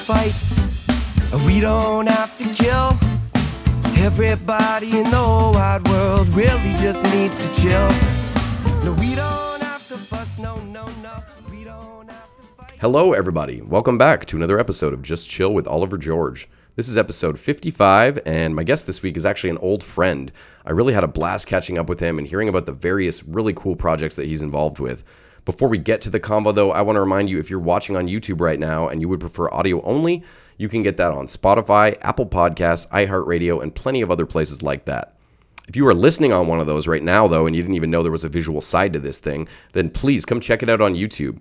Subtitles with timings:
[0.00, 0.34] fight.
[1.46, 2.98] We don't have to kill.
[4.02, 7.88] Everybody in the wide world really just needs to chill.
[8.82, 11.18] No, we don't have to fuss, no, no, no.
[11.50, 12.72] We don't have to fight.
[12.80, 13.60] Hello, everybody.
[13.60, 16.48] Welcome back to another episode of Just Chill with Oliver George.
[16.76, 20.32] This is episode 55, and my guest this week is actually an old friend.
[20.64, 23.52] I really had a blast catching up with him and hearing about the various really
[23.52, 25.04] cool projects that he's involved with.
[25.44, 27.96] Before we get to the convo, though, I want to remind you if you're watching
[27.96, 30.22] on YouTube right now and you would prefer audio only,
[30.58, 34.84] you can get that on Spotify, Apple Podcasts, iHeartRadio, and plenty of other places like
[34.84, 35.16] that.
[35.66, 37.90] If you are listening on one of those right now, though, and you didn't even
[37.90, 40.82] know there was a visual side to this thing, then please come check it out
[40.82, 41.38] on YouTube.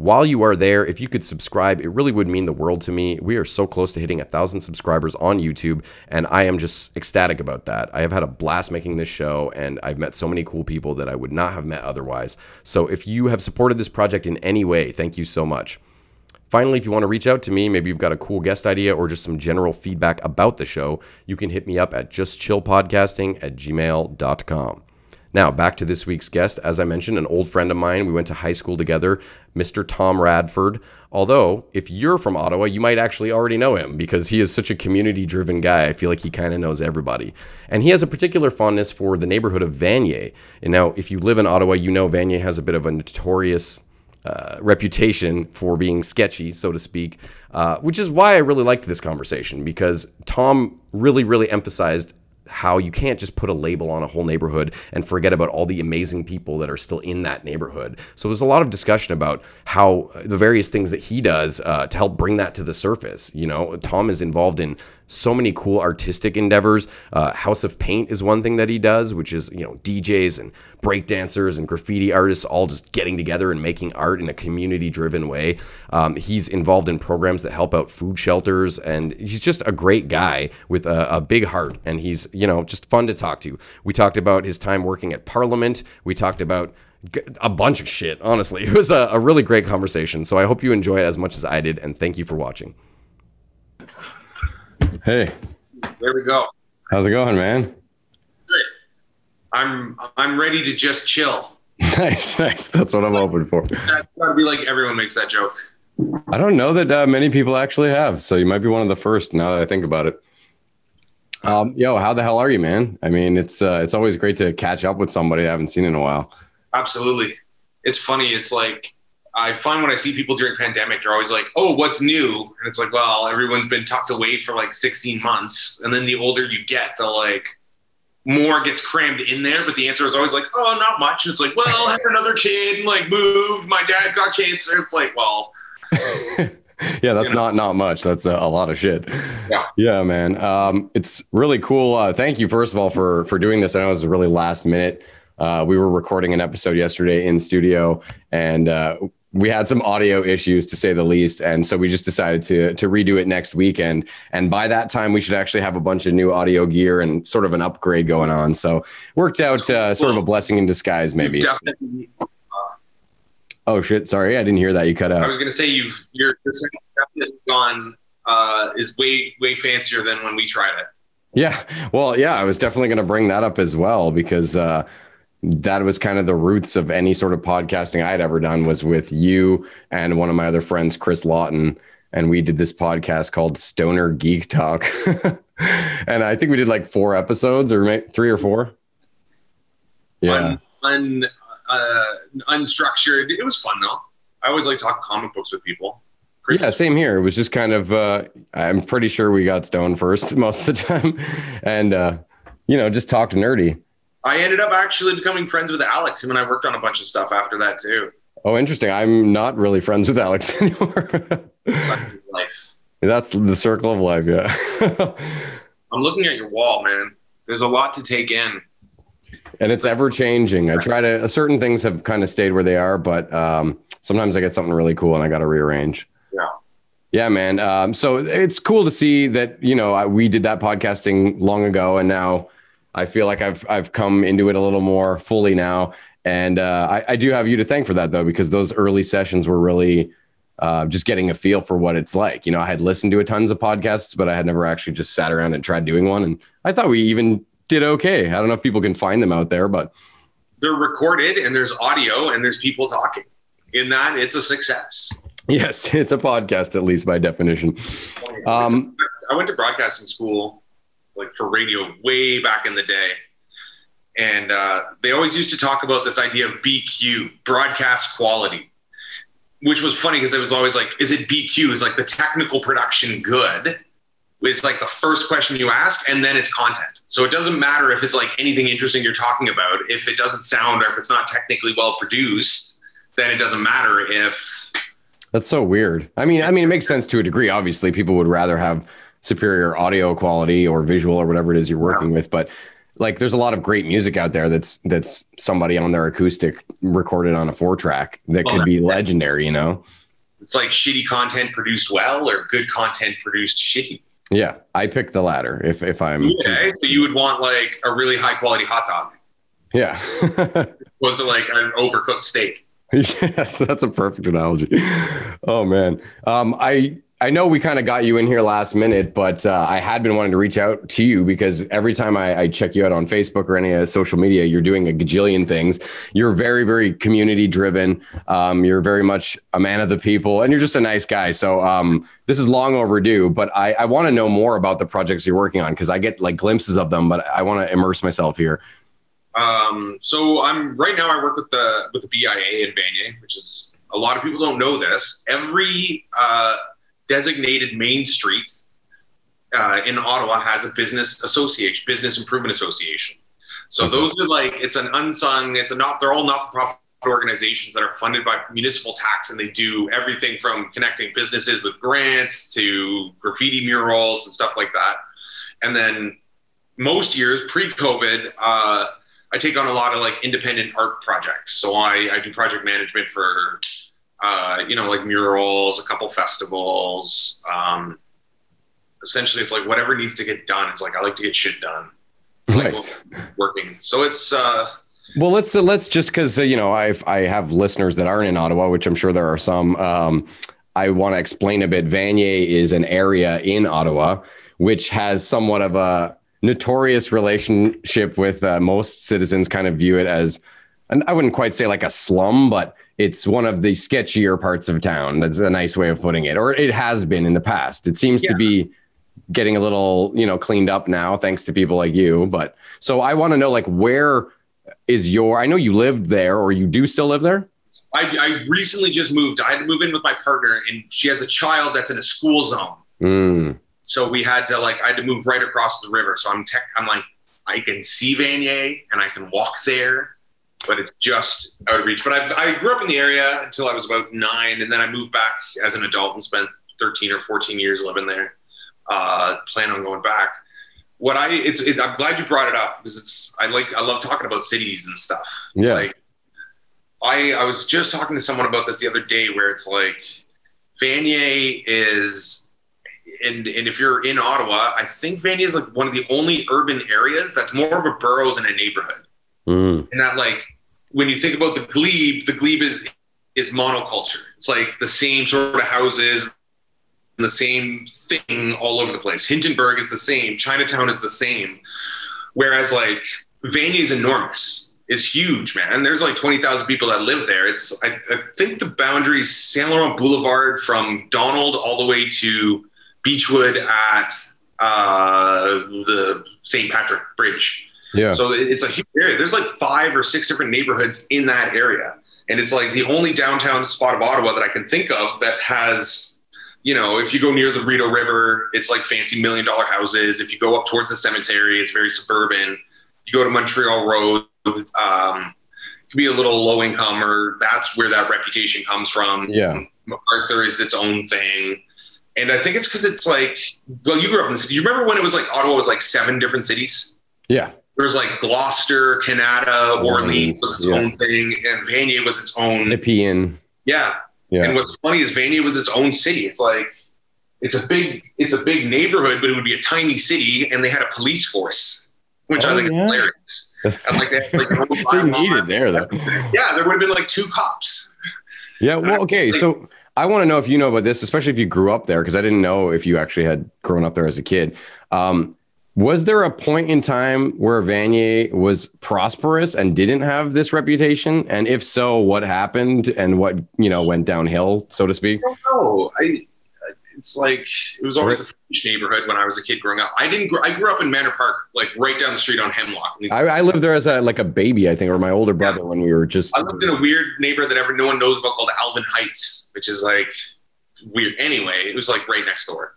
[0.00, 2.90] While you are there, if you could subscribe, it really would mean the world to
[2.90, 3.18] me.
[3.20, 6.96] We are so close to hitting a thousand subscribers on YouTube, and I am just
[6.96, 7.90] ecstatic about that.
[7.92, 10.94] I have had a blast making this show, and I've met so many cool people
[10.94, 12.38] that I would not have met otherwise.
[12.62, 15.78] So if you have supported this project in any way, thank you so much.
[16.48, 18.66] Finally, if you want to reach out to me, maybe you've got a cool guest
[18.66, 22.10] idea or just some general feedback about the show, you can hit me up at
[22.10, 24.82] justchillpodcasting at gmail.com.
[25.32, 26.58] Now, back to this week's guest.
[26.64, 28.06] As I mentioned, an old friend of mine.
[28.06, 29.20] We went to high school together,
[29.54, 29.86] Mr.
[29.86, 30.80] Tom Radford.
[31.12, 34.70] Although, if you're from Ottawa, you might actually already know him because he is such
[34.70, 35.84] a community driven guy.
[35.84, 37.32] I feel like he kind of knows everybody.
[37.68, 40.32] And he has a particular fondness for the neighborhood of Vanier.
[40.62, 42.90] And now, if you live in Ottawa, you know Vanier has a bit of a
[42.90, 43.78] notorious
[44.24, 47.18] uh, reputation for being sketchy, so to speak,
[47.52, 52.14] uh, which is why I really liked this conversation because Tom really, really emphasized
[52.50, 55.66] how you can't just put a label on a whole neighborhood and forget about all
[55.66, 57.98] the amazing people that are still in that neighborhood.
[58.16, 61.86] So there's a lot of discussion about how the various things that he does uh,
[61.86, 63.30] to help bring that to the surface.
[63.34, 64.76] You know, Tom is involved in
[65.10, 66.86] so many cool artistic endeavors.
[67.12, 70.38] Uh, House of Paint is one thing that he does, which is you know DJs
[70.38, 70.52] and
[70.82, 75.58] breakdancers and graffiti artists all just getting together and making art in a community-driven way.
[75.90, 80.08] Um, he's involved in programs that help out food shelters, and he's just a great
[80.08, 81.78] guy with a, a big heart.
[81.84, 83.58] And he's you know just fun to talk to.
[83.84, 85.82] We talked about his time working at Parliament.
[86.04, 86.72] We talked about
[87.40, 88.20] a bunch of shit.
[88.22, 90.24] Honestly, it was a, a really great conversation.
[90.24, 92.36] So I hope you enjoy it as much as I did, and thank you for
[92.36, 92.74] watching.
[95.04, 95.32] Hey,
[96.00, 96.46] There we go.
[96.90, 97.74] how's it going, man?
[98.46, 98.62] Good.
[99.52, 101.58] I'm I'm ready to just chill.
[101.80, 102.68] nice, nice.
[102.68, 103.66] That's what I'm hoping for.
[103.66, 105.56] That's gotta be like everyone makes that joke.
[106.28, 108.88] I don't know that uh, many people actually have, so you might be one of
[108.88, 109.32] the first.
[109.32, 110.20] Now that I think about it.
[111.42, 112.98] Um, yo, how the hell are you, man?
[113.02, 115.84] I mean, it's uh, it's always great to catch up with somebody I haven't seen
[115.84, 116.32] in a while.
[116.74, 117.34] Absolutely.
[117.84, 118.28] It's funny.
[118.28, 118.94] It's like
[119.34, 122.68] I find when I see people during pandemic, they're always like, "Oh, what's new?" And
[122.68, 126.44] it's like, well, everyone's been tucked away for like 16 months, and then the older
[126.44, 127.46] you get, the like
[128.24, 129.64] more gets crammed in there.
[129.64, 132.00] But the answer is always like, "Oh, not much." And it's like, well, I had
[132.10, 133.68] another kid, and like moved.
[133.68, 134.76] My dad got cancer.
[134.78, 135.52] It's like, well,
[135.92, 136.48] yeah,
[137.14, 137.42] that's You know?
[137.42, 138.02] not not much.
[138.02, 139.04] That's a, a lot of shit.
[139.48, 139.64] Yeah.
[139.76, 140.42] yeah, man.
[140.42, 141.94] Um, it's really cool.
[141.94, 143.74] Uh, thank you, first of all, for for doing this.
[143.76, 145.04] I know it was really last minute.
[145.38, 148.96] Uh, we were recording an episode yesterday in studio, and uh,
[149.32, 152.74] we had some audio issues to say the least, and so we just decided to
[152.74, 154.08] to redo it next weekend.
[154.32, 157.26] And by that time, we should actually have a bunch of new audio gear and
[157.26, 158.54] sort of an upgrade going on.
[158.54, 161.40] So worked out uh, sort of a blessing in disguise, maybe.
[161.40, 162.10] definitely.
[163.66, 164.08] Oh shit!
[164.08, 164.88] Sorry, I didn't hear that.
[164.88, 165.22] You cut out.
[165.22, 167.96] I was gonna say you've your your second gone
[168.26, 170.86] uh, is way way fancier than when we tried it.
[171.34, 171.62] Yeah.
[171.92, 174.86] Well, yeah, I was definitely going to bring that up as well because uh,
[175.42, 178.66] that was kind of the roots of any sort of podcasting I had ever done
[178.66, 181.78] was with you and one of my other friends, Chris Lawton.
[182.12, 184.84] And we did this podcast called Stoner Geek Talk.
[186.06, 188.72] and I think we did like four episodes or three or four.
[190.20, 190.34] Yeah.
[190.34, 191.24] Un, un,
[191.68, 192.04] uh,
[192.48, 193.30] unstructured.
[193.30, 193.98] It was fun though.
[194.42, 196.02] I always like talking comic books with people.
[196.42, 197.16] Chris, Yeah, same here.
[197.16, 200.76] It was just kind of, uh, I'm pretty sure we got stoned first most of
[200.76, 201.20] the time.
[201.62, 202.18] And, uh,
[202.66, 203.80] you know, just talked nerdy.
[204.24, 206.22] I ended up actually becoming friends with Alex.
[206.22, 208.10] Him and I worked on a bunch of stuff after that too.
[208.44, 208.90] Oh, interesting.
[208.90, 211.08] I'm not really friends with Alex anymore.
[212.32, 212.72] Life.
[213.00, 214.26] That's the circle of life.
[214.26, 214.54] Yeah.
[215.92, 217.14] I'm looking at your wall, man.
[217.46, 218.60] There's a lot to take in.
[219.58, 220.70] and it's ever changing.
[220.70, 224.36] I try to, certain things have kind of stayed where they are, but um, sometimes
[224.36, 226.08] I get something really cool and I got to rearrange.
[226.32, 226.46] Yeah.
[227.12, 227.58] Yeah, man.
[227.58, 231.64] Um, so it's cool to see that, you know, I, we did that podcasting long
[231.64, 232.48] ago and now
[232.94, 235.94] I feel like I've, I've come into it a little more fully now.
[236.24, 239.02] And uh, I, I do have you to thank for that though, because those early
[239.02, 240.12] sessions were really
[240.58, 242.44] uh, just getting a feel for what it's like.
[242.44, 244.92] You know, I had listened to a tons of podcasts, but I had never actually
[244.92, 246.22] just sat around and tried doing one.
[246.22, 248.28] And I thought we even did okay.
[248.28, 249.92] I don't know if people can find them out there, but
[250.58, 253.24] They're recorded and there's audio and there's people talking.
[253.72, 255.10] In that, it's a success.
[255.48, 257.78] Yes, it's a podcast at least by definition.
[258.46, 258.96] Um,
[259.30, 260.59] I went to broadcasting school,
[261.16, 263.12] like for radio, way back in the day,
[264.16, 268.70] and uh, they always used to talk about this idea of BQ, broadcast quality,
[269.62, 271.70] which was funny because it was always like, is it BQ?
[271.70, 273.78] Is like the technical production good?
[274.42, 277.00] It's like the first question you ask, and then it's content.
[277.08, 279.80] So it doesn't matter if it's like anything interesting you're talking about.
[279.88, 282.80] If it doesn't sound or if it's not technically well produced,
[283.16, 284.72] then it doesn't matter if
[285.32, 286.10] That's so weird.
[286.16, 287.48] I mean, I mean, it makes sense to a degree.
[287.48, 288.86] Obviously, people would rather have
[289.22, 292.48] superior audio quality or visual or whatever it is you're working with, but
[292.98, 296.62] like, there's a lot of great music out there that's that's somebody on their acoustic
[296.82, 299.44] recorded on a four track that Well, could be legendary.
[299.46, 299.84] You know?
[300.40, 304.02] it's like shitty content produced well or good content produced shitty.
[304.30, 305.60] Yeah, I picked the latter.
[305.64, 309.12] If if I'm Okay, so you would want like a really high quality hot dog,
[309.74, 309.98] yeah.
[311.00, 312.66] was it like an overcooked steak?
[312.92, 314.66] yes, that's a perfect analogy.
[315.46, 319.12] Oh man, um, I I know we kind of got you in here last minute,
[319.12, 322.40] but uh, I had been wanting to reach out to you because every time I,
[322.40, 325.80] I check you out on Facebook or any social media, you're doing a gajillion things.
[326.14, 328.00] You're very very community driven.
[328.26, 331.30] Um, you're very much a man of the people, and you're just a nice guy.
[331.30, 334.86] So um, this is long overdue, but I, I want to know more about the
[334.86, 337.70] projects you're working on because I get like glimpses of them, but I want to
[337.70, 338.62] immerse myself here.
[339.34, 341.06] Um, so I'm right now.
[341.10, 344.38] I work with the with the BIA in Vanier, which is a lot of people
[344.40, 345.22] don't know this.
[345.28, 346.56] Every uh,
[347.10, 348.50] designated main street
[349.54, 353.16] uh, in Ottawa has a business association, business improvement association.
[353.68, 355.56] So those are like it's an unsung.
[355.56, 356.00] It's a not.
[356.00, 359.90] They're all not for profit organizations that are funded by municipal tax, and they do
[359.90, 364.96] everything from connecting businesses with grants to graffiti murals and stuff like that.
[365.62, 366.16] And then
[366.78, 368.32] most years pre-COVID.
[368.38, 368.86] Uh,
[369.32, 371.52] I take on a lot of like independent art projects.
[371.62, 373.60] So I, I do project management for,
[374.22, 377.42] uh, you know, like murals, a couple festivals.
[377.52, 377.98] Um,
[379.02, 380.68] essentially, it's like whatever needs to get done.
[380.68, 381.90] It's like I like to get shit done,
[382.48, 382.92] Like, Nice.
[383.36, 383.78] working.
[383.80, 384.66] So it's uh,
[385.16, 388.28] Well, let's uh, let's just because uh, you know I I have listeners that aren't
[388.28, 389.76] in Ottawa, which I'm sure there are some.
[389.76, 390.26] Um,
[390.76, 391.86] I want to explain a bit.
[391.86, 394.22] Vanier is an area in Ottawa
[394.58, 399.48] which has somewhat of a notorious relationship with uh, most citizens.
[399.48, 400.38] Kind of view it as,
[400.90, 404.68] and I wouldn't quite say like a slum, but it's one of the sketchier parts
[404.68, 405.20] of town.
[405.20, 407.86] That's a nice way of putting it, or it has been in the past.
[407.86, 408.70] It seems to be
[409.32, 412.26] getting a little you know cleaned up now, thanks to people like you.
[412.26, 414.28] But so I want to know like where
[414.86, 417.48] is your i know you lived there or you do still live there
[417.92, 419.40] I, I recently just moved.
[419.40, 421.98] I had to move in with my partner, and she has a child that's in
[421.98, 422.76] a school zone.
[423.00, 423.58] mm.
[423.82, 426.14] So we had to like I had to move right across the river.
[426.16, 426.62] So I'm tech.
[426.76, 427.02] I'm like
[427.46, 430.16] I can see Vanier and I can walk there,
[430.66, 432.04] but it's just out of reach.
[432.04, 434.80] But I, I grew up in the area until I was about nine, and then
[434.80, 435.32] I moved back
[435.64, 436.48] as an adult and spent
[436.78, 438.34] 13 or 14 years living there.
[438.88, 440.30] Uh, plan on going back.
[440.98, 443.82] What I it's it, I'm glad you brought it up because it's I like I
[443.82, 445.22] love talking about cities and stuff.
[445.54, 445.74] It's Yeah.
[445.74, 445.96] like
[447.02, 449.96] I I was just talking to someone about this the other day where it's like
[450.82, 452.50] Vanier is
[453.24, 456.46] and and if you're in Ottawa, I think Vanier is like one of the only
[456.50, 459.06] urban areas that's more of a borough than a neighborhood.
[459.50, 459.88] Mm.
[459.90, 460.46] And that like
[460.92, 462.88] when you think about the glebe, the glebe is
[463.34, 464.22] is monoculture.
[464.36, 466.30] It's like the same sort of houses,
[467.16, 469.26] and the same thing all over the place.
[469.26, 470.36] Hintonburg is the same.
[470.36, 471.58] Chinatown is the same.
[472.34, 473.02] Whereas like
[473.44, 474.76] Vanier is enormous.
[474.86, 475.82] It's huge, man.
[475.82, 477.46] There's like twenty thousand people that live there.
[477.46, 482.08] It's I, I think the boundary is Saint Laurent Boulevard from Donald all the way
[482.08, 482.64] to
[483.02, 484.12] Beechwood at
[484.60, 485.48] uh,
[485.86, 486.70] the St.
[486.70, 487.69] Patrick Bridge.
[487.94, 489.16] Yeah So it's a huge area.
[489.18, 491.96] There's like five or six different neighborhoods in that area.
[492.28, 495.40] And it's like the only downtown spot of Ottawa that I can think of that
[495.40, 496.18] has,
[496.62, 500.20] you know, if you go near the Rideau River, it's like fancy million dollar houses.
[500.20, 502.56] If you go up towards the cemetery, it's very suburban.
[503.06, 505.34] You go to Montreal Road, um,
[505.82, 509.28] it could be a little low income, or that's where that reputation comes from.
[509.30, 509.60] yeah
[510.12, 511.60] Arthur is its own thing.
[512.16, 513.38] And I think it's because it's like,
[513.84, 514.54] well, you grew up in the city.
[514.54, 516.98] You remember when it was like Ottawa was like seven different cities?
[517.28, 520.76] yeah there was like Gloucester, Kanata, Orleans was its Yeah.
[520.76, 522.68] own thing, and Vanier was its own.
[522.68, 523.38] Nepean.
[523.64, 523.94] Yeah.
[524.28, 526.26] yeah And what's funny is Vanier was its own city.
[526.26, 526.66] It's like
[527.40, 530.62] it's a big it's a big neighborhood, but it would be a tiny city, and
[530.62, 531.90] they had a police force,
[532.26, 532.84] which Oh, I think yeah.
[532.84, 533.52] is hilarious.
[533.88, 535.22] And like they, had, like, no they bylaws.
[535.22, 535.86] need there though
[536.34, 537.96] Yeah, there would have been like two cops.
[538.60, 539.68] yeah well okay so
[539.98, 542.00] i want to know if you know about this especially if you grew up there
[542.02, 544.56] because i didn't know if you actually had grown up there as a kid
[544.92, 545.36] um,
[545.80, 551.26] Was there a point in time where Vanier was prosperous and didn't have this reputation?
[551.30, 555.22] And if so, what happened and what you know went downhill, so to speak?
[555.26, 555.90] I don't know.
[555.98, 556.26] I
[556.98, 557.48] it's like
[557.80, 559.90] it was always the French neighborhood when I was a kid growing up.
[559.98, 560.28] I didn't.
[560.28, 562.98] Gr- I grew up in Manor Park, like right down the street on Hemlock.
[563.10, 565.60] I, I lived there as a like a baby, I think, or my older brother
[565.60, 565.64] yeah.
[565.64, 566.36] when we were just.
[566.36, 569.50] I lived in a weird neighborhood that ever no one knows about called Alvin Heights,
[569.54, 570.12] which is like
[570.92, 571.14] weird.
[571.18, 572.74] Anyway, it was like right next door,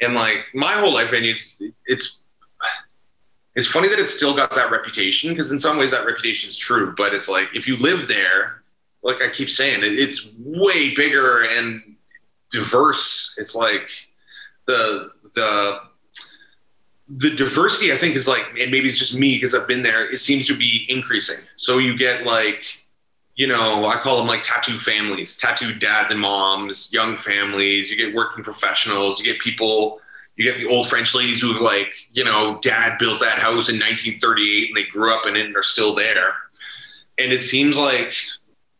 [0.00, 2.19] and like my whole life, and it's it's
[3.56, 6.56] it's funny that it's still got that reputation because in some ways that reputation is
[6.56, 8.62] true, but it's like if you live there,
[9.02, 11.96] like I keep saying, it's way bigger and
[12.50, 13.34] diverse.
[13.38, 13.90] It's like
[14.66, 15.80] the the
[17.16, 20.08] the diversity I think is like, and maybe it's just me because I've been there.
[20.10, 21.44] It seems to be increasing.
[21.56, 22.84] So you get like,
[23.34, 27.90] you know, I call them like tattoo families, tattoo dads and moms, young families.
[27.90, 29.18] You get working professionals.
[29.18, 30.00] You get people.
[30.36, 33.76] You get the old French ladies who like, you know, dad built that house in
[33.76, 36.34] 1938 and they grew up in it and are still there.
[37.18, 38.14] And it seems like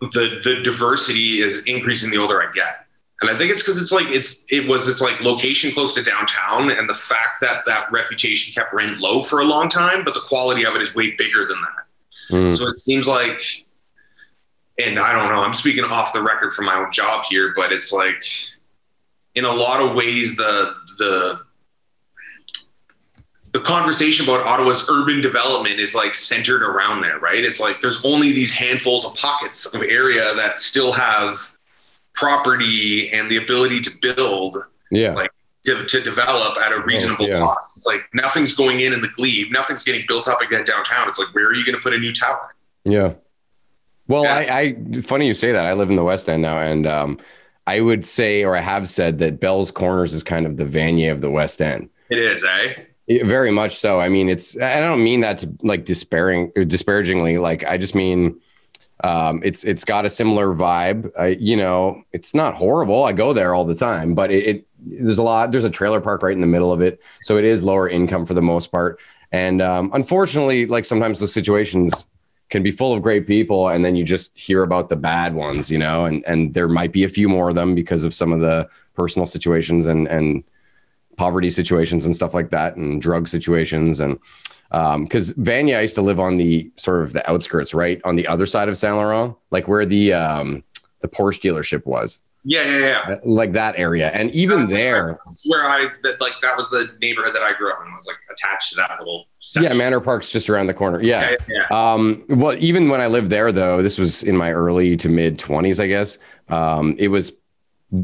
[0.01, 2.87] the the diversity is increasing the older I get
[3.21, 6.03] and I think it's because it's like it's it was it's like location close to
[6.03, 10.15] downtown, and the fact that that reputation kept rent low for a long time, but
[10.15, 12.35] the quality of it is way bigger than that.
[12.35, 12.57] Mm.
[12.57, 13.67] So it seems like,
[14.79, 17.73] and I don't know, I'm speaking off the record for my own job here, but
[17.73, 18.25] it's like,
[19.41, 21.41] in a lot of ways, the the
[23.53, 27.43] the conversation about Ottawa's urban development is like centered around there, right?
[27.43, 31.39] It's like there's only these handfuls of pockets of area that still have
[32.15, 34.59] property and the ability to build
[34.91, 35.15] yeah.
[35.15, 35.31] like
[35.65, 37.39] to, to develop at a reasonable yeah.
[37.39, 37.79] cost.
[37.79, 39.51] It's like nothing's going in in the glebe.
[39.51, 41.09] Nothing's getting built up again downtown.
[41.09, 42.55] It's like where are you going to put a new tower?
[42.85, 43.15] Yeah.
[44.07, 44.37] Well yeah.
[44.37, 45.65] I, I funny you say that.
[45.65, 47.19] I live in the west end now and um
[47.67, 51.13] i would say or i have said that bell's corners is kind of the vanier
[51.13, 52.75] of the west end it is eh
[53.25, 54.01] very much so.
[54.01, 57.39] I mean, it's, I don't mean that to like despairing or disparagingly.
[57.39, 58.41] Like, I just mean,
[59.03, 61.11] um, it's it's got a similar vibe.
[61.19, 63.05] I, you know, it's not horrible.
[63.05, 65.51] I go there all the time, but it, it, there's a lot.
[65.51, 68.27] There's a trailer park right in the middle of it, so it is lower income
[68.27, 69.01] for the most part.
[69.33, 72.07] And um, unfortunately, like sometimes those situations
[72.51, 75.71] can be full of great people, and then you just hear about the bad ones,
[75.71, 76.05] you know.
[76.05, 78.69] And and there might be a few more of them because of some of the
[78.95, 80.45] personal situations and and
[81.17, 84.19] poverty situations and stuff like that, and drug situations and
[84.71, 88.15] because um, Vanier, I used to live on the sort of the outskirts, right on
[88.15, 90.63] the other side of Saint Laurent, like where the um,
[91.01, 92.21] the Porsche dealership was.
[92.43, 93.15] Yeah, yeah, yeah.
[93.15, 96.97] Uh, like that area, and even that's there, where I that like that was the
[97.03, 97.93] neighborhood that I grew up in.
[97.95, 99.27] Was like attached to that little.
[99.43, 99.73] Section.
[99.73, 101.03] Yeah, Manor Park's just around the corner.
[101.03, 101.37] Yeah.
[101.49, 101.93] yeah, yeah.
[101.93, 105.39] Um, well, even when I lived there, though, this was in my early to mid
[105.39, 106.19] twenties, I guess.
[106.49, 107.33] Um, it was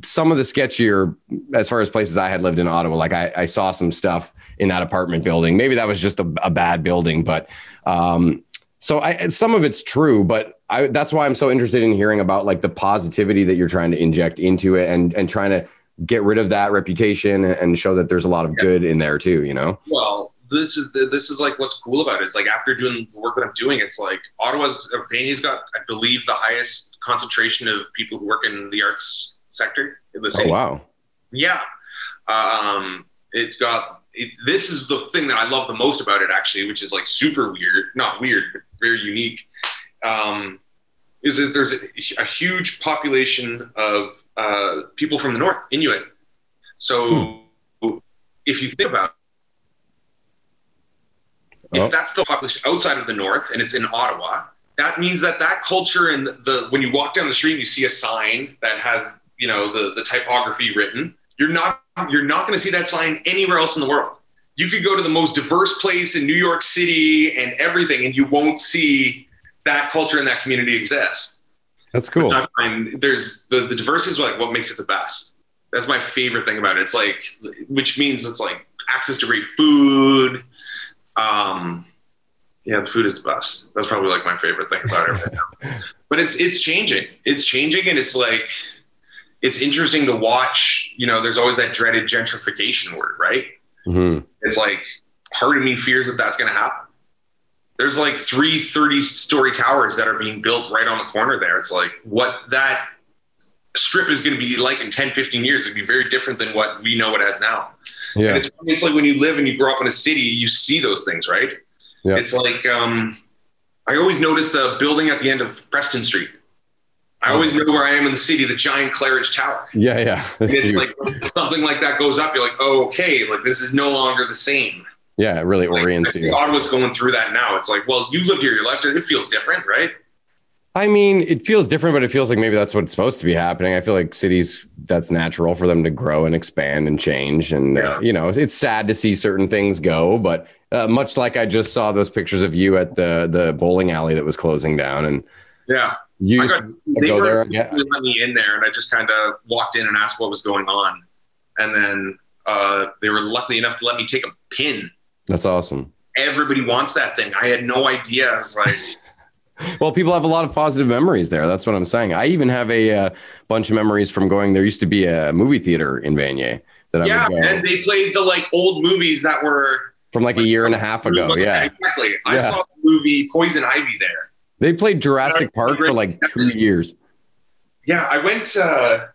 [0.03, 1.17] some of the sketchier
[1.55, 2.97] as far as places I had lived in Ottawa.
[2.97, 5.57] Like I, I saw some stuff in that apartment building.
[5.57, 7.49] Maybe that was just a, a bad building, but
[7.85, 8.43] um,
[8.87, 12.21] so I, some of it's true, but I, that's why I'm so interested in hearing
[12.21, 15.67] about like the positivity that you're trying to inject into it and and trying to
[16.05, 19.19] get rid of that reputation and show that there's a lot of good in there
[19.19, 19.43] too.
[19.45, 19.81] You know.
[19.89, 22.27] Well, this is this is like what's cool about it.
[22.27, 25.81] It's like after doing the work that I'm doing, it's like Ottawa's Vanier's got, I
[25.89, 30.49] believe, the highest concentration of people who work in the arts sector in the city.
[30.49, 30.81] Oh wow.
[31.33, 31.61] Yeah.
[32.29, 36.31] Um, it's got it, this is the thing that I love the most about it,
[36.33, 39.49] actually, which is like super weird, not weird, but very unique.
[40.03, 40.61] Um,
[41.23, 46.05] is that there's a, a, huge population of uh, people from the north, Inuit.
[46.79, 47.41] So
[47.83, 47.99] hmm.
[48.45, 49.17] if you think about
[51.73, 51.89] if oh.
[51.89, 54.45] that's the population outside of the north and it's in Ottawa,
[54.79, 57.61] that means that that culture and the, the when you walk down the street and
[57.61, 62.25] you see a sign that has you know the the typography written, you're not you're
[62.25, 64.19] not going to see that sign anywhere else in the world.
[64.57, 68.17] You could go to the most diverse place in New York City and everything, and
[68.17, 69.29] you won't see
[69.65, 71.43] that culture and that community exist.
[71.93, 72.33] That's cool.
[72.59, 75.35] And there's the, the diversity is like what makes it the best.
[75.73, 76.83] That's my favorite thing about it.
[76.83, 77.23] It's like,
[77.69, 80.45] which means it's like access to great food.
[81.17, 81.85] Um,
[82.65, 83.75] yeah, the food is the best.
[83.75, 85.81] That's probably like my favorite thing about it right now.
[86.09, 87.09] But it's it's changing.
[87.25, 88.49] It's changing, and it's like
[89.43, 90.95] it's interesting to watch.
[90.97, 93.47] You know, there's always that dreaded gentrification word, right?
[93.87, 94.25] Mm-hmm.
[94.43, 94.85] It's like
[95.33, 96.87] part of me fears that that's going to happen.
[97.79, 101.59] There's like three 30 story towers that are being built right on the corner there.
[101.59, 102.89] It's like what that
[103.77, 105.67] strip is going to be like in 10, 15 years.
[105.67, 107.71] It'd be very different than what we know it as now.
[108.15, 108.29] Yeah.
[108.29, 110.49] And it's, it's like when you live and you grow up in a city, you
[110.49, 111.51] see those things, right?
[112.03, 112.17] Yeah.
[112.17, 113.17] It's like, um,
[113.87, 116.31] I always notice the building at the end of Preston Street.
[117.23, 119.67] I always know where I am in the city, the giant Claridge Tower.
[119.75, 120.27] Yeah, yeah.
[120.41, 123.91] it's like something like that goes up, you're like, oh, okay, like this is no
[123.91, 124.85] longer the same.
[125.17, 126.31] Yeah, it really Like, orients you.
[126.33, 127.57] Ottawa's going through that now.
[127.57, 128.85] It's like, well, you lived here your life.
[128.85, 129.91] And it feels different, right?
[130.75, 133.33] I mean, it feels different, but it feels like maybe that's what's supposed to be
[133.33, 133.73] happening.
[133.73, 137.51] I feel like cities, that's natural for them to grow and expand and change.
[137.51, 141.39] And, uh, you know, it's sad to see certain things go, but uh, much like
[141.39, 144.77] I just saw those pictures of you at the, the bowling alley that was closing
[144.77, 145.25] down and
[145.67, 145.95] Yeah.
[146.19, 147.47] You I got they go there.
[147.51, 147.69] Yeah.
[147.69, 150.31] they let me in there, and I just kind of walked in and asked what
[150.31, 151.03] was going on,
[151.59, 154.91] and then uh, they were lucky enough to let me take a pin.
[155.27, 155.93] That's awesome.
[156.17, 157.33] Everybody wants that thing.
[157.41, 158.31] I had no idea.
[158.31, 158.77] I was like,
[159.81, 161.47] Well, people have a lot of positive memories there.
[161.47, 162.13] That's what I'm saying.
[162.13, 163.11] I even have a uh,
[163.49, 164.53] bunch of memories from going.
[164.53, 166.61] There used to be a movie theater in Vanier
[166.93, 170.45] that I yeah, and they played the like old movies that were from like a
[170.45, 171.35] year and a half ago.
[171.37, 171.65] Yeah.
[171.65, 172.09] exactly.
[172.27, 174.31] I saw the movie Poison Ivy there.
[174.59, 176.95] They played Jurassic Park for like two years.
[177.87, 178.57] Yeah, I went.
[178.59, 179.07] Uh,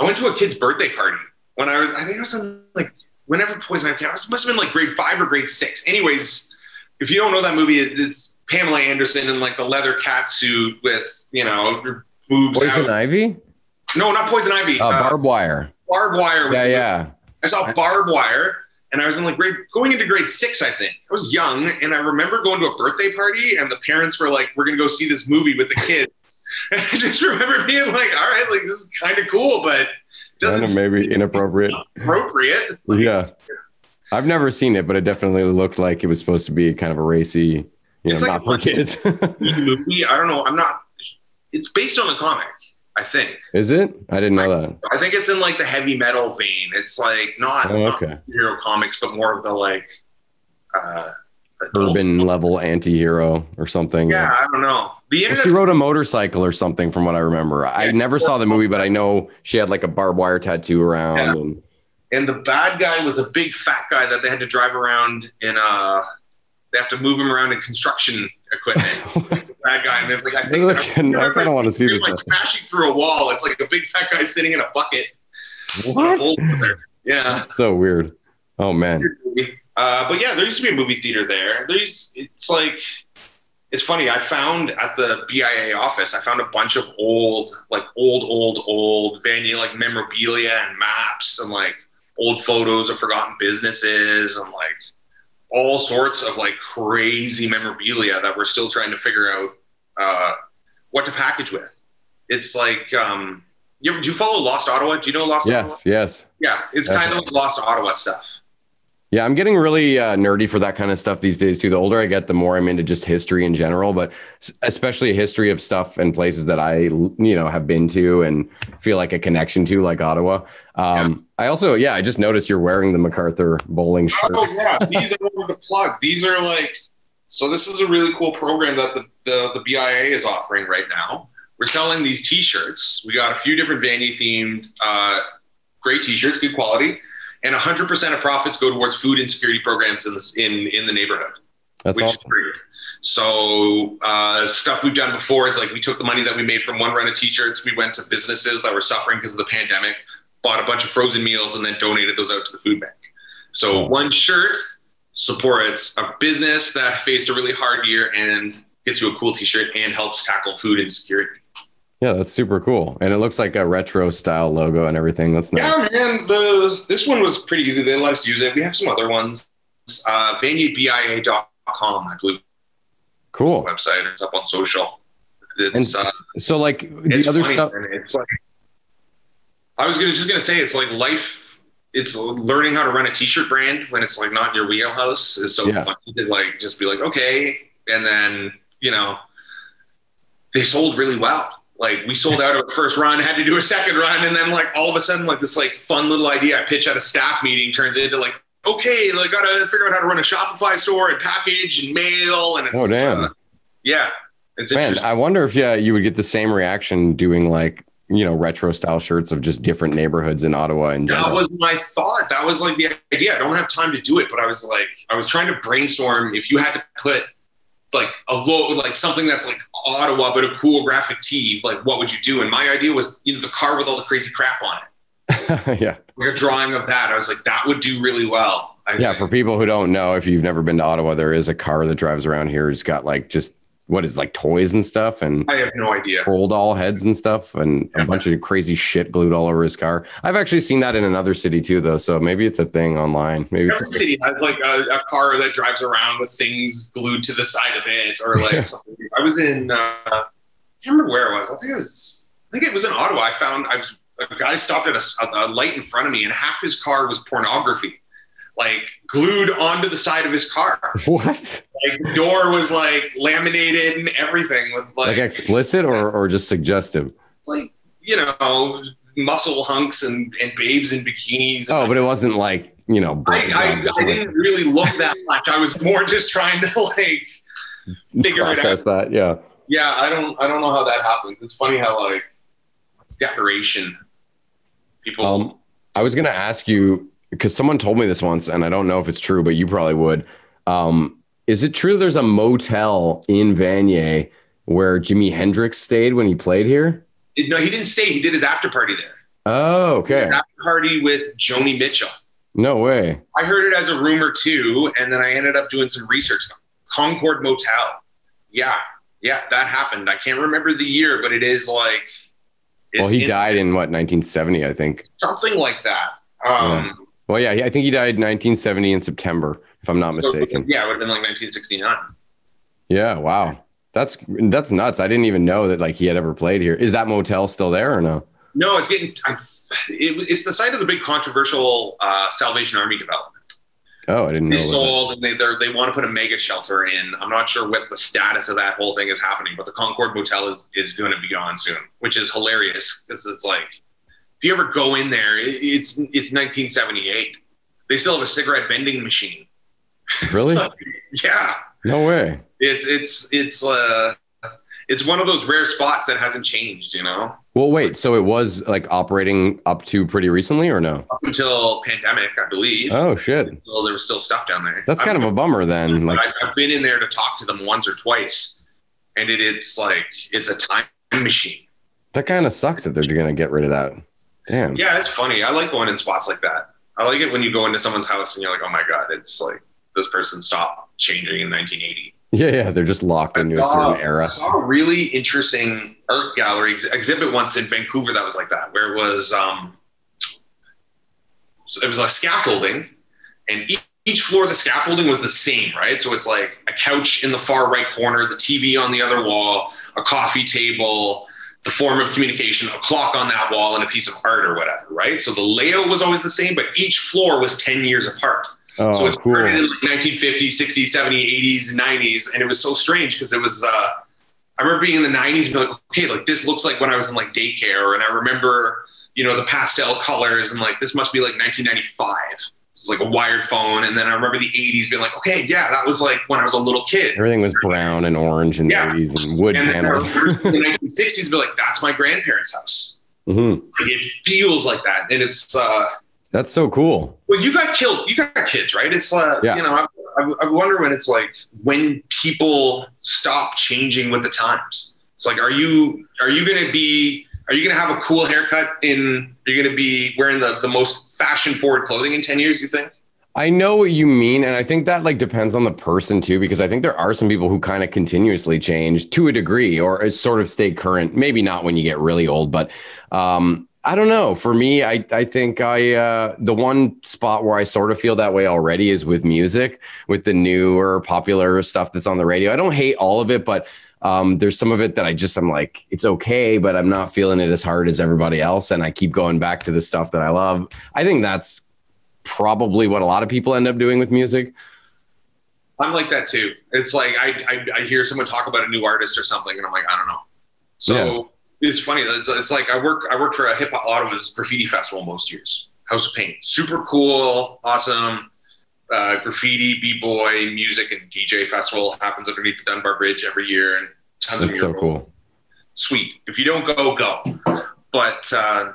[0.00, 1.18] I went to a kid's birthday party
[1.56, 1.92] when I was.
[1.94, 2.92] I think it was in like
[3.26, 4.14] whenever Poison Ivy came out.
[4.24, 5.86] It must have been like grade five or grade six.
[5.88, 6.54] Anyways,
[7.00, 10.78] if you don't know that movie, it's Pamela Anderson in like the leather cat suit
[10.82, 12.90] with you know her boobs Poison out.
[12.90, 13.36] Ivy?
[13.96, 14.80] No, not Poison Ivy.
[14.80, 15.72] Uh, Uh, Barb Wire.
[15.88, 16.48] Barb Wire.
[16.48, 17.10] Was Yeah, yeah.
[17.42, 18.63] I saw Barb Wire.
[18.94, 20.94] And I was in like grade going into grade six, I think.
[21.10, 24.28] I was young, and I remember going to a birthday party, and the parents were
[24.28, 26.10] like, "We're gonna go see this movie with the kids."
[26.70, 29.88] And I just remember being like, "All right, like this is kind of cool, but
[30.38, 31.72] doesn't seem maybe inappropriate.
[31.96, 33.30] appropriate." Yeah.
[34.12, 36.92] I've never seen it, but it definitely looked like it was supposed to be kind
[36.92, 37.40] of a racy,
[38.04, 38.96] you know, It's not a for kids.
[39.40, 40.04] movie.
[40.04, 40.44] I don't know.
[40.46, 40.82] I'm not.
[41.52, 42.46] It's based on a comic,
[42.96, 43.38] I think.
[43.54, 43.94] Is it?
[44.10, 44.76] I didn't know that.
[44.92, 46.70] I think it's in like the heavy metal vein.
[46.74, 48.18] It's like not, Oh, not okay.
[48.30, 49.88] hero comics, but more of the like
[50.74, 51.10] uh,
[51.76, 54.10] Urban level anti-hero or something.
[54.10, 54.92] Yeah, I don't know.
[55.10, 57.66] The Well, she rode a motorcycle or something from what I remember.
[57.66, 60.80] I never saw the movie, but I know she had like a barbed wire tattoo
[60.82, 61.32] around Yeah.
[61.32, 61.62] and
[62.12, 65.30] and the bad guy was a big fat guy that they had to drive around
[65.40, 66.02] in uh
[66.72, 69.44] they have to move him around in construction equipment.
[69.64, 72.66] bad guy, and there's like I think Look, I kinda wanna see this Like smashing
[72.66, 73.30] through a wall.
[73.30, 75.08] It's like a big fat guy sitting in a bucket.
[75.86, 76.36] a what?
[76.36, 76.86] there.
[77.04, 77.22] Yeah.
[77.22, 78.16] That's so weird.
[78.58, 79.16] Oh man.
[79.76, 81.66] Uh, but yeah, there used to be a movie theater there.
[81.68, 82.78] There's, it's like,
[83.72, 84.08] it's funny.
[84.08, 88.62] I found at the BIA office, I found a bunch of old, like old, old,
[88.68, 91.74] old Vanier like memorabilia and maps and like
[92.18, 94.76] old photos of forgotten businesses and like
[95.54, 99.56] all sorts of like crazy memorabilia that we're still trying to figure out
[99.98, 100.32] uh,
[100.90, 101.70] what to package with.
[102.28, 103.44] It's like, um,
[103.80, 104.96] you do you follow Lost Ottawa?
[104.96, 105.68] Do you know Lost Ottawa?
[105.68, 106.26] Yes, yes.
[106.40, 108.26] Yeah, it's kind of like Lost Ottawa stuff.
[109.14, 111.70] Yeah, I'm getting really uh, nerdy for that kind of stuff these days too.
[111.70, 114.10] The older I get, the more I'm into just history in general, but
[114.62, 118.50] especially a history of stuff and places that I, you know, have been to and
[118.80, 120.44] feel like a connection to, like Ottawa.
[120.74, 124.32] Um, I also, yeah, I just noticed you're wearing the MacArthur bowling shirt.
[124.34, 126.00] Oh yeah, these are the plug.
[126.00, 126.74] These are like
[127.28, 127.48] so.
[127.48, 131.28] This is a really cool program that the, the the BIA is offering right now.
[131.60, 133.04] We're selling these T-shirts.
[133.06, 135.20] We got a few different Vandy themed, uh,
[135.82, 137.00] great T-shirts, good quality,
[137.44, 141.32] and 100% of profits go towards food insecurity programs in the in in the neighborhood,
[141.84, 142.30] That's which is awesome.
[142.30, 142.54] great.
[143.02, 146.62] So uh, stuff we've done before is like we took the money that we made
[146.62, 149.44] from one run of T-shirts, we went to businesses that were suffering because of the
[149.44, 149.96] pandemic,
[150.42, 152.94] bought a bunch of frozen meals, and then donated those out to the food bank.
[153.52, 154.56] So one shirt
[155.12, 159.76] supports a business that faced a really hard year and gets you a cool T-shirt
[159.76, 161.40] and helps tackle food insecurity.
[162.04, 162.98] Yeah, that's super cool.
[163.00, 165.32] And it looks like a retro style logo and everything.
[165.32, 165.62] That's nice.
[165.62, 166.18] Yeah, man.
[166.28, 167.82] The this one was pretty easy.
[167.82, 168.54] They let us use it.
[168.54, 169.48] We have some other ones.
[170.06, 171.46] Uh, VanierBIA.com,
[172.06, 172.40] I believe,
[173.32, 173.62] Cool.
[173.62, 174.04] the website.
[174.12, 175.00] It's up on social.
[175.56, 177.72] And uh, so, like the it's other funny, stuff.
[177.90, 178.26] It's like
[179.78, 181.58] I was gonna, just gonna say it's like life.
[181.94, 185.38] It's learning how to run a t-shirt brand when it's like not in your wheelhouse
[185.38, 185.84] is so Yeah.
[185.84, 189.16] funny to like just be like okay, and then you know
[190.52, 191.63] they sold really well.
[191.76, 194.34] Like we sold out of the first run, had to do a second run, and
[194.34, 196.96] then like all of a sudden like this like fun little idea I pitch at
[196.96, 198.34] a staff meeting turns into like
[198.66, 202.56] okay, like gotta figure out how to run a Shopify store and package and mail
[202.58, 203.24] and it's Oh, damn.
[203.24, 203.28] uh,
[203.82, 204.08] yeah,
[204.56, 204.96] it's Man.
[205.04, 208.70] I wonder if yeah, you would get the same reaction doing like you know retro
[208.70, 212.30] style shirts of just different neighborhoods in Ottawa in That was my thought.
[212.30, 213.34] That was like the idea.
[213.34, 215.58] I don't have time to do it, but I was like, I was trying to
[215.60, 217.24] brainstorm if you had to put
[217.92, 221.98] like a logo, like something that's like Ottawa, but a cool graphic tee, like what
[221.98, 222.42] would you do?
[222.42, 224.90] And my idea was, you know, the car with all the crazy crap on it.
[225.80, 227.10] yeah, Like a drawing of that.
[227.10, 228.76] I was like, that would do really well.
[228.86, 229.08] I yeah.
[229.08, 229.18] think.
[229.18, 231.86] For people who don't know, if you've never been to Ottawa, there is a car
[231.86, 232.70] that drives around here.
[232.70, 233.52] It's got like just
[233.86, 236.22] what is like toys and stuff and I have no idea.
[236.22, 239.76] troll doll heads and stuff and a bunch of crazy shit glued all over his
[239.76, 240.06] car.
[240.22, 241.98] I've actually seen that in another city too, though.
[241.98, 243.46] So maybe it's a thing online.
[243.50, 247.22] Maybe it's Every city has like a, a car that drives around with things glued
[247.24, 248.96] to the side of it, or like something.
[249.18, 250.24] I was in, uh, I
[250.82, 251.50] can't remember where it was.
[251.50, 253.20] I think it was, I think it was in Ottawa.
[253.20, 256.32] I found I was a guy stopped at a light in front of me, and
[256.32, 258.00] half his car was pornography,
[258.56, 260.78] like glued onto the side of his car.
[261.06, 266.28] what Like the door was like laminated and everything with like like, explicit or or
[266.28, 267.12] just suggestive.
[267.46, 268.84] like you know
[269.16, 271.68] muscle hunks and, and babes in bikinis.
[271.70, 273.22] Oh, but it wasn't like you know.
[273.26, 275.48] I, I, I didn't really look that much.
[275.48, 277.26] I was more just trying to like
[278.22, 278.54] figure it out.
[278.54, 279.12] process that.
[279.12, 279.36] Yeah.
[279.66, 281.38] Yeah, I don't I don't know how that happens.
[281.40, 282.24] It's funny how like
[283.18, 283.96] decoration
[285.02, 285.58] people Um,
[285.94, 288.98] I was gonna ask you because someone told me this once, and I don't know
[289.00, 290.24] if it's true, but you probably would.
[290.66, 294.30] Um, is it true there's a motel in Vanier
[294.66, 297.04] where Jimi Hendrix stayed when he played here?
[297.36, 298.04] no, he didn't stay.
[298.04, 299.10] He did his after party there.
[299.46, 300.24] Oh, okay.
[300.24, 302.08] After party with Joni Mitchell.
[302.54, 303.20] No way.
[303.36, 306.42] I heard it as a rumor too, and then I ended up doing some research.
[306.88, 308.00] Concord Motel.
[308.50, 308.76] Yeah,
[309.20, 310.08] yeah, that happened.
[310.08, 312.04] I can't remember the year, but it is like
[312.96, 315.02] Well, he in- died in what 1970, I think.
[315.16, 316.10] something like that.
[316.46, 320.64] Um, Well, yeah, I think he died 1970 in September, if I'm not mistaken.
[320.68, 321.96] Yeah, it would have been like 1969.
[322.88, 323.58] Yeah, wow.
[323.92, 325.00] That's that's nuts.
[325.00, 326.74] I didn't even know that like he had ever played here.
[326.74, 328.26] Is that motel still there or no?
[328.54, 329.14] No, it's getting.
[329.24, 329.32] I,
[329.88, 333.34] it, it's the site of the big controversial uh, Salvation Army development.
[334.08, 334.56] Oh, I didn't know.
[334.56, 334.72] They that.
[334.72, 337.12] sold, and they they want to put a mega shelter in.
[337.20, 340.14] I'm not sure what the status of that whole thing is happening, but the Concord
[340.14, 343.68] Motel is is going to be gone soon, which is hilarious because it's like
[344.44, 347.36] you ever go in there, it, it's it's 1978.
[347.88, 349.46] They still have a cigarette vending machine.
[350.32, 350.54] Really?
[350.54, 350.68] So,
[351.24, 351.54] yeah.
[351.84, 352.40] No way.
[352.60, 354.14] It's it's it's uh
[354.88, 357.96] it's one of those rare spots that hasn't changed, you know, Well, wait.
[357.96, 361.06] So it was like operating up to pretty recently, or no?
[361.10, 362.92] up until pandemic, I believe.
[362.92, 363.48] Oh shit.
[363.64, 364.84] So there was still stuff down there.
[364.86, 366.04] That's kind of a bummer then.
[366.06, 368.66] But Like, I've, I've been in there to talk to them once or twice,
[369.16, 371.66] and it, it's like it's a time machine.
[372.12, 373.92] that kind of sucks that they're gonna get rid of that.
[374.46, 374.76] Damn.
[374.76, 375.42] Yeah, it's funny.
[375.42, 376.70] I like going in spots like that.
[376.96, 379.06] I like it when you go into someone's house and you're like, oh my god,
[379.10, 379.62] it's like
[379.96, 382.14] this person stopped changing in 1980.
[382.32, 382.70] Yeah, yeah.
[382.70, 384.24] They're just locked I into a certain era.
[384.24, 388.48] I saw a really interesting art gallery ex- exhibit once in Vancouver that was like
[388.50, 389.76] that, where it was um,
[391.82, 392.88] it was like scaffolding,
[393.48, 396.00] and each, each floor of the scaffolding was the same, right?
[396.00, 399.24] So it's like a couch in the far right corner, the TV on the other
[399.24, 401.23] wall, a coffee table,
[401.64, 404.54] the form of communication, a clock on that wall, and a piece of art or
[404.54, 405.20] whatever, right?
[405.20, 408.46] So the layout was always the same, but each floor was 10 years apart.
[408.78, 409.34] Oh, So it cool.
[409.34, 413.40] started in like 1950s, 60s, 70s, 80s, 90s, and it was so strange because it
[413.40, 413.64] was.
[413.66, 413.88] Uh,
[414.58, 416.90] I remember being in the 90s and be like, okay, like this looks like when
[416.90, 420.80] I was in like daycare, and I remember, you know, the pastel colors and like
[420.80, 422.06] this must be like 1995.
[422.74, 425.70] It's like a wired phone, and then I remember the 80s being like, okay, yeah,
[425.70, 427.16] that was like when I was a little kid.
[427.16, 428.92] Everything was brown and orange and Yeah.
[428.92, 430.02] 80s and wood And panels.
[430.12, 432.98] the 1960s, be like, that's my grandparents' house.
[433.26, 435.54] hmm Like it feels like that, and it's.
[435.54, 435.86] uh
[436.32, 437.16] That's so cool.
[437.28, 438.10] Well, you got killed.
[438.10, 438.92] You got kids, right?
[438.92, 439.54] It's uh, Yeah.
[439.56, 439.86] you know, I,
[440.18, 441.32] I, I wonder when it's like
[441.62, 444.98] when people stop changing with the times.
[445.14, 448.00] It's like, are you are you going to be are you going to have a
[448.00, 449.30] cool haircut in?
[449.46, 452.62] you're you going to be wearing the the most fashion forward clothing in ten years?
[452.62, 452.90] You think?
[453.36, 456.38] I know what you mean, and I think that like depends on the person too,
[456.38, 459.80] because I think there are some people who kind of continuously change to a degree
[459.80, 461.16] or sort of stay current.
[461.16, 462.70] Maybe not when you get really old, but
[463.10, 464.36] um, I don't know.
[464.36, 468.14] For me, I I think I uh, the one spot where I sort of feel
[468.16, 472.52] that way already is with music, with the newer popular stuff that's on the radio.
[472.52, 473.66] I don't hate all of it, but
[474.04, 477.12] um, there's some of it that I just I'm like it's okay, but I'm not
[477.12, 480.10] feeling it as hard as everybody else, and I keep going back to the stuff
[480.12, 480.68] that I love.
[480.94, 481.62] I think that's
[482.22, 484.52] probably what a lot of people end up doing with music.
[485.80, 486.52] I'm like that too.
[486.72, 489.66] It's like I, I I hear someone talk about a new artist or something, and
[489.66, 490.20] I'm like, I don't know.
[490.76, 492.02] So it's funny.
[492.02, 495.32] It's, it's like I work I work for a hip hop Ottawa's graffiti festival most
[495.32, 495.70] years.
[495.88, 498.30] House of Paint, super cool, awesome.
[498.92, 503.78] Uh, graffiti, b boy, music, and DJ festival happens underneath the Dunbar Bridge every year,
[503.78, 503.88] and
[504.26, 505.10] tons That's of so cool.
[505.74, 506.14] Sweet.
[506.26, 507.22] If you don't go, go.
[507.92, 508.72] But uh,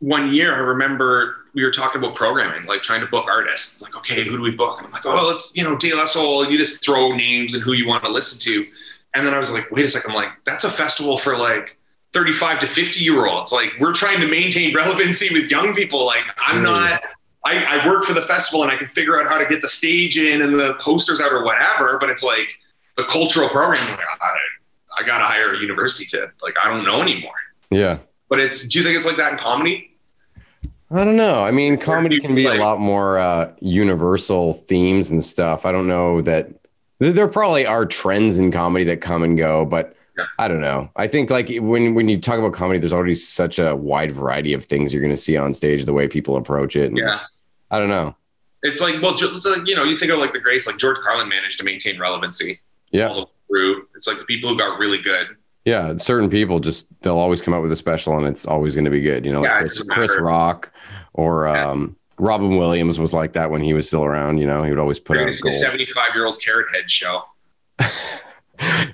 [0.00, 3.80] one year, I remember we were talking about programming, like trying to book artists.
[3.80, 4.78] Like, okay, who do we book?
[4.78, 6.46] And I'm like, oh, let's, you know, De La Soul.
[6.50, 8.66] You just throw names and who you want to listen to.
[9.14, 11.78] And then I was like, wait a second, I'm like, that's a festival for like
[12.12, 13.52] 35 to 50 year olds.
[13.52, 16.04] Like, we're trying to maintain relevancy with young people.
[16.04, 16.64] Like, I'm Mm.
[16.64, 17.02] not.
[17.46, 19.68] I, I work for the festival and I can figure out how to get the
[19.68, 22.58] stage in and the posters out or whatever, but it's like
[22.96, 23.80] the cultural program.
[23.90, 24.36] Like, I,
[25.00, 26.28] I got to hire a university kid.
[26.42, 27.32] Like I don't know anymore.
[27.70, 27.98] Yeah.
[28.28, 28.68] But it's.
[28.68, 29.90] Do you think it's like that in comedy?
[30.90, 31.42] I don't know.
[31.42, 35.66] I mean, comedy can be a lot more uh, universal themes and stuff.
[35.66, 36.50] I don't know that
[37.00, 40.26] there- there probably are trends in comedy that come and go, but Yeah.
[40.38, 40.90] I don't know.
[40.94, 44.52] I think like when when you talk about comedy, there's already such a wide variety
[44.52, 46.90] of things you're going to see on stage, the way people approach it.
[46.90, 47.20] and Yeah.
[47.72, 48.14] I don't know.
[48.62, 50.98] It's like well, just like you know, you think of like the greats, like George
[50.98, 52.60] Carlin managed to maintain relevancy
[52.94, 53.08] Yeah.
[53.08, 53.86] all the way through.
[53.94, 55.28] It's like the people who got really good.
[55.64, 58.84] Yeah, certain people just they'll always come out with a special and it's always going
[58.84, 59.24] to be good.
[59.24, 60.20] You know, like Yeah, Chris, Chris.
[60.20, 60.72] Rock
[61.14, 61.70] or Yeah.
[61.70, 64.38] um, Robin Williams was like that when he was still around.
[64.38, 67.22] You know, he would always put out It's a seventy-five-year-old carrot head show.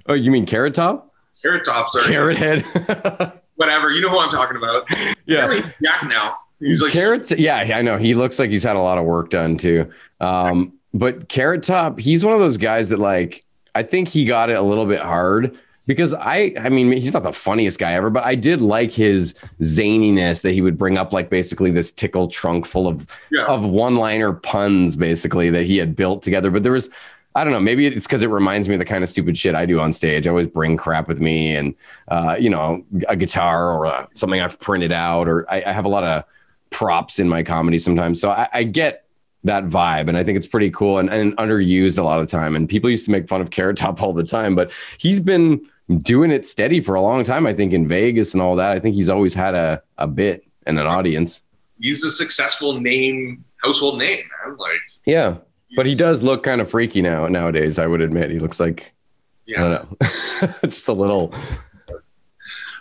[0.06, 1.12] Oh, you mean Carrot Top?
[1.42, 2.06] Carrot Top, sorry.
[2.08, 2.62] Carrot Head.
[3.56, 3.90] whatever.
[3.90, 4.84] You know who I'm talking about.
[5.26, 5.52] yeah.
[5.82, 6.38] Jack now.
[6.60, 7.30] He's like Carrot.
[7.38, 7.96] Yeah, I know.
[7.96, 9.90] He looks like he's had a lot of work done too.
[10.20, 14.50] Um, but Carrot Top, he's one of those guys that like I think he got
[14.50, 15.56] it a little bit hard
[15.86, 19.34] because I I mean he's not the funniest guy ever, but I did like his
[19.60, 23.46] zaniness that he would bring up like basically this tickle trunk full of Yeah.
[23.46, 26.50] of one-liner puns basically that he had built together.
[26.50, 26.90] But there was
[27.36, 27.60] I don't know.
[27.60, 29.92] Maybe it's because it reminds me of the kind of stupid shit I do on
[29.92, 30.26] stage.
[30.26, 31.76] I always bring crap with me, and
[32.08, 35.84] uh, you know, a guitar or uh something I've printed out, or I, I have
[35.84, 36.24] a lot of
[36.70, 38.20] props in my comedy sometimes.
[38.20, 39.04] So I, I get
[39.44, 42.30] that vibe, and I think it's pretty cool and, and underused a lot of the
[42.30, 42.54] time.
[42.54, 45.66] And people used to make fun of Carrot Top all the time, but he's been
[45.98, 47.46] doing it steady for a long time.
[47.46, 48.72] I think in Vegas and all that.
[48.72, 51.42] I think he's always had a a bit and an audience.
[51.80, 54.56] he's a successful name, household name, man.
[54.56, 55.36] Like Yeah,
[55.76, 57.78] but he does look kind of freaky now nowadays.
[57.78, 58.92] I would admit he looks like
[59.46, 59.64] yeah.
[59.64, 60.00] I don't
[60.42, 61.34] know, just a little.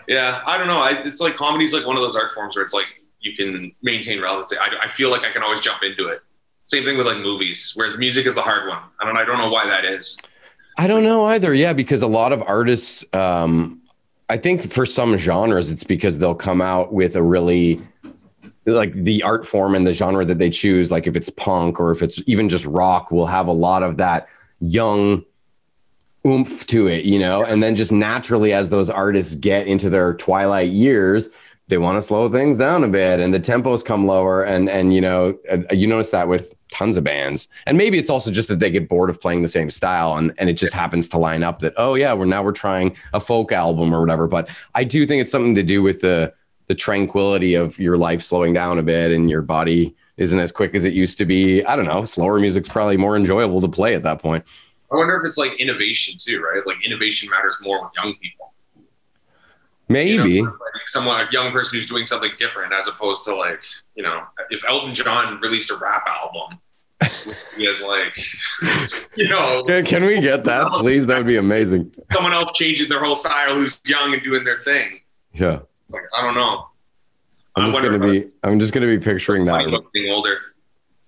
[0.08, 0.80] Yeah, I don't know.
[0.80, 2.88] I, it's like comedy's like one of those art forms where it's like
[3.22, 4.58] you can maintain relevancy.
[4.58, 6.22] I, I feel like I can always jump into it.
[6.70, 8.78] Same thing with like movies, whereas music is the hard one.
[9.00, 9.18] I don't.
[9.18, 10.20] I don't know why that is.
[10.78, 11.52] I don't know either.
[11.52, 13.82] Yeah, because a lot of artists, um,
[14.30, 17.82] I think for some genres, it's because they'll come out with a really
[18.68, 20.92] like the art form and the genre that they choose.
[20.92, 23.98] Like if it's punk or if it's even just rock, will have a lot of
[23.98, 24.28] that
[24.60, 25.26] young
[26.28, 27.44] oomph to it, you know.
[27.44, 31.30] And then just naturally, as those artists get into their twilight years,
[31.70, 34.44] they want to slow things down a bit, and the tempos come lower.
[34.44, 37.48] And and you know, uh, you notice that with tons of bands.
[37.68, 40.34] And maybe it's also just that they get bored of playing the same style, and
[40.38, 43.20] and it just happens to line up that oh yeah, we're now we're trying a
[43.20, 44.28] folk album or whatever.
[44.28, 46.34] But I do think it's something to do with the
[46.68, 50.76] the tranquility of your life slowing down a bit and your body isn't as quick
[50.76, 51.64] as it used to be.
[51.66, 52.06] I don't know.
[52.06, 54.46] Slower music's probably more enjoyable to play at that point.
[54.92, 56.66] I wonder if it's like innovation too, right?
[56.66, 58.54] Like innovation matters more with young people.
[59.90, 60.42] You know, Maybe.
[60.44, 60.54] like
[60.88, 63.60] someone, a young person who's doing something different, as opposed to like,
[63.96, 66.60] you know, if Elton John released a rap album,
[67.58, 68.16] he has like,
[69.18, 71.08] you know, Can, can we get that, please?
[71.08, 71.92] That would be amazing.
[72.12, 75.00] someone else changing their whole style who's young and doing their thing.
[75.34, 75.60] Yeah.
[75.90, 76.68] Like, I don't know.
[77.56, 80.38] I'm just gonna be I'm just gonna be picturing that being older.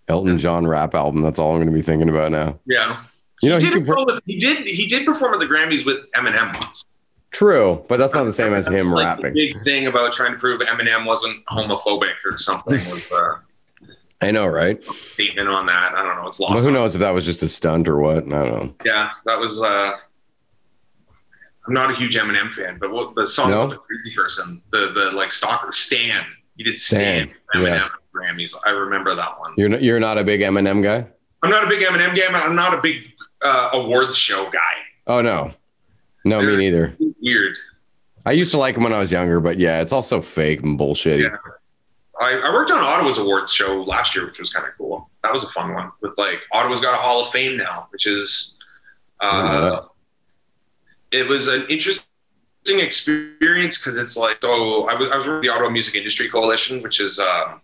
[0.08, 1.22] Elton John rap album.
[1.22, 2.60] That's all I'm gonna be thinking about now.
[2.66, 2.98] Yeah.
[3.44, 5.86] You know, he, he did could with- he did he did perform at the Grammys
[5.86, 6.86] with Eminem once.
[7.32, 9.34] True, but that's not the same as him Like, rapping.
[9.34, 13.38] The big thing about trying to prove Eminem wasn't homophobic or something was uh,
[14.22, 14.84] I know, right?
[15.06, 15.94] statement on that.
[15.96, 16.28] I don't know.
[16.28, 16.56] It's lost.
[16.56, 18.18] But who knows if that was just a stunt or what?
[18.18, 18.76] I don't know.
[18.86, 19.62] Yeah, that was.
[19.64, 19.94] uh
[21.68, 23.60] I'm not a huge Eminem fan, but what the song No?
[23.62, 26.26] about the crazy person, the the like stalker Stan.
[26.58, 27.88] He did Stan, Stan, Eminem yeah.
[28.14, 28.56] Grammys.
[28.66, 29.54] I remember that one.
[29.58, 31.08] You're not, you're not a big Eminem guy.
[31.44, 32.24] I'm not a big Eminem guy.
[32.34, 33.04] I'm not a big
[33.44, 34.60] uh, awards show guy.
[35.08, 35.54] Oh no,
[36.24, 36.96] no, me neither.
[37.22, 37.56] Weird.
[38.26, 40.80] I used to like him when I was younger, but yeah, it's also fake and
[40.80, 41.24] bullshitty.
[41.24, 41.38] Yeah.
[42.20, 45.10] I, I worked on Ottawa's awards show last year, which was kind of cool.
[45.24, 45.92] That was a fun one.
[46.02, 48.58] With like Ottawa's got a Hall of Fame now, which is
[49.20, 49.82] uh,
[51.12, 52.06] it was an interesting
[52.68, 56.84] experience because it's like so I was I was with the Ottawa Music Industry Coalition,
[56.84, 57.60] which is um,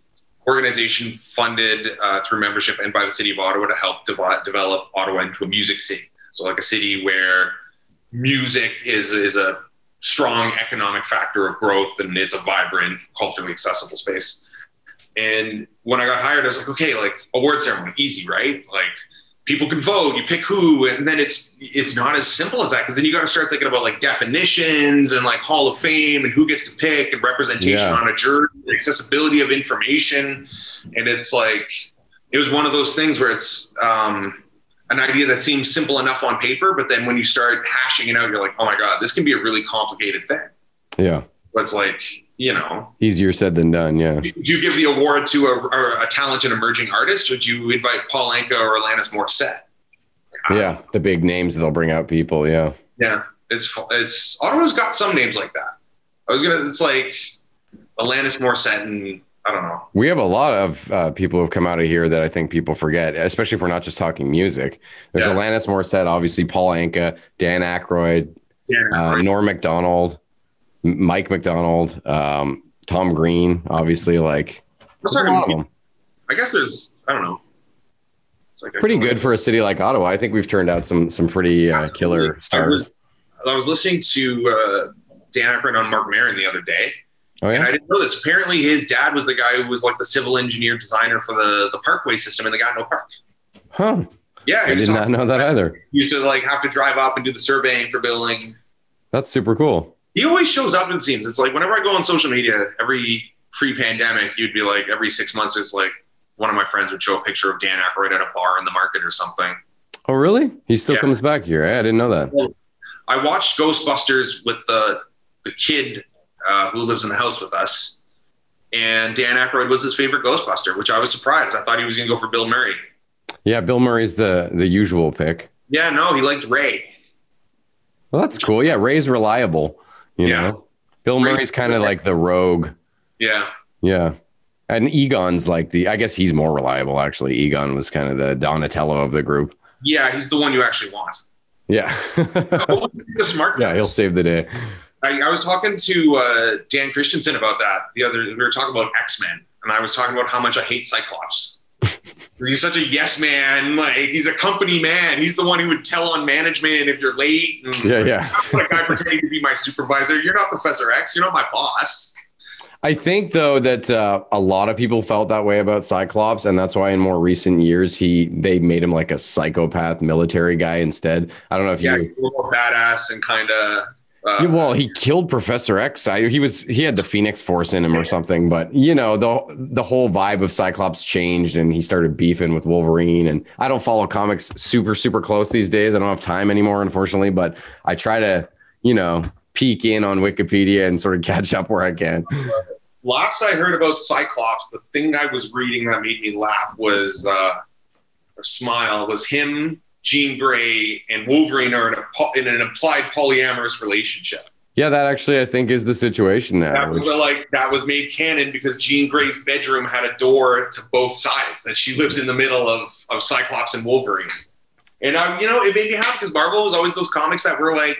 [0.48, 4.88] organization funded uh, through membership and by the city of Ottawa to help dev- develop
[4.94, 6.10] Ottawa into a music city.
[6.32, 7.52] So like a city where
[8.12, 9.58] music is is a
[10.00, 14.48] strong economic factor of growth and it's a vibrant, culturally accessible space.
[15.16, 18.64] And when I got hired, I was like, okay, like award ceremony, easy, right?
[18.72, 18.90] Like
[19.46, 22.82] people can vote, you pick who, and then it's it's not as simple as that
[22.82, 26.24] because then you got to start thinking about like definitions and like Hall of Fame
[26.24, 27.94] and who gets to pick and representation Yeah.
[28.00, 30.48] on a jury, accessibility of information,
[30.94, 31.68] and it's like
[32.30, 34.44] it was one of those things where it's um,
[34.90, 38.16] an idea that seems simple enough on paper, but then when you start hashing it
[38.16, 40.40] out, you're like, oh my god, this can be a really complicated thing.
[40.98, 41.22] Yeah,
[41.54, 42.02] But it's like
[42.38, 43.96] you know, easier said than done.
[43.96, 47.54] Yeah, do you give the award to a, a, a talented emerging artist, or do
[47.54, 49.60] you invite Paul Anka or Alanis Morissette?
[50.50, 52.48] Yeah, the big names they'll bring out people.
[52.48, 52.72] Yeah.
[52.98, 55.78] Yeah, it's it's Ottawa's got some names like that.
[56.28, 56.68] I was gonna.
[56.68, 57.14] It's like
[57.98, 59.88] Alanis Morissette and I don't know.
[59.94, 62.50] We have a lot of uh, people who've come out of here that I think
[62.50, 64.80] people forget, especially if we're not just talking music.
[65.12, 65.32] There's Yeah.
[65.32, 68.34] Alanis Morissette, obviously Paul Anka, Dan Aykroyd,
[68.68, 70.18] Yeah, uh, Norm Macdonald,
[70.84, 74.18] M- Mike MacDonald, um, Tom Green, obviously.
[74.18, 74.62] Like
[75.02, 75.68] Let's a talk lot of about- them.
[76.30, 77.40] I guess there's I don't know.
[78.52, 80.04] It's like Pretty good for a city like Ottawa.
[80.06, 82.70] I think we've turned out some some pretty uh, killer I stars.
[82.70, 82.90] was,
[83.46, 84.92] I was listening to uh,
[85.32, 86.92] Dan Aykroyd on Marc Maron the other day,
[87.42, 88.18] Oh and I didn't know this.
[88.20, 91.68] Apparently, his dad was the guy who was like the civil engineer designer for the
[91.72, 93.06] the Parkway system in the Gatineau Park.
[93.70, 94.04] huh?
[94.46, 95.82] Yeah, I did not know that either.
[95.92, 98.56] he used to like have to drive up and do the surveying for building.
[99.12, 99.96] That's super cool.
[100.14, 100.90] He always shows up.
[100.90, 103.22] It seems it's like whenever I go on social media, every
[103.52, 105.92] pre-pandemic, you'd be like every six months, it's like
[106.36, 108.64] one of my friends would show a picture of Dan Aykroyd at a bar in
[108.64, 109.54] the market or something.
[110.08, 110.50] Oh really?
[110.66, 111.02] He still Yeah.
[111.02, 111.62] comes back here.
[111.64, 111.74] eh?
[111.78, 112.54] I didn't know that.
[113.06, 115.02] I watched Ghostbusters with the
[115.44, 116.04] the kid
[116.48, 118.00] uh, who lives in the house with us,
[118.72, 121.54] and Dan Aykroyd was his favorite Ghostbuster, which I was surprised.
[121.56, 122.74] I thought he was going to go for Bill Murray.
[123.44, 125.50] Yeah, Bill Murray's the the usual pick.
[125.68, 126.84] Yeah, no, he liked Ray.
[128.10, 128.64] Well, that's cool.
[128.64, 129.78] Yeah, Ray's reliable.
[130.16, 130.40] You Yeah.
[130.50, 130.64] know,
[131.04, 132.70] Bill Ray's- Murray's kind of like the rogue.
[133.18, 133.48] Yeah,
[133.82, 134.14] Yeah.
[134.70, 137.34] And Egon's like the, I guess he's more reliable actually.
[137.36, 139.54] Egon was kind of the Donatello of the group.
[139.82, 141.16] yeah, he's the one you actually want.
[141.68, 141.86] Yeah.
[142.16, 143.58] the smart.
[143.60, 144.46] yeah, he'll save the day.
[145.02, 148.24] I, I was talking to uh, Dan Christensen about that the other.
[148.24, 150.86] We were talking about X Men, and I was talking about how much I hate
[150.86, 151.60] Cyclops.
[152.44, 153.76] he's such a yes man.
[153.76, 155.18] Like he's a company man.
[155.18, 157.64] He's the one who would tell on management if you're late.
[157.64, 158.30] And Yeah, yeah.
[158.52, 160.20] like guy pretending to be my supervisor.
[160.20, 161.14] You're not Professor X.
[161.14, 162.14] You're not my boss.
[162.84, 166.56] I think though that uh, a lot of people felt that way about Cyclops, and
[166.58, 170.76] that's why in more recent years he they made him like a psychopath military guy
[170.76, 171.30] instead.
[171.50, 172.14] I don't know if Yeah, you.
[172.18, 173.84] you're more badass and kind of.
[174.24, 176.08] Uh, Yeah, well, he killed Professor X.
[176.08, 179.16] I, he was he had the Phoenix Force in him or something, but you know
[179.16, 183.28] the the whole vibe of Cyclops changed, and he started beefing with Wolverine.
[183.28, 185.94] And I don't follow comics super super close these days.
[185.94, 187.30] I don't have time anymore, unfortunately.
[187.30, 188.48] But I try to
[188.82, 192.24] you know peek in on Wikipedia and sort of catch up where I can.
[193.02, 197.26] last I heard about Cyclops, the thing I was reading that made me laugh was
[197.28, 197.60] uh,
[198.36, 203.82] or smile was him, Jean Grey, and Wolverine are in, a, in an implied polyamorous
[203.82, 204.48] relationship.
[204.74, 206.72] Yeah, that actually I think is the situation now.
[206.72, 210.70] That was which- like that was made canon because Jean Grey's bedroom had a door
[210.70, 214.28] to both sides, and she lives in the middle of, of Cyclops and Wolverine.
[215.02, 217.60] And I, you know, it made me happy because Marvel was always those comics that
[217.60, 217.98] were like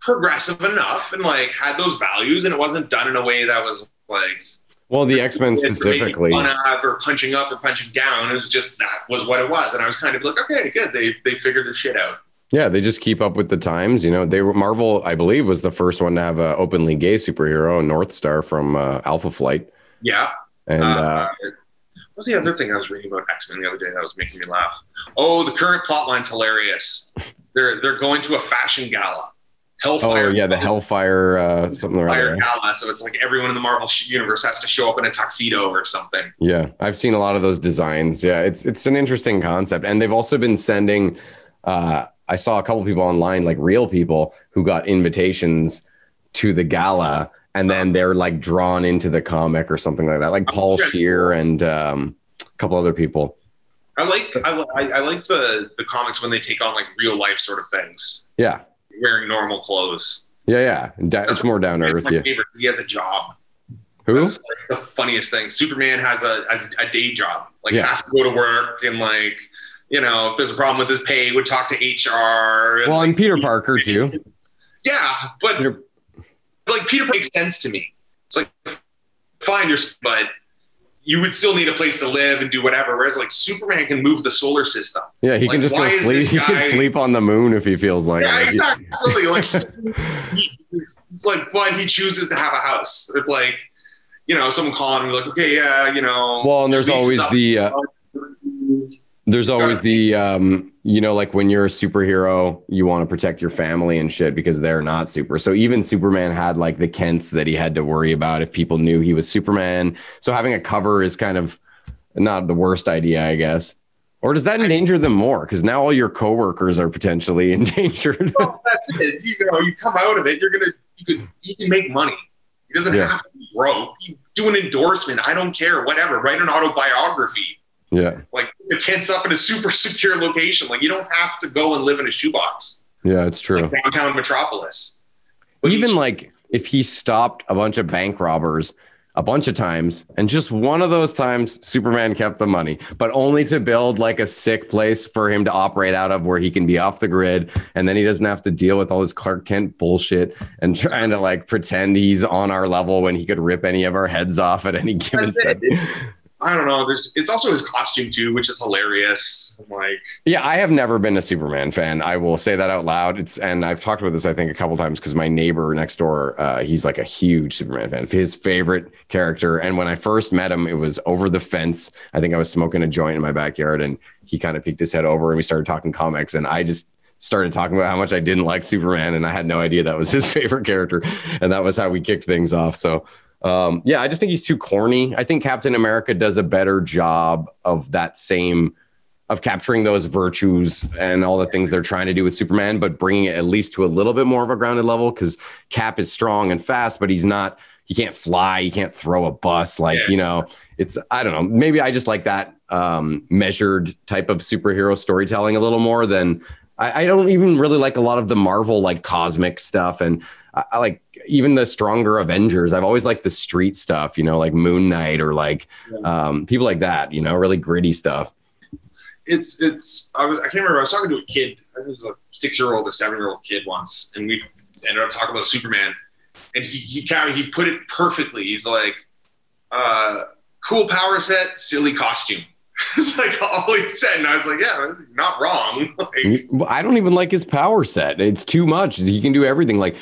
[0.00, 3.62] progressive enough and like had those values, and it wasn't done in a way that
[3.62, 4.38] was like
[4.88, 6.30] well, the X Men specifically.
[6.30, 8.30] fun of or punching up or punching down.
[8.30, 10.70] It was just that was what it was, and I was kind of like, okay,
[10.70, 10.92] good.
[10.92, 12.18] They they figured this shit out.
[12.50, 14.04] Yeah, they just keep up with the times.
[14.04, 15.02] You know, they were Marvel.
[15.04, 19.00] I believe was the first one to have a openly gay superhero, Northstar from uh,
[19.04, 19.68] Alpha Flight,
[20.00, 20.30] Yeah.
[20.66, 21.28] and Uh, uh,
[22.14, 24.16] what's the other thing I was reading about X Men the other day that was
[24.16, 24.72] making me laugh?
[25.18, 27.12] Oh, the current plot line's hilarious.
[27.54, 29.32] They're they're going to a fashion gala.
[29.84, 30.30] Oh Hellfire.
[30.32, 32.36] yeah, the Hellfire uh, something Hellfire other.
[32.36, 32.74] gala.
[32.74, 35.70] So it's like everyone in the Marvel universe has to show up in a tuxedo
[35.70, 36.32] or something.
[36.40, 38.24] Yeah, I've seen a lot of those designs.
[38.24, 41.16] Yeah, it's it's an interesting concept, and they've also been sending.
[41.64, 45.82] Uh, I saw a couple people online, like real people, who got invitations
[46.34, 50.32] to the gala, and then they're like drawn into the comic or something like that,
[50.32, 50.84] like Paul Okay.
[50.90, 53.36] Scheer and um, a couple other people.
[53.96, 57.16] I like I, I, I like the the comics when they take on like real
[57.16, 58.60] life sort of things, Yeah,
[59.02, 60.30] wearing normal clothes.
[60.46, 61.06] yeah, yeah.
[61.08, 62.04] Da- it's more down to earth.
[62.10, 62.22] Yeah.
[62.22, 63.34] favorite He has a job.
[64.06, 64.20] Who?
[64.20, 65.50] That's like the funniest thing.
[65.50, 67.48] Superman has a has a day job.
[67.64, 67.86] Like Yeah.
[67.86, 69.36] has to go to work and like
[69.90, 72.88] you know if there's a problem with his pay, would talk to HR.
[72.88, 74.10] Well, like, and Peter Parker too.
[74.84, 75.82] Yeah, but Peter-
[76.68, 77.92] like Peter makes sense to me.
[78.26, 78.50] It's like
[79.40, 80.28] fine, you're but
[81.08, 82.94] you would still need a place to live and do whatever.
[82.98, 85.02] Whereas like Superman can move the solar system.
[85.22, 86.02] Yeah, he Like, can just go sleep.
[86.02, 88.48] this He can sleep on the moon if he feels like Yeah, it.
[88.48, 89.26] exactly.
[89.26, 89.44] Like
[90.34, 93.10] he, it's, like, but he chooses to have a house.
[93.14, 93.56] It's like,
[94.26, 96.42] you know, someone calling him like, okay, yeah, you know.
[96.44, 97.70] Well, and there's always the uh,
[99.30, 103.40] there's always the um, you know, like when you're a superhero, you want to protect
[103.42, 105.38] your family and shit because they're not super.
[105.38, 108.78] So even Superman had like the Kents that he had to worry about if people
[108.78, 109.96] knew he was Superman.
[110.20, 111.58] So having a cover is kind of
[112.14, 113.74] not the worst idea, I guess.
[114.22, 115.44] Or does that endanger them more?
[115.44, 118.32] Because now all your coworkers are potentially endangered.
[118.38, 119.22] Well, that's it.
[119.24, 122.16] You know, you come out of it, you're gonna you could you can make money.
[122.68, 123.08] He doesn't Yeah.
[123.08, 123.94] have to be broke.
[124.00, 125.20] You do an endorsement.
[125.28, 125.84] I don't care.
[125.84, 126.18] Whatever.
[126.20, 127.57] Write an autobiography.
[127.90, 128.20] Yeah.
[128.32, 130.68] Like the kids up in a super secure location.
[130.68, 132.84] Like you don't have to go and live in a shoebox.
[133.04, 133.62] Yeah, it's true.
[133.62, 135.02] Like downtown Metropolis.
[135.60, 138.74] But even like if he stopped a bunch of bank robbers
[139.18, 143.10] a bunch of times and just one of those times superman kept the money but
[143.14, 146.52] only to build like a sick place for him to operate out of where he
[146.52, 149.12] can be off the grid and then he doesn't have to deal with all this
[149.12, 153.40] clark kent bullshit and trying to like pretend he's on our level when he could
[153.40, 155.80] rip any of our heads off at any given second
[156.40, 156.86] I don't know.
[156.86, 159.60] There's it's also his costume too, which is hilarious.
[159.60, 162.00] I'm like, yeah, I have never been a Superman fan.
[162.00, 163.18] I will say that out loud.
[163.18, 165.96] It's and I've talked about this I think a couple times because my neighbor next
[165.96, 168.06] door, uh, he's like a huge Superman fan.
[168.06, 169.58] His favorite character.
[169.58, 171.90] And when I first met him, it was over the fence.
[172.14, 174.80] I think I was smoking a joint in my backyard, and he kind of peeked
[174.80, 176.86] his head over, and we started talking comics, and I just
[177.18, 179.98] started talking about how much I didn't like Superman, and I had no idea that
[179.98, 181.02] was his favorite character,
[181.40, 182.76] and that was how we kicked things off.
[182.76, 183.06] So
[183.42, 185.14] um, yeah, I just think he's too corny.
[185.16, 188.74] I think Captain America does a better job of that same
[189.28, 192.98] of capturing those virtues and all the things they're trying to do with Superman, but
[192.98, 195.36] bringing it at least to a little bit more of a grounded level because
[195.68, 197.58] Cap is strong and fast, but he's not.
[197.84, 198.62] He can't fly.
[198.62, 199.78] He can't throw a bus.
[199.78, 200.08] Like yeah.
[200.08, 200.46] you know,
[200.78, 201.42] it's I don't know.
[201.42, 206.42] Maybe I just like that um, measured type of superhero storytelling a little more than
[206.78, 210.22] I, I don't even really like a lot of the Marvel like cosmic stuff and
[210.54, 212.72] I, I like even the stronger Avengers.
[212.72, 215.68] I've always liked the street stuff, you know, like Moon Knight or like
[216.04, 218.32] um, people like that, you know, really gritty stuff.
[219.26, 220.78] It's it's I was I can't remember.
[220.78, 221.58] I was talking to a kid.
[221.72, 224.26] I think it was a six year old or seven year old kid once, and
[224.26, 224.42] we
[224.88, 225.94] ended up talking about Superman,
[226.54, 228.44] and he he kind of he put it perfectly.
[228.44, 228.94] He's like,
[229.70, 230.24] uh,
[230.66, 232.42] cool power set, silly costume.
[232.96, 235.94] it's like all he said, and I was like, yeah, not wrong.
[235.98, 238.20] like, I don't even like his power set.
[238.20, 238.96] It's too much.
[238.96, 239.78] He can do everything.
[239.78, 239.96] Like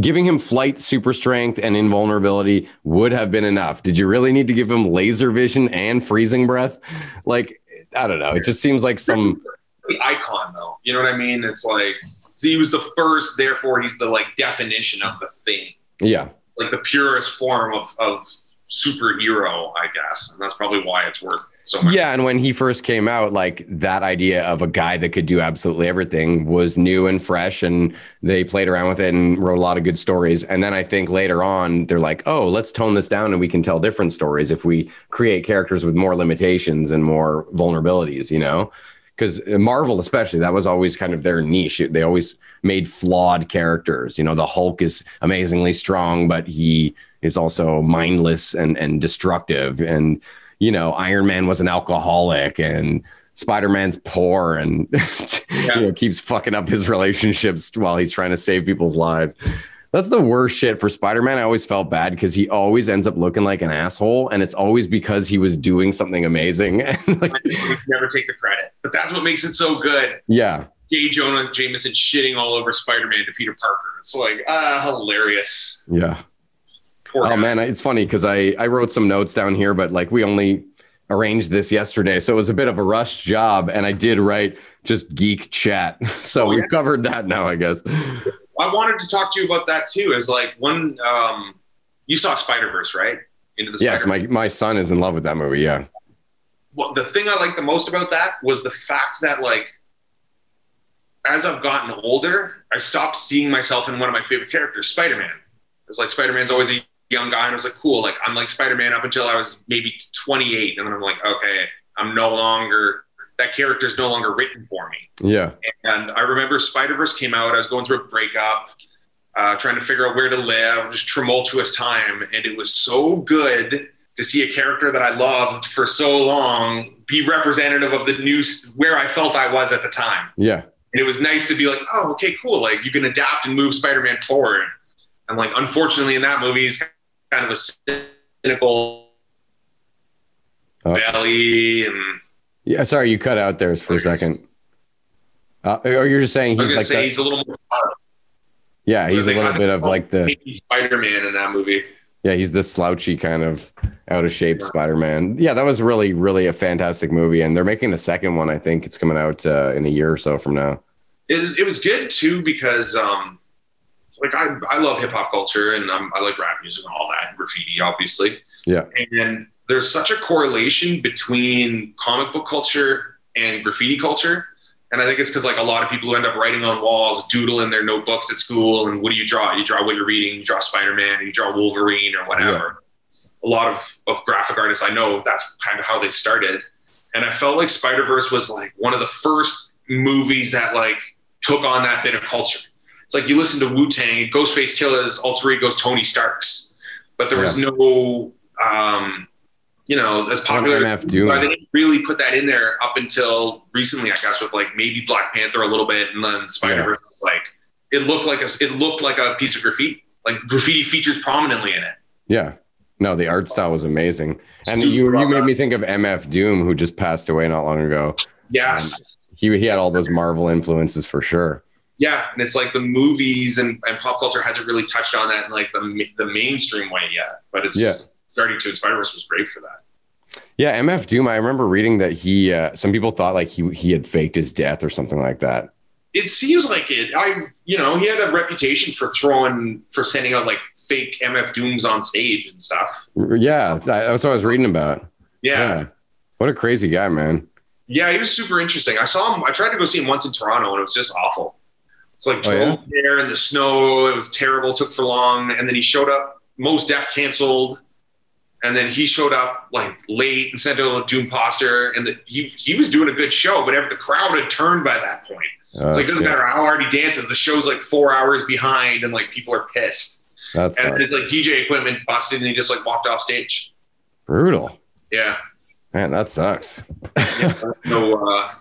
[0.00, 3.82] giving him flight super strength and invulnerability would have been enough.
[3.82, 6.80] Did you really need to give him laser vision and freezing breath?
[7.24, 7.60] Like,
[7.96, 8.32] I don't know.
[8.32, 9.42] It just seems like some
[9.88, 10.78] the icon though.
[10.82, 11.42] You know what I mean?
[11.42, 11.94] It's like
[12.40, 15.72] he was the first, therefore he's the like definition of the thing.
[16.00, 16.28] Yeah.
[16.58, 18.28] Like the purest form of of
[18.68, 20.30] superhero, I guess.
[20.32, 21.94] And that's probably why it's worth so much.
[21.94, 22.12] Yeah.
[22.12, 25.40] And when he first came out, like that idea of a guy that could do
[25.40, 27.62] absolutely everything was new and fresh.
[27.62, 30.44] And they played around with it and wrote a lot of good stories.
[30.44, 33.48] And then I think later on, they're like, oh, let's tone this down and we
[33.48, 38.38] can tell different stories if we create characters with more limitations and more vulnerabilities, you
[38.38, 38.70] know?
[39.16, 41.82] Because Marvel, especially, that was always kind of their niche.
[41.90, 44.16] They always made flawed characters.
[44.16, 49.80] You know, the Hulk is amazingly strong, but he is also mindless and and destructive.
[49.80, 50.20] And
[50.58, 53.02] you know, Iron Man was an alcoholic, and
[53.34, 54.88] Spider Man's poor, and
[55.50, 55.76] yeah.
[55.76, 59.34] you know keeps fucking up his relationships while he's trying to save people's lives.
[59.92, 61.38] That's the worst shit for Spider Man.
[61.38, 64.54] I always felt bad because he always ends up looking like an asshole, and it's
[64.54, 66.82] always because he was doing something amazing.
[67.06, 67.32] And like,
[67.86, 70.20] never take the credit, but that's what makes it so good.
[70.26, 71.08] Yeah, J.
[71.08, 73.94] Jonah Jameson shitting all over Spider Man to Peter Parker.
[74.00, 75.84] It's like ah, hilarious.
[75.88, 76.22] Yeah,
[77.08, 77.36] Poor oh guy.
[77.36, 80.64] man, it's funny because I I wrote some notes down here, but like we only
[81.10, 84.18] arranged this yesterday, so it was a bit of a rush job, and I did
[84.18, 85.98] write just geek chat.
[86.24, 87.80] So oh, we've covered that now, I guess.
[87.86, 90.12] I wanted to talk to you about that too.
[90.12, 91.54] Is like one um,
[92.06, 93.18] you saw Spider Verse, right?
[93.56, 95.60] Into the yes, my my son is in love with that movie.
[95.60, 95.86] Yeah.
[96.74, 99.72] Well, the thing I like the most about that was the fact that like
[101.28, 105.16] as I've gotten older, I stopped seeing myself in one of my favorite characters, Spider
[105.16, 105.32] Man.
[105.88, 108.02] It's like Spider Man's always a young guy, and I was like, cool.
[108.02, 109.94] Like I'm like Spider Man up until I was maybe
[110.24, 111.64] 28, and then I'm like, okay,
[111.96, 113.04] I'm no longer
[113.38, 115.30] that character is no longer written for me.
[115.30, 115.52] Yeah.
[115.84, 117.54] And I remember Spider Verse came out.
[117.54, 118.70] I was going through a breakup,
[119.36, 123.22] uh, trying to figure out where to live, just tumultuous time, and it was so
[123.22, 128.18] good to see a character that I loved for so long be representative of the
[128.18, 128.42] new
[128.76, 130.28] where I felt I was at the time.
[130.36, 130.62] Yeah.
[130.92, 132.60] And it was nice to be like, oh, okay, cool.
[132.60, 134.66] Like you can adapt and move Spider-Man forward.
[135.28, 136.82] And like, unfortunately, in that movie, he's
[137.30, 137.56] kind of a
[138.44, 139.08] cynical
[140.84, 140.94] oh.
[140.94, 141.96] belly and
[142.64, 144.44] yeah sorry you cut out there for a second.
[145.64, 147.56] Uh, or you're just saying he's like say he's a little more
[148.84, 151.84] yeah he's a little bit of like the spider-man in that movie.
[152.22, 153.72] Yeah he's the slouchy kind of
[154.08, 154.66] out of shape yeah.
[154.66, 155.36] spider-man.
[155.38, 158.58] Yeah that was really really a fantastic movie and they're making a second one i
[158.58, 158.86] think.
[158.86, 160.80] It's coming out uh, in a year or so from now.
[161.28, 163.37] It, it was good too because um
[164.20, 167.08] like I, I love hip hop culture and I'm, I like rap music and all
[167.10, 168.40] that, graffiti, obviously.
[168.66, 168.84] Yeah.
[169.12, 174.46] And there's such a correlation between comic book culture and graffiti culture.
[174.90, 176.82] And I think it's because like a lot of people who end up writing on
[176.82, 179.54] walls, doodle in their notebooks at school, and what do you draw?
[179.54, 180.38] You draw what you're reading.
[180.38, 182.78] You draw Spider-Man, you draw Wolverine, or whatever.
[183.12, 183.44] Yeah.
[183.44, 186.62] A lot of, of graphic artists I know that's kind of how they started.
[187.14, 190.98] and I felt like Spider Verse was like one of the first movies that like
[191.42, 192.68] took on that bit of culture.
[193.08, 196.76] It's like you listen to Wu Tang, Ghostface Killah's alter ego goes Tony Starks,
[197.16, 199.26] but there was no, um,
[199.86, 200.78] you know, as popular.
[200.78, 204.76] So I didn't really put that in there up until recently, I guess, with like
[204.76, 207.40] maybe Black Panther a little bit, and then Spider Verse was like
[207.92, 210.04] it looked like a it looked like a piece of graffiti.
[210.26, 211.94] Like graffiti features prominently in it.
[212.26, 212.56] Yeah.
[212.98, 214.38] No, the art style was amazing.
[214.70, 217.80] And you, you made me think of MF Doom, who just passed away not long
[217.80, 218.16] ago.
[218.50, 219.16] Yes.
[219.34, 221.64] He, he had all those Marvel influences for sure.
[221.98, 225.46] Yeah, and it's like the movies and, and pop culture hasn't really touched on that
[225.46, 227.92] in like the the mainstream way yet, but it's Yeah.
[228.28, 228.68] starting to.
[228.68, 230.42] And Spider Verse was great for that.
[230.56, 231.26] Yeah, MF Doom.
[231.28, 232.52] I remember reading that he.
[232.52, 235.70] Uh, some people thought like he he had faked his death or something like that.
[236.14, 237.10] It seems like it.
[237.16, 241.52] I, you know, he had a reputation for throwing for sending out like fake MF
[241.52, 243.06] Dooms on stage and stuff.
[243.16, 245.06] Yeah, that's what I was reading about.
[245.42, 245.86] Yeah.
[246.38, 247.46] What a crazy guy, man.
[247.88, 248.96] Yeah, he was super interesting.
[248.98, 249.42] I saw him.
[249.44, 251.56] I tried to go see him once in Toronto, and it was just awful.
[252.18, 252.76] It's like Oh, yeah?
[252.88, 254.06] there in the snow.
[254.08, 254.72] It was terrible.
[254.74, 256.42] Took for long, and then he showed up.
[256.58, 257.80] Mos Def canceled,
[258.64, 261.90] and then he showed up like late and sent out a Doom poster.
[261.92, 264.82] And the, he he was doing a good show, but every, the crowd had turned
[264.84, 265.40] by that point.
[265.76, 266.28] Oh, It's like doesn't shit.
[266.28, 267.28] matter how hard he dances.
[267.28, 270.24] The show's like four hours behind, and like people are pissed.
[270.54, 273.72] That's And his like DJ equipment busted, and he just like walked off stage.
[274.26, 274.76] brutal.
[275.12, 275.36] Yeah.
[275.94, 276.82] Man, that sucks.
[277.86, 278.52] So uh,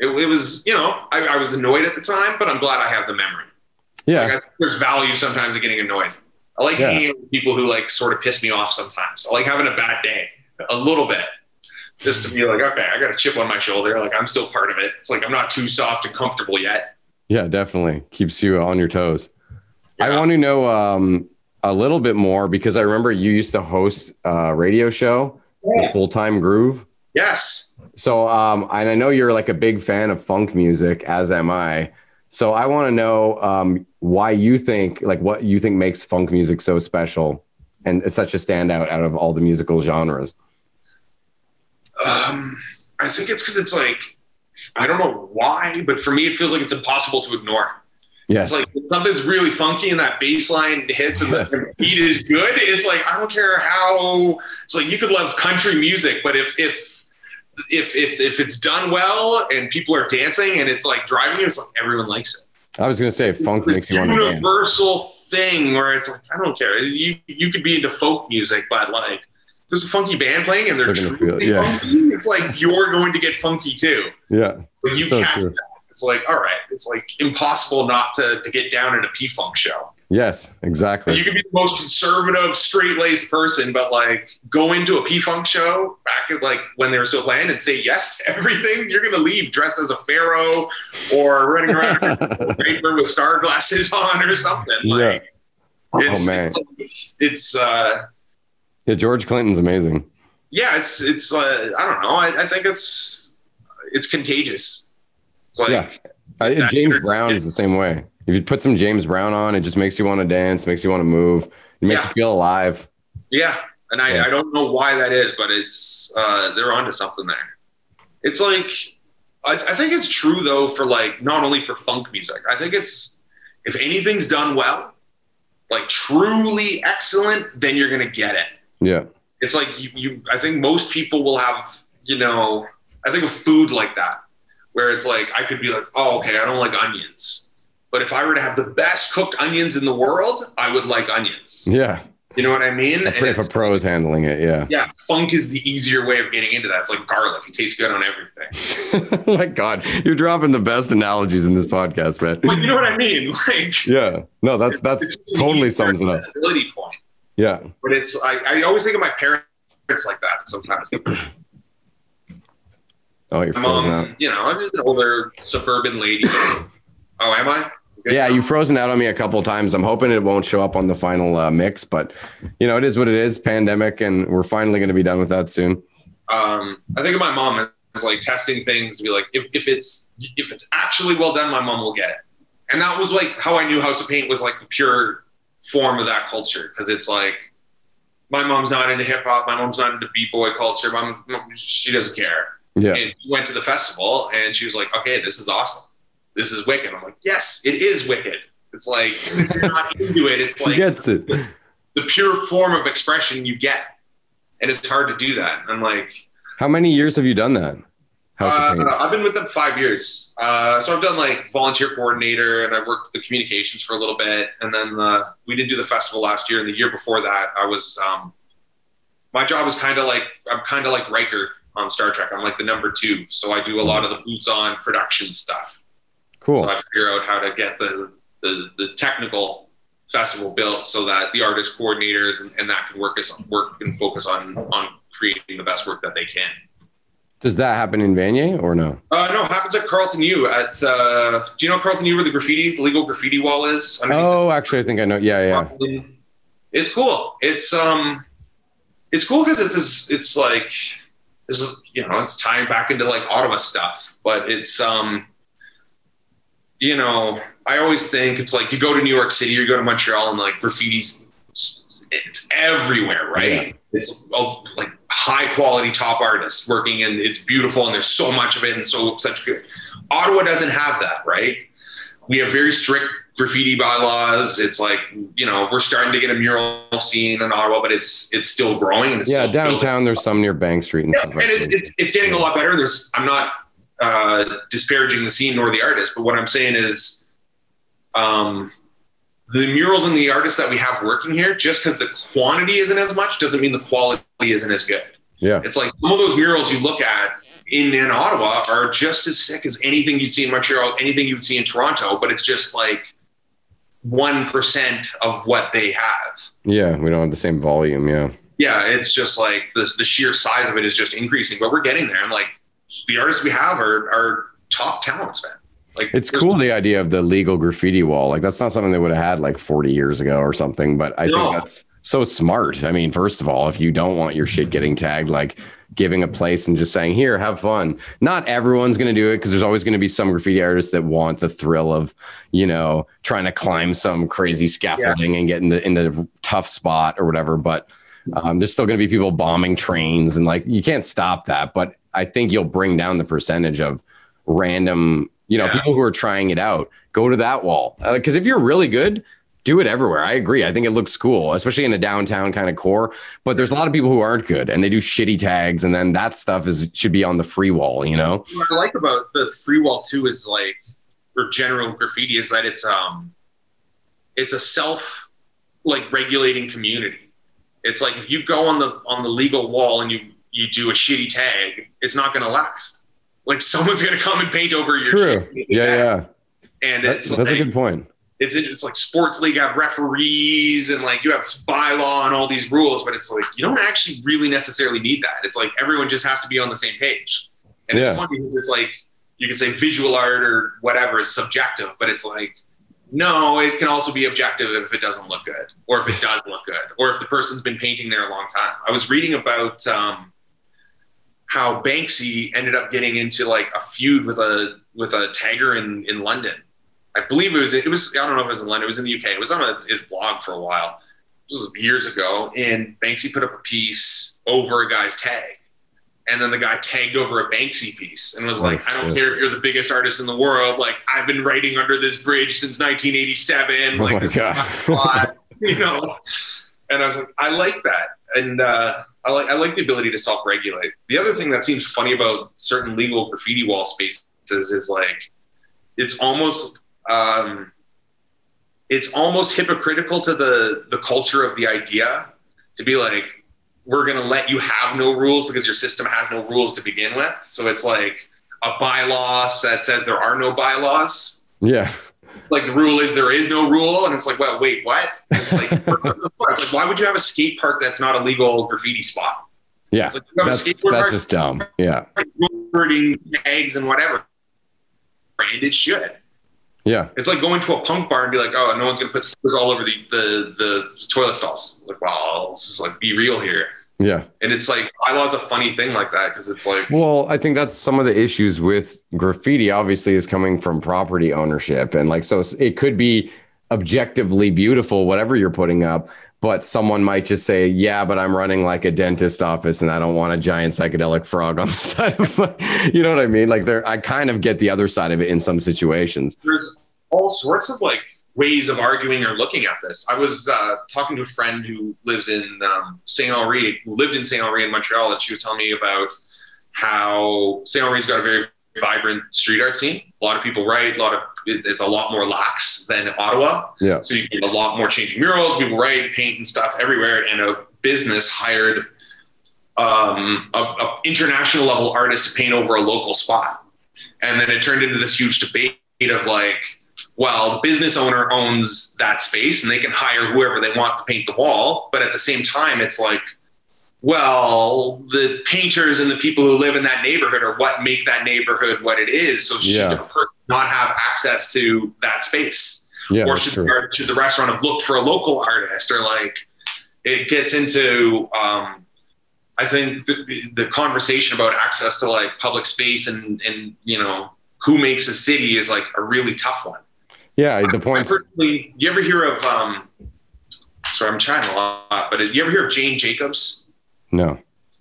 [0.00, 2.80] it, it was, you know, I, I was annoyed at the time, but I'm glad
[2.80, 3.44] I have the memory.
[4.06, 6.12] Yeah, Like, I, there's value sometimes in getting annoyed.
[6.58, 6.90] I like Yeah.
[6.90, 9.26] hanging with people who like sort of piss me off sometimes.
[9.30, 10.28] I like having a bad day
[10.68, 11.24] a little bit.
[11.98, 13.98] Just to be like, okay, I got a chip on my shoulder.
[14.00, 14.92] Like I'm still part of it.
[14.98, 16.96] It's like I'm not too soft and comfortable yet.
[17.28, 19.28] yeah, definitely keeps you on your toes.
[20.00, 21.28] I want to know um,
[21.62, 25.38] a little bit more because I remember you used to host a radio show,
[25.92, 26.86] Full Time Groove.
[27.12, 27.69] Yes.
[28.00, 31.50] So, um, and I know you're like a big fan of funk music, as am
[31.50, 31.90] I.
[32.30, 36.32] So, I want to know um, why you think, like, what you think makes funk
[36.32, 37.44] music so special,
[37.84, 40.32] and it's such a standout out of all the musical genres.
[42.02, 42.56] Um,
[43.00, 44.00] I think it's because it's like
[44.76, 47.82] I don't know why, but for me it feels like it's impossible to ignore.
[48.28, 51.50] Yes, It's like something's really funky and that bass line hits and Yes.
[51.50, 52.52] the beat is good.
[52.56, 54.38] It's like I don't care how.
[54.64, 56.99] It's like you could love country music, but if if
[57.68, 61.46] if if if it's done well and people are dancing and it's like driving you,
[61.46, 62.82] it's like everyone likes it.
[62.82, 65.00] I was gonna say funk It's makes you want to universal
[65.30, 66.78] thing where it's like I don't care.
[66.78, 69.22] You you could be into folk music, but like
[69.68, 71.62] there's a funky band playing and they're They're truly it, yeah.
[71.62, 71.96] funky.
[72.08, 74.10] It's like you're going to get funky too.
[74.28, 75.54] Yeah, Like you So catch that.
[75.88, 76.60] It's like all right.
[76.70, 79.92] It's like impossible not to to get down at a P Funk show.
[80.10, 81.16] Yes, exactly.
[81.16, 85.18] You could be the most conservative, straight laced person, but like go into a P
[85.20, 88.90] Funk show back at like when they were still playing and say yes to everything.
[88.90, 90.68] You're gonna leave dressed as a pharaoh
[91.14, 94.76] or running around paper with star glasses on or something.
[94.84, 95.32] Like
[95.94, 96.46] it's, Oh, man.
[96.78, 98.02] it's, it's uh
[98.86, 100.04] yeah, George Clinton's amazing.
[100.50, 102.16] yeah, it's it's uh, I don't know.
[102.16, 103.36] I, I think it's
[103.92, 104.90] it's contagious.
[105.50, 105.90] It's like Yeah.
[106.38, 108.04] That James Brown is the same way.
[108.30, 110.84] If you put some James Brown on, it just makes you want to dance, makes
[110.84, 111.46] you want to move,
[111.80, 112.08] it makes Yeah.
[112.08, 112.88] you feel alive.
[113.30, 113.56] Yeah,
[113.90, 114.24] and I, Yeah.
[114.24, 117.36] I don't know why that is, but it's uh, they're onto something there.
[118.22, 118.70] It's like
[119.44, 122.36] I, I think it's true though for like not only for funk music.
[122.48, 123.22] I think it's
[123.64, 124.94] if anything's done well,
[125.68, 128.46] like truly excellent, then you're gonna get it.
[128.80, 129.04] Yeah,
[129.40, 132.64] It's like you, you I think most people will have you know
[133.04, 134.20] I think of food like that
[134.70, 137.48] where it's like I could be like oh okay I don't like onions.
[137.90, 140.84] But if I were to have the best cooked onions in the world, I would
[140.86, 141.66] like onions.
[141.68, 142.00] yeah.
[142.36, 143.04] You know what I mean?
[143.04, 144.64] And If a pro is handling it, yeah.
[144.70, 146.82] yeah, funk is the easier way of getting into that.
[146.82, 149.24] It's like garlic; it tastes good on everything.
[149.26, 152.38] oh my God, you're dropping the best analogies in this podcast, man.
[152.40, 153.32] But you know what I mean?
[153.48, 156.20] Like, Yeah, no, that's that's it's totally sums it up.
[156.72, 156.94] point.
[157.36, 159.44] Yeah, But it's I, I always think of my parents
[160.06, 160.88] like that sometimes.
[163.32, 164.06] oh, you're My frozen out.
[164.06, 166.22] mom, you know, I'm just an older suburban lady.
[166.28, 166.68] oh,
[167.20, 167.72] am I?
[168.04, 169.74] Good Yeah, you've frozen out on me a couple of times.
[169.74, 172.12] I'm hoping it won't show up on the final uh, mix, but
[172.58, 173.38] you know, it is what it is.
[173.38, 175.82] Pandemic, and we're finally going to be done with that soon.
[176.28, 179.68] um, I think of my mom as like testing things to be like, if, if
[179.68, 182.18] it's if it's actually well done, my mom will get it.
[182.72, 185.24] And that was like how I knew House of Paint was like the pure
[185.70, 187.52] form of that culture because it's like
[188.30, 191.24] my mom's not into hip hop, my mom's not into b boy culture, mom
[191.56, 192.60] she doesn't care.
[192.76, 195.89] Yeah, And she went to the festival and she was like, okay, this is awesome.
[196.36, 196.94] This is wicked.
[196.94, 198.38] I'm like, yes, it is wicked.
[198.72, 200.40] It's like if you're not into it.
[200.40, 201.26] It's like gets it.
[201.26, 203.98] the pure form of expression you get,
[204.60, 205.64] and it's hard to do that.
[205.68, 206.28] I'm like,
[206.58, 207.76] How many years have you done that?
[208.42, 210.32] Uh, I've been with them five years.
[210.38, 214.16] Uh, so I've done like volunteer coordinator, and I worked the communications for a little
[214.16, 216.60] bit, and then uh, we didn't do the festival last year.
[216.60, 218.32] And the year before that, I was um,
[219.34, 222.30] my job is kind of like I'm kind of like Riker on Star Trek.
[222.32, 225.32] I'm like the number two, so I do a lot of the boots on production
[225.32, 225.79] stuff.
[226.50, 226.64] Cool.
[226.64, 229.68] So I figure out how to get the the, the technical
[230.10, 233.98] festival built so that the artist coordinators and, and that can work as work and
[233.98, 236.50] focus on on creating the best work that they can.
[237.40, 239.00] Does that happen in Vanier or no?
[239.10, 240.46] Uh, no, it happens at Carleton U.
[240.48, 244.00] At uh, do you know Carleton U where the graffiti, the legal graffiti wall is?
[244.02, 245.16] underneath Oh, actually, I think I know.
[245.16, 246.00] Yeah, yeah.
[246.72, 247.36] It's cool.
[247.40, 248.24] It's um,
[249.12, 250.70] it's cool because it's it's like
[251.48, 255.26] this is you know it's tying back into like Ottawa stuff, but it's um,
[256.80, 259.68] you know I always think it's like you go to New York City or you
[259.68, 261.26] go to Montreal and like graffiti's
[262.12, 263.68] it's everywhere, right?
[263.68, 263.72] Yeah.
[263.92, 268.56] It's all, like high quality top artists working and it's beautiful and there's so much
[268.56, 269.64] of it and so such good.
[270.10, 271.56] Ottawa doesn't have that, right?
[272.28, 273.06] We have very strict
[273.36, 274.60] graffiti bylaws.
[274.60, 275.00] It's like
[275.36, 278.78] you know we're starting to get a mural scene in Ottawa, but it's it's still
[278.78, 279.72] growing and it's Yeah, still building.
[279.80, 282.38] downtown, there's some near Bank Street and Yeah, stuff and it's, it's it's getting a
[282.38, 282.76] lot better.
[282.76, 283.52] There's I'm not
[284.00, 287.28] uh, disparaging the scene nor the artist, but what I'm saying is,
[288.14, 288.72] um,
[289.52, 292.98] the murals and the artists that we have working here, just because the quantity isn't
[292.98, 295.02] as much, doesn't mean the quality isn't as good.
[295.38, 295.60] Yeah.
[295.64, 297.32] It's like some of those murals you look at
[297.70, 301.44] in, in Ottawa are just as sick as anything you'd see in Montreal, anything you'd
[301.44, 303.14] see in Toronto, but it's just like
[304.02, 308.08] one percent of what they have Yeah, we don't have the same volume.
[308.08, 308.30] Yeah.
[308.58, 311.82] yeah, it's just like the the sheer size of it is just increasing, but we're
[311.82, 312.22] getting there.
[312.22, 312.48] And like
[313.08, 315.56] the artists we have are are top talents, man.
[315.96, 318.28] Like It's cool the idea of the legal graffiti wall.
[318.30, 320.96] Like that's not something they would have had like 40 years ago or something.
[320.96, 321.32] But I No.
[321.32, 322.84] think that's so smart.
[322.84, 325.58] I mean, first of all, if you don't want your shit getting tagged, like
[325.96, 327.98] giving a place and just saying, here, have fun.
[328.20, 330.92] Not everyone's going to do it because there's always going to be some graffiti artists
[330.92, 332.14] that want the thrill of,
[332.52, 336.68] you know, trying to climb some crazy scaffolding and get in the in the tough
[336.68, 337.56] spot or whatever.
[337.56, 337.90] But
[338.34, 341.74] um, there's still going to be people bombing trains and like you can't stop that.
[341.74, 344.02] But I think you'll bring down the percentage of
[344.46, 345.72] random, you know, Yeah.
[345.74, 346.90] people who are trying it out.
[347.12, 349.24] Go to that wall because if you're really good,
[349.64, 350.22] do it everywhere.
[350.24, 350.64] I agree.
[350.64, 353.12] I think it looks cool, especially in a downtown kind of core.
[353.44, 355.94] But there's a lot of people who aren't good and they do shitty tags, and
[355.94, 358.06] then that stuff is should be on the free wall.
[358.06, 358.44] You know?
[358.54, 360.76] what I like about the free wall too is like
[361.36, 363.32] or general graffiti is that it's um
[364.36, 365.28] it's a self
[365.84, 367.18] like regulating community.
[367.84, 370.20] It's like if you go on the on the legal wall and you
[370.52, 373.04] you do a shitty tag, it's not going to last.
[373.46, 375.48] Like someone's going to come and paint over your True.
[375.54, 375.66] shit.
[375.68, 376.24] Yeah, yeah.
[376.82, 378.06] And That's, it's that's a good point.
[378.38, 382.70] it's it's like sports league have referees and like you have bylaw and all these
[382.72, 385.44] rules, but it's like you don't actually really necessarily need that.
[385.44, 387.50] It's like everyone just has to be on the same page.
[387.88, 388.10] And Yeah.
[388.10, 388.90] it's funny because it's like
[389.38, 392.54] you can say visual art or whatever is subjective, but it's like
[393.12, 396.40] no, it can also be objective if it doesn't look good, or if it does
[396.46, 398.76] look good, or if the person's been painting there a long time.
[398.86, 400.32] I was reading about um,
[401.50, 406.04] how Banksy ended up getting into like a feud with a with a tagger in
[406.08, 406.54] in London.
[407.16, 408.84] I believe it was it was I don't know if it was in London.
[408.84, 409.30] It was in the UK.
[409.32, 411.00] It was on a, his blog for a while.
[411.50, 415.58] This was years ago, and Banksy put up a piece over a guy's tag,
[416.28, 419.12] and then the guy tagged over a Banksy piece and was Oh, like, "I don't
[419.16, 420.78] care if you're the biggest artist in the world.
[420.78, 424.00] Like I've been writing under this bridge since 1987.
[424.00, 424.56] Oh Like my God.
[424.56, 426.16] my plot," you know."
[426.90, 430.10] And I was like, I like that, and uh, I like I like the ability
[430.10, 430.92] to self-regulate.
[431.08, 435.30] The other thing that seems funny about certain legal graffiti wall spaces is like
[435.96, 437.72] it's almost um,
[438.88, 442.32] it's almost hypocritical to the the culture of the idea
[442.76, 443.44] to be like
[443.86, 446.82] we're going to let you have no rules because your system has no rules to
[446.82, 447.34] begin with.
[447.46, 448.28] So it's like
[448.62, 451.42] a bylaw that says there are no bylaws.
[451.60, 451.90] Yeah.
[452.50, 455.08] Like the rule is there is no rule, and it's like, well, wait, what?
[455.30, 458.66] It's like, it's like why would you have a skate park that's not a legal
[458.66, 459.46] graffiti spot?
[459.90, 460.06] Yeah.
[460.06, 461.62] It's like you have That's, a skateboard that's park just dumb.
[461.78, 462.04] Yeah.
[463.44, 464.24] tags and whatever.
[465.40, 466.12] And it should.
[466.84, 467.08] Yeah.
[467.16, 469.24] It's like going to a punk bar and be like, oh, no one's gonna put
[469.24, 471.82] stickers all over the the, the toilet stalls.
[471.86, 473.68] Like, wow, let's just like be real here.
[474.00, 474.24] Yeah.
[474.40, 477.54] And it's like bylaw's a funny thing like that because it's like Well, I think
[477.54, 481.94] that's some of the issues with graffiti, obviously, is coming from property ownership.
[481.94, 483.30] And like, so it could be
[483.70, 486.08] objectively beautiful, whatever you're putting up,
[486.40, 489.98] but someone might just say, yeah, but I'm running like a dentist office and I
[489.98, 492.54] don't want a giant psychedelic frog on the side of my,
[492.94, 493.50] you know what I mean?
[493.50, 496.36] Like, there, I kind of get the other side of it in some situations.
[496.42, 496.78] there's
[497.10, 498.02] all sorts of like
[498.40, 500.06] ways of arguing or looking at this.
[500.10, 504.16] I was uh, talking to a friend who lives in um, Saint Henri, who lived
[504.16, 506.08] in Saint Henri in Montreal, and she was telling me about
[506.72, 507.84] how St.
[507.84, 508.46] Henri's got a very
[508.80, 510.00] vibrant street art scene.
[510.22, 513.10] A lot of people write, a lot of it, it's a lot more lax than
[513.18, 513.72] Ottawa.
[513.78, 514.00] Yeah.
[514.00, 517.42] So you get a lot more changing murals, people write, paint and stuff everywhere, and
[517.42, 518.78] a business hired
[519.76, 523.66] um, a, a international level artist to paint over a local spot.
[524.22, 525.76] And then it turned into this huge debate
[526.10, 526.79] of like,
[527.20, 531.04] well, the business owner owns that space and they can hire whoever they want to
[531.04, 531.90] paint the wall.
[531.92, 533.20] But at the same time, it's like,
[534.00, 538.24] well, the painters and the people who live in that neighborhood are what make that
[538.24, 539.46] neighborhood what it is.
[539.46, 539.88] So should Yeah.
[539.90, 542.88] the person not have access to that space?
[543.10, 543.24] Yeah.
[543.28, 546.38] or should should the restaurant have looked for a local artist or like
[547.04, 548.86] it gets into um,
[549.58, 554.30] i think the, the conversation about access to like public space and and you know
[554.58, 556.78] who makes a city is like a really tough one
[557.40, 557.62] Yeah.
[557.72, 558.08] The point.
[558.36, 559.88] you ever hear of um
[560.84, 563.66] sorry i'm trying a lot but you ever hear of jane jacobs
[564.12, 564.38] No.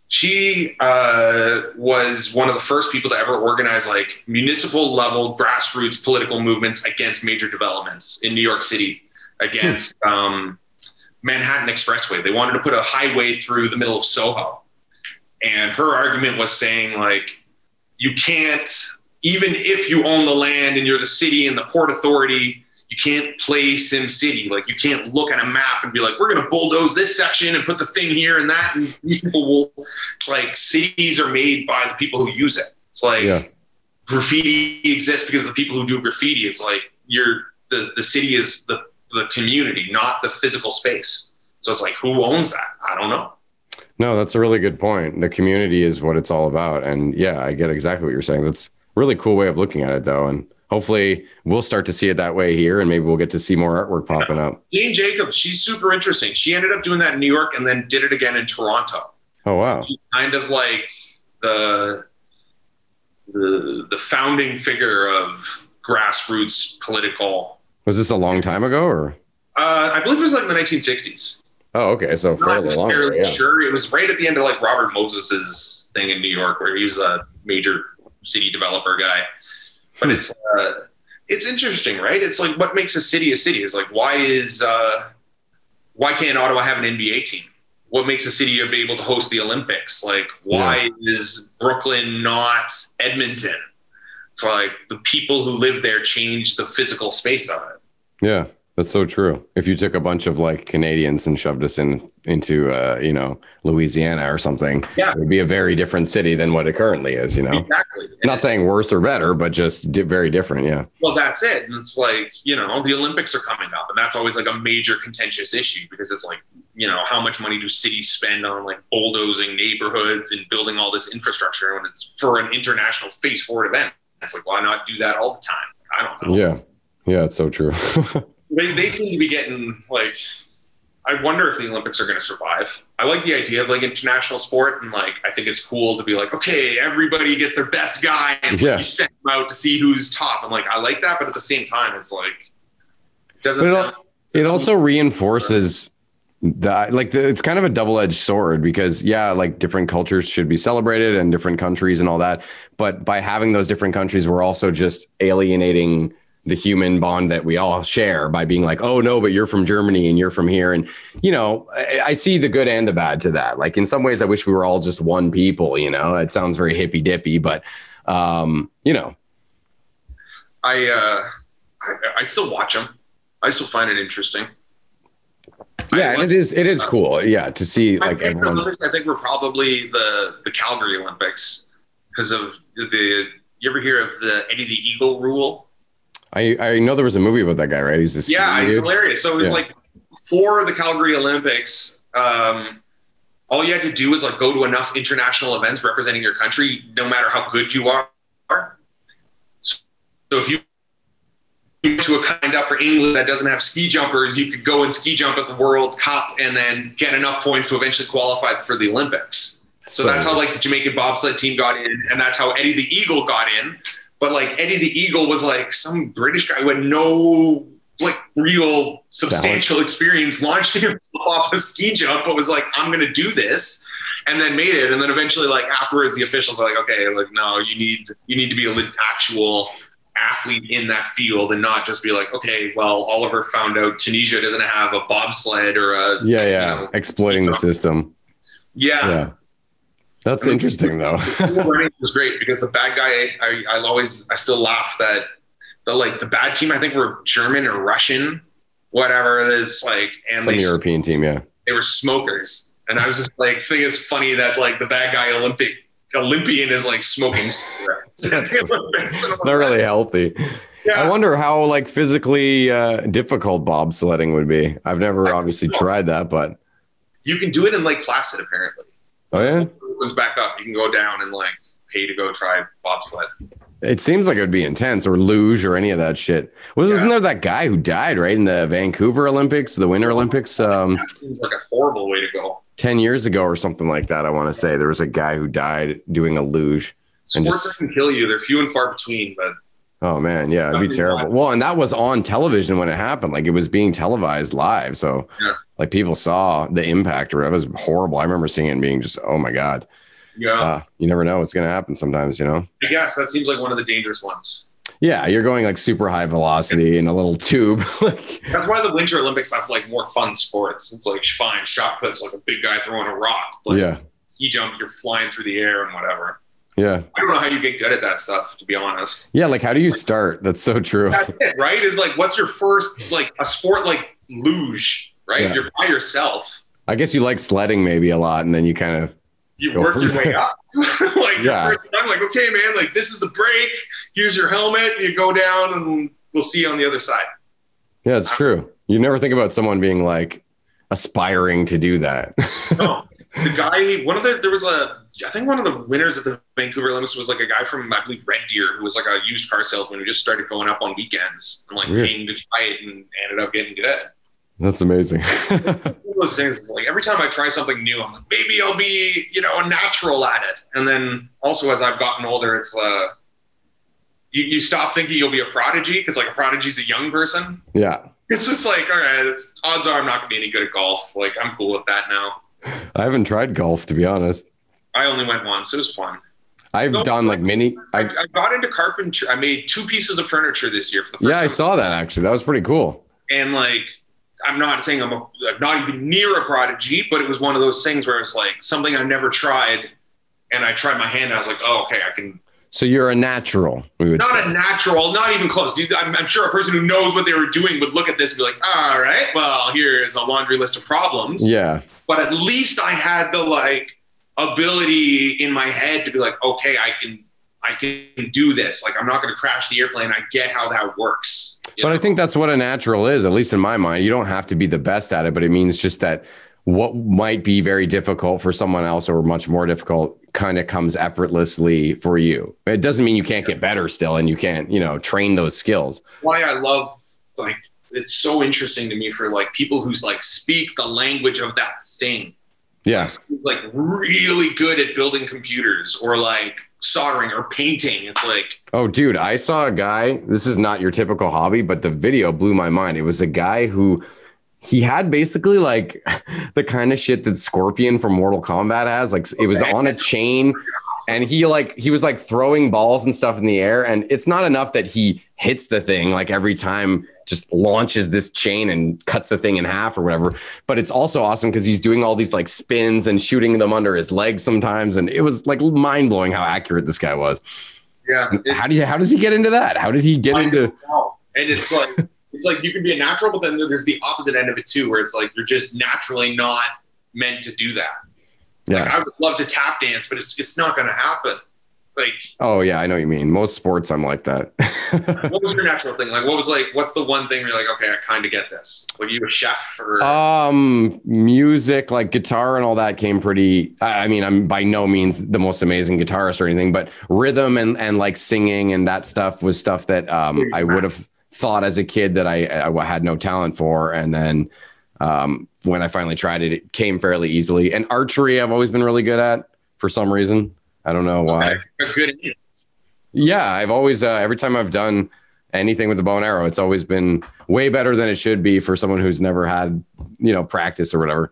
[0.07, 6.03] she uh, was one of the first people to ever organize like municipal level grassroots
[6.03, 9.03] political movements against major developments in New York City,
[9.39, 10.57] against um,
[11.22, 12.24] Manhattan Expressway.
[12.24, 14.62] They wanted to put a highway through the middle of Soho.
[15.43, 17.28] And her argument was saying, like,
[17.97, 18.70] you can't,
[19.22, 22.98] even if you own the land and you're the city and the port authority, you
[22.98, 24.50] can't play Sim City.
[24.50, 27.16] Like, you can't look at a map and be like, we're going to bulldoze this
[27.16, 28.72] section and put the thing here and that.
[28.76, 29.86] And people will,
[30.28, 32.66] like, cities are made by the people who use it.
[32.92, 33.44] It's like Yeah.
[34.06, 36.48] graffiti exists because the people who do graffiti.
[36.48, 41.36] It's like you're the, the city is the, the community, not the physical space.
[41.62, 42.70] So it's like, who owns that?
[42.90, 43.34] I don't know.
[44.00, 45.20] No, that's a really good point.
[45.22, 46.84] The community is what it's all about.
[46.84, 48.46] And yeah, I get exactly what you're saying.
[48.46, 50.28] That's really cool way of looking at it, though.
[50.28, 53.39] And hopefully we'll start to see it that way here and maybe we'll get to
[53.39, 54.64] see more artwork popping up.
[54.72, 56.34] Jane Jacobs, she's super interesting.
[56.34, 59.12] She ended up doing that in New York and then did it again in Toronto.
[59.45, 59.84] Oh, wow.
[59.84, 60.88] She's kind of like
[61.41, 62.06] the
[63.28, 67.60] the the founding figure of grassroots political.
[67.86, 69.16] Was this a long time ago or?
[69.56, 71.43] Uh, I believe it was like the 1960s.
[71.76, 72.16] Oh, okay.
[72.16, 72.89] So Not fairly long.
[73.16, 73.24] Yeah.
[73.24, 73.62] sure.
[73.62, 76.76] It was right at the end of like Robert Moses's thing in New York, where
[76.76, 77.84] he was a major
[78.24, 79.24] city developer guy.
[80.00, 80.74] But it's uh,
[81.28, 82.22] it's interesting, right?
[82.22, 85.10] It's like what makes a city a city is like why is uh,
[85.94, 87.44] why can't Ottawa have an NBA team?
[87.90, 90.04] What makes a city be able to host the Olympics?
[90.04, 93.56] Like why is Brooklyn not Edmonton?
[94.32, 97.82] It's like the people who live there change the physical space of it.
[98.22, 98.46] Yeah,
[98.80, 99.46] that's so true.
[99.56, 103.12] If you took a bunch of like Canadians and shoved us in into uh, you
[103.12, 105.12] know Louisiana or something, Yeah.
[105.12, 107.36] it would be a very different city than what it currently is.
[107.36, 108.08] You know, Exactly.
[108.24, 110.66] Not saying worse or better, but just di- very different.
[110.66, 111.64] Yeah, Well, that's it.
[111.66, 114.54] And it's like, you know, the Olympics are coming up, and that's always like a
[114.54, 116.40] major contentious issue because it's like,
[116.74, 120.90] you know, how much money do cities spend on like bulldozing neighborhoods and building all
[120.92, 123.94] this infrastructure when it's for an international face forward event?
[124.22, 125.70] It's like, why not do that all the time?
[126.00, 126.38] I don't know.
[126.38, 126.58] yeah,
[127.14, 127.26] yeah.
[127.26, 127.74] It's so true.
[128.52, 130.18] They, they seem to be getting like,
[131.06, 132.84] I wonder if the Olympics are going to survive.
[133.00, 136.04] I like the idea of like international sport, and like, I think it's cool to
[136.04, 138.78] be like, okay, everybody gets their best guy, and Yeah.
[138.78, 140.43] you send them out to see who's top.
[140.43, 142.34] And like, I like that, but at the same time, it's like,
[143.36, 143.95] it doesn't it sound.
[144.36, 145.89] it also reinforces
[146.41, 150.47] the like the, it's kind of a double-edged sword because yeah like different cultures should
[150.47, 152.41] be celebrated and different countries and all that
[152.78, 156.14] but by having those different countries we're also just alienating
[156.46, 159.66] the human bond that we all share by being like oh no but you're from
[159.66, 160.88] germany and you're from here and
[161.22, 164.04] you know I, I see the good and the bad to that like in some
[164.04, 167.02] ways i wish we were all just one people you know it sounds very hippy
[167.02, 167.64] dippy but
[168.06, 169.16] um you know
[170.64, 171.30] I, uh,
[171.82, 172.90] I I still watch them.
[173.42, 174.48] I still find it interesting.
[175.94, 179.06] yeah and it is it is cool yeah to see like everyone Olympics, I think,
[179.06, 181.70] we're probably the the Calgary Olympics
[182.10, 183.28] because of the.
[183.62, 185.69] You ever hear of the Eddie the Eagle rule?
[186.34, 188.00] I, I know there was a movie about that guy, right?
[188.00, 189.22] He's this Yeah, he's hilarious.
[189.22, 189.56] So it was Yeah.
[189.56, 189.74] like
[190.28, 192.82] for the Calgary Olympics, um,
[193.50, 196.84] all you had to do was like go to enough international events representing your country,
[196.96, 198.10] no matter how good you are.
[199.64, 199.78] So
[200.32, 200.60] if you
[201.84, 204.84] went to a kind up for England that doesn't have ski jumpers, you could go
[204.84, 208.54] and ski jump at the World Cup and then get enough points to eventually qualify
[208.64, 209.68] for the Olympics.
[209.82, 212.88] So that's how like the Jamaican bobsled team got in, and that's how Eddie the
[212.96, 213.76] Eagle got in.
[214.20, 217.68] But like Eddie the Eagle was like some British guy who had no
[218.02, 223.12] like real substantial experience launching himself off a ski jump, but was like, I'm gonna
[223.12, 223.86] do this.
[224.28, 227.28] And then made it, and then eventually, like afterwards, the officials are like, "Okay, like
[227.32, 229.70] no, you need you need to be a lit- actual
[230.18, 234.40] athlete in that field, and not just be like, okay, well, Oliver found out Tunisia
[234.42, 238.14] doesn't have a bobsled or a yeah, yeah, you know, exploiting the system.
[238.76, 239.30] yeah, Yeah,
[240.26, 241.18] That's interesting though.
[241.40, 245.26] running was great because the bad guy, I, I always, I still laugh that
[245.86, 248.42] the like the bad team, I think were German or Russian,
[248.92, 251.40] whatever it is, like, and Some they European team, yeah.
[251.66, 255.14] they were smokers, and I was just like, think it's funny that like the bad
[255.14, 255.72] guy Olympic
[256.16, 258.26] Olympian is like smoking cigarettes.
[258.26, 259.24] in the Olympics.
[259.24, 260.34] And I'm Not really healthy.
[260.86, 261.04] Yeah.
[261.04, 264.78] I wonder how like physically uh, difficult bobsledding would be.
[264.86, 266.60] I've never obviously tried that, but
[267.24, 268.86] You can do it in Lake Placid apparently.
[269.34, 269.66] oh yeah,
[270.00, 270.58] opens back up.
[270.60, 271.52] You can go down and like
[271.93, 273.28] pay to go try bobsled.
[273.82, 276.54] it seems like it would be intense or luge or any of that shit.
[276.76, 276.95] Was, Yeah.
[276.95, 280.95] Wasn't there that guy who died right in the Vancouver Olympics, the Winter Olympics, um,
[280.95, 282.62] That seems like a horrible way to go.
[282.78, 284.26] ten years ago or something like that?
[284.26, 286.95] I want to say there was a guy who died doing a luge.
[287.26, 288.28] Sports just- that can kill you.
[288.28, 289.54] They're few and far between, but
[290.02, 291.24] Oh man, yeah, it'd be terrible.
[291.24, 291.32] live.
[291.32, 293.34] Well, and that was on television when it happened.
[293.34, 295.54] Like it was being televised live, so Yeah.
[295.78, 297.34] like people saw the impact.
[297.34, 298.18] Or it was horrible.
[298.18, 299.88] I remember seeing it and being just, oh my god.
[300.38, 302.66] yeah, Uh, you never know what's gonna happen sometimes, you know.
[302.82, 304.68] I guess that seems like one of the dangerous ones.
[305.02, 307.80] Yeah, you're going like super high velocity in a little tube.
[308.02, 310.93] like, That's why the Winter Olympics have like more fun sports.
[310.93, 313.60] It's like fine shot puts, like a big guy throwing a rock.
[313.66, 313.97] But yeah,
[314.30, 316.39] ski jump, you're flying through the air and whatever.
[316.80, 319.30] Yeah, I don't know how you get good at that stuff, to be honest.
[319.34, 319.46] yeah.
[319.46, 320.44] Like, how do you start?
[320.44, 321.10] That's so true.
[321.10, 321.80] That's it, right?
[321.80, 325.42] Is like, what's your first like a sport like luge, right?
[325.42, 325.54] Yeah.
[325.54, 326.62] You're by yourself.
[326.88, 329.14] I guess you like sledding maybe a lot, and then you kind of
[329.58, 330.56] You work your way up.
[331.16, 331.74] like Yeah.
[332.00, 333.70] I'm like, okay, man, like this is the break.
[334.16, 335.00] Here's your helmet.
[335.00, 337.26] You go down, and we'll see you on the other side.
[338.06, 338.72] yeah, it's uh, true.
[338.88, 340.44] You never think about someone being like
[340.92, 342.34] aspiring to do that.
[342.78, 343.04] No,
[343.36, 346.24] the guy, one of the, there was a, I think one of the winners of
[346.24, 349.06] the Vancouver Olympics was like a guy from, I believe, Red Deer, who was like
[349.06, 352.08] a used car salesman who just started going up on weekends and like Weird.
[352.08, 354.10] paying to try it and ended up getting good.
[354.60, 355.22] That's amazing.
[355.50, 358.62] One of those things is like every time I try something new, I'm like, maybe
[358.62, 360.62] I'll be, you know, a natural at it.
[360.74, 363.08] And then also as I've gotten older, it's, uh,
[364.32, 367.10] you, you stop thinking you'll be a prodigy because like a prodigy is a young
[367.12, 367.62] person.
[367.74, 368.08] yeah.
[368.32, 370.72] It's just like, all right, it's, odds are I'm not gonna be any good at
[370.72, 371.16] golf.
[371.16, 372.42] Like I'm cool with that now.
[372.96, 374.46] I haven't tried golf to be honest.
[374.96, 375.74] I only went once.
[375.74, 376.20] It was fun.
[376.74, 377.76] I've No, done like many.
[377.94, 379.28] I, I, got into carpentry.
[379.28, 381.92] I made two pieces of furniture this year for the first yeah, I saw that
[381.92, 382.24] actually.
[382.24, 383.04] That was pretty cool.
[383.32, 383.84] And like,
[384.46, 385.18] I'm not saying I'm, a,
[385.48, 388.36] I'm not even near a prodigy, but it was one of those things where it's
[388.36, 389.90] like something I never tried,
[390.52, 391.26] and I tried my hand.
[391.26, 392.40] and I was like, oh, okay, I can.
[392.72, 393.84] So you're a natural.
[394.00, 394.50] We would Not say.
[394.52, 395.74] a natural, not even close.
[395.98, 398.34] I'm, I'm sure a person who knows what they were doing would look at this
[398.34, 401.48] and be like, all right, well, here is a laundry list of problems.
[401.48, 401.82] yeah.
[402.08, 403.98] But at least I had the like
[404.40, 407.24] ability in my head to be like, okay, I can.
[407.62, 408.84] I can do this.
[408.86, 410.14] Like, I'm not going to crash the airplane.
[410.14, 411.60] I get how that works.
[411.82, 414.02] But I think that's what a natural is, at least in my mind.
[414.06, 416.24] You don't have to be the best at it, but it means just that
[416.64, 420.96] what might be very difficult for someone else or much more difficult kind of comes
[420.96, 422.56] effortlessly for you.
[422.66, 425.58] It doesn't mean you can't get better still and you can't, you know, train those
[425.58, 426.02] skills.
[426.22, 426.96] why I love
[427.38, 427.58] like
[427.92, 431.84] it's so interesting to me for like people who's like speak the language of that
[432.00, 432.36] thing.
[432.90, 433.10] Yeah.
[433.44, 438.06] Like really good at building computers or like soldering or painting.
[438.06, 440.18] It's like Oh, dude, I saw a guy.
[440.28, 442.98] This is not your typical hobby, but the video blew my mind.
[442.98, 444.04] It was a guy who
[444.62, 446.04] he had basically like
[446.56, 449.12] the kind of shit that Scorpion from Mortal Kombat has.
[449.14, 449.72] Like it was Okay.
[449.72, 450.54] on a chain,
[451.08, 453.84] and he like he was like throwing balls and stuff in the air.
[453.86, 458.32] And it's not enough that he hits the thing like every time, just launches this
[458.32, 460.34] chain and cuts the thing in half or whatever.
[460.68, 463.96] But it's also awesome because he's doing all these like spins and shooting them under
[463.96, 464.98] his legs sometimes.
[464.98, 467.42] And it was like mind blowing how accurate this guy was.
[468.08, 468.30] yeah.
[468.44, 469.78] it- How do you how does he get into that?
[469.78, 470.74] How did he get I into and
[471.50, 471.90] it's like
[472.34, 474.66] it's like you can be a natural, but then there's the opposite end of it
[474.66, 476.64] too, where it's like you're just naturally not
[477.14, 477.88] meant to do that.
[478.68, 478.96] Like yeah.
[478.96, 481.38] I would love to tap dance, but it's it's not gonna happen.
[481.96, 483.30] Like Oh yeah, I know what you mean.
[483.30, 484.54] Most sports I'm like that.
[485.30, 486.10] what was your natural thing?
[486.10, 488.32] Like, what was like, what's the one thing where you're like, okay, I kind of
[488.32, 488.88] get this?
[488.98, 490.02] Were you a chef or?
[490.04, 494.88] um music like guitar and all that came pretty I I mean, I'm by no
[494.88, 499.06] means the most amazing guitarist or anything, but rhythm and and like singing and that
[499.06, 502.86] stuff was stuff that um I would have thought as a kid that I, I
[502.86, 504.50] had no talent for and then
[505.02, 507.74] um when I finally tried it it came fairly easily.
[507.74, 510.56] And archery I've always been really good at for some reason.
[510.86, 511.58] I don't know why.
[511.82, 512.16] Okay.
[513.12, 515.10] Yeah, I've always uh, every time I've done
[515.54, 518.60] anything with the bow and arrow, it's always been way better than it should be
[518.60, 519.84] for someone who's never had
[520.20, 521.32] you know practice or whatever.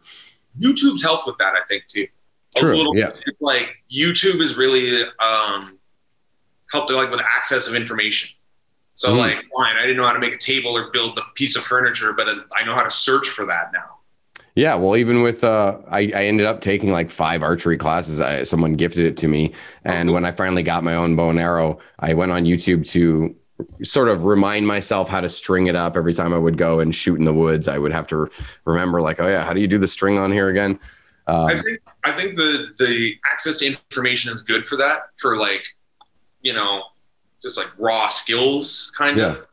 [0.59, 2.07] YouTube's helped with that, I think, too.
[2.55, 3.11] A True, little yeah.
[3.27, 5.77] It's like YouTube is really um,
[6.71, 8.31] helped like with access of information.
[8.95, 9.17] So, Mhm.
[9.19, 11.61] like, fine, I didn't know how to make a table or build a piece of
[11.61, 13.96] furniture, but uh, I know how to search for that now.
[14.57, 18.19] Yeah, well, even with uh, I, I ended up taking like five archery classes.
[18.19, 19.53] I, someone gifted it to me,
[19.85, 23.35] and when I finally got my own bow and arrow, I went on YouTube to
[23.83, 26.95] sort of remind myself how to string it up every time I would go and
[26.95, 27.67] shoot in the woods.
[27.67, 28.31] I would have to
[28.65, 30.79] remember, like, oh yeah, how do you do the string on here again?
[31.27, 35.35] Um, I think I think the the access to information is good for that for
[35.35, 35.67] like
[36.41, 36.81] you know
[37.43, 39.25] just like raw skills kind Yeah.
[39.33, 39.45] of.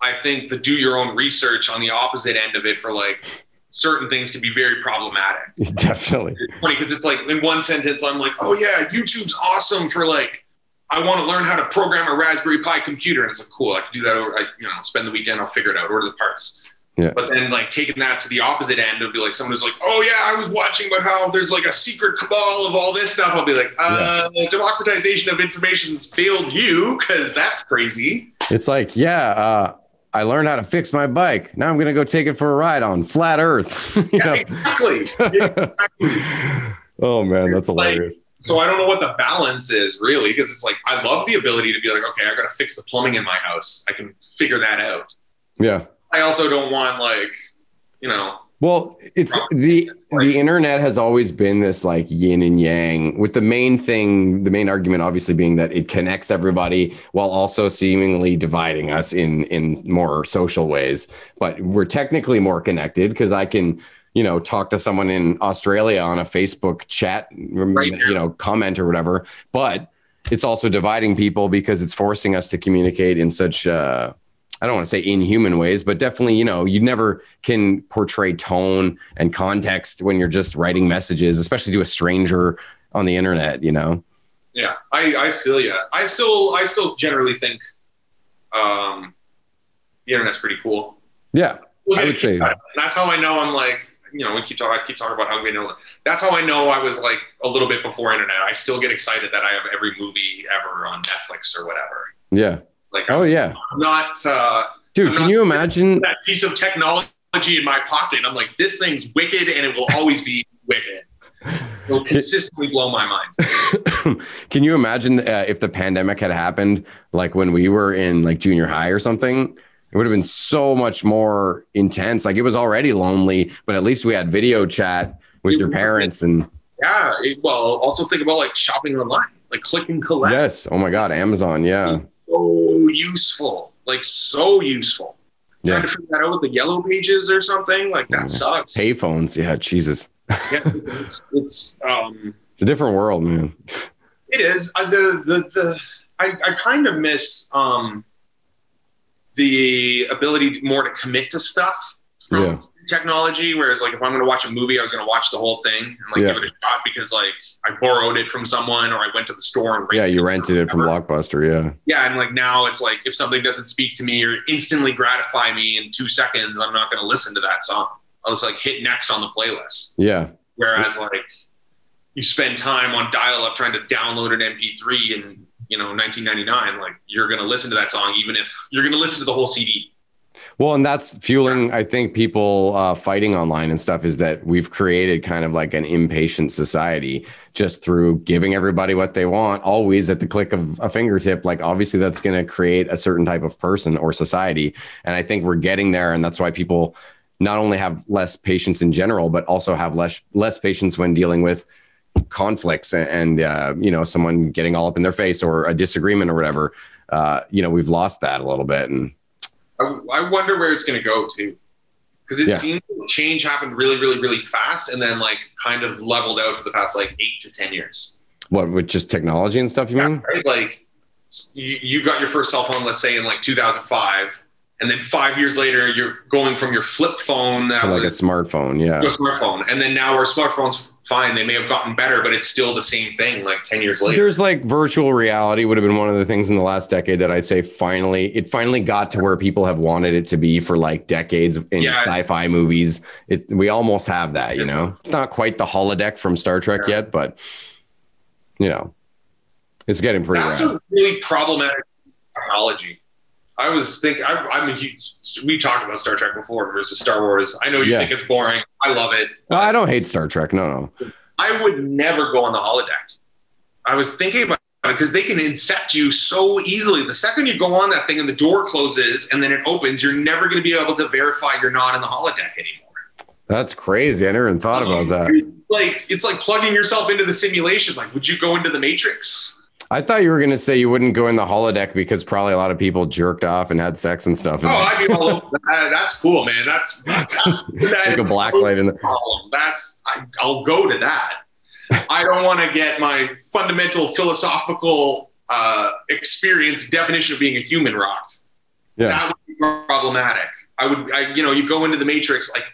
[0.00, 3.44] I think the do your own research on the opposite end of it for like
[3.72, 5.42] certain things can be very problematic.
[5.76, 6.36] definitely.
[6.38, 10.06] It's funny because it's like in one sentence I'm like, oh yeah, YouTube's awesome for
[10.06, 10.44] like
[10.90, 13.72] I want to learn how to program a Raspberry Pi computer, and it's like cool.
[13.72, 14.14] I can do that.
[14.14, 16.62] Over, I you know spend the weekend, I'll figure it out, order the parts.
[16.98, 17.12] Yeah.
[17.16, 19.72] But then like taking that to the opposite end, it'll be like someone who's like,
[19.82, 23.14] oh yeah, I was watching about how there's like a secret cabal of all this
[23.14, 23.30] stuff.
[23.32, 28.34] I'll be like, uh, democratization of information's failed you because that's crazy.
[28.50, 29.76] It's like, yeah, uh,
[30.14, 31.56] I learned how to fix my bike.
[31.56, 33.96] Now I'm gonna go take it for a ride on flat Earth.
[34.12, 35.00] Yeah, exactly.
[35.20, 36.10] exactly.
[37.00, 38.16] Oh man, that's Like- hilarious.
[38.44, 41.34] So I don't know what the balance is really, because it's like I love the
[41.34, 43.84] ability to be like, okay, I got to fix the plumbing in my house.
[43.88, 45.06] I can figure that out.
[45.60, 45.84] Yeah.
[46.12, 47.30] I also don't want like,
[48.00, 49.90] you know, Well, it's the
[50.20, 54.52] the internet has always been this like yin and yang with the main thing, the
[54.52, 59.82] main argument obviously being that it connects everybody while also seemingly dividing us in in
[59.84, 61.08] more social ways.
[61.40, 63.82] But we're technically more connected because I can,
[64.14, 68.86] you know, talk to someone in Australia on a Facebook chat, you know, comment or
[68.86, 69.26] whatever.
[69.50, 69.90] But
[70.30, 74.12] it's also dividing people because it's forcing us to communicate in such uh
[74.62, 78.32] I don't want to say inhuman ways, but definitely, you know, you never can portray
[78.32, 82.56] tone and context when you're just writing messages, especially to a stranger
[82.92, 84.04] on the internet, you know?
[84.54, 85.74] yeah, I, I feel you.
[85.92, 87.60] I still, I still generally think,
[88.52, 89.14] um,
[90.06, 90.98] the internet's pretty cool.
[91.32, 91.58] Yeah.
[91.88, 92.62] We'll I would say- kick out of it.
[92.76, 95.14] And that's how I know I'm like, you know, we keep talking, I keep talking
[95.14, 95.72] about how we know.
[96.04, 98.36] That's how I know I was like a little bit before internet.
[98.36, 102.14] I still get excited that I have every movie ever on Netflix or whatever.
[102.30, 102.58] Yeah.
[102.92, 103.54] Like, Oh, I'm yeah.
[103.76, 104.64] not, uh,
[104.94, 106.00] Dude, I'm can not you imagine?
[106.00, 107.08] that piece of technology
[107.58, 108.20] in my pocket.
[108.24, 111.02] I'm like, this thing's wicked and it will always be wicked.
[111.44, 114.20] It will consistently blow my mind.
[114.50, 118.38] can you imagine uh, if the pandemic had happened like when we were in like
[118.38, 119.56] junior high or something?
[119.90, 122.24] It would have been so much more intense.
[122.24, 125.70] Like it was already lonely, but at least we had video chat with It your
[125.70, 126.48] parents and
[126.80, 127.12] Yeah.
[127.22, 130.32] It, well, also think about like shopping online, like click and collect.
[130.32, 131.98] yes, oh my god, Amazon, yeah.
[132.32, 135.16] So useful, like so useful.
[135.62, 135.74] Yeah.
[135.74, 138.26] Trying to figure that out with the yellow pages or something, like that Yeah.
[138.26, 138.76] sucks.
[138.76, 140.08] Payphones, yeah, Jesus.
[140.50, 143.54] Yeah, it's, it's um, It's a different world, man.
[144.28, 145.78] It is uh, the the the
[146.18, 148.04] I, I kind of miss um
[149.34, 151.76] the ability more to commit to stuff
[152.28, 152.58] from Yeah.
[152.88, 153.54] Technology.
[153.54, 155.38] Whereas like if I'm going to watch a movie, I was going to watch the
[155.38, 156.32] whole thing and like Yeah.
[156.34, 157.32] give it a shot because like
[157.64, 160.56] I borrowed it from someone or I went to the store and Yeah, you rented
[160.56, 160.80] it from.
[160.80, 161.72] Blockbuster, yeah.
[161.86, 165.52] Yeah, and like now it's like if something doesn't speak to me or instantly gratify
[165.54, 167.88] me in two seconds, I'm not going to listen to that song.
[168.24, 169.94] I'll just like hit next on the playlist.
[169.98, 170.28] Yeah.
[170.56, 171.22] Whereas like
[172.14, 176.78] you spend time on dial up trying to download an MP3 in you know 1999,
[176.80, 179.46] like you're gonna listen to that song even if you're gonna listen to the whole
[179.46, 179.91] CD.
[180.58, 184.70] Well, and that's fueling, I think, people uh, fighting online and stuff is that we've
[184.70, 190.10] created kind of like an impatient society just through giving everybody what they want, always
[190.10, 191.44] at the click of a fingertip.
[191.44, 194.74] Like, obviously, that's going to create a certain type of person or society.
[195.04, 196.12] And I think we're getting there.
[196.12, 196.94] And that's why people
[197.40, 201.42] not only have less patience in general, but also have less, less patience when dealing
[201.42, 201.64] with
[202.28, 205.74] conflicts and, and uh, you know, someone getting all up in their face or a
[205.74, 206.72] disagreement or whatever.
[207.08, 208.88] Uh, you know, we've lost that a little bit.
[208.90, 209.12] And
[209.82, 211.56] I, I wonder where it's gonna go to,
[212.26, 212.56] because it Yeah.
[212.56, 216.64] seems change happened really, really, really fast, and then like kind of leveled out for
[216.64, 218.18] the past like eight to ten years.
[218.50, 220.22] what, with just technology and stuff, you mean?
[220.32, 220.44] Right?
[220.46, 220.86] Like
[221.54, 224.41] you, you got your first cell phone, let's say in like 2005,
[224.82, 228.06] and then five years later, you're going from your flip phone that To like a
[228.08, 228.98] smartphone, yeah.
[228.98, 231.34] a smartphone, and then now our smartphones fine.
[231.34, 233.44] They may have gotten better, but it's still the same thing.
[233.44, 234.16] Like ten years later.
[234.16, 237.18] There's like virtual reality would have been one of the things in the last decade
[237.20, 240.60] that I'd say finally it finally got to where people have wanted it to be
[240.60, 243.00] for like decades in Yeah, sci-fi movies.
[243.28, 244.94] It we almost have that, you know.
[245.00, 246.96] It's not quite the holodeck from Star Trek Yeah.
[246.96, 247.38] yet, but
[248.58, 248.94] you know,
[249.88, 250.76] it's getting pretty That's rad.
[250.76, 251.84] a really problematic
[252.36, 253.01] technology.
[253.58, 255.14] I was thinking, I, I'm a huge.
[255.44, 257.58] We talked about Star Trek before versus Star Wars.
[257.62, 257.98] I know you Yeah.
[257.98, 258.62] think it's boring.
[258.82, 259.30] I love it.
[259.50, 260.52] I don't hate Star Trek.
[260.52, 260.66] No,
[261.00, 261.10] no.
[261.38, 263.18] I would never go on the holodeck.
[263.86, 267.04] I was thinking about it because they can incept you so easily.
[267.04, 270.02] The second you go on that thing and the door closes and then it opens,
[270.02, 272.78] you're never going to be able to verify you're not in the holodeck anymore.
[273.48, 274.26] That's crazy.
[274.26, 275.28] I never even thought about that.
[275.68, 277.94] Like it's like plugging yourself into the simulation.
[277.96, 279.61] Like, would you go into the Matrix?
[279.92, 282.56] I thought you were gonna say you wouldn't go in the holodeck because probably a
[282.56, 284.64] lot of people jerked off and had sex and stuff.
[284.64, 285.90] Oh, I'd be all over that.
[285.90, 286.64] That's cool, man.
[286.64, 289.50] That's, that's like a black light in the problem.
[289.52, 291.42] That's I, I'll go to that.
[292.08, 297.94] I don't want to get my fundamental philosophical uh, experience definition of being a human
[297.94, 298.38] rocked.
[298.96, 299.08] Yeah.
[299.08, 299.54] That would be
[299.86, 300.48] problematic.
[300.78, 302.50] I would, I, you know, you go into the matrix.
[302.54, 302.64] Like,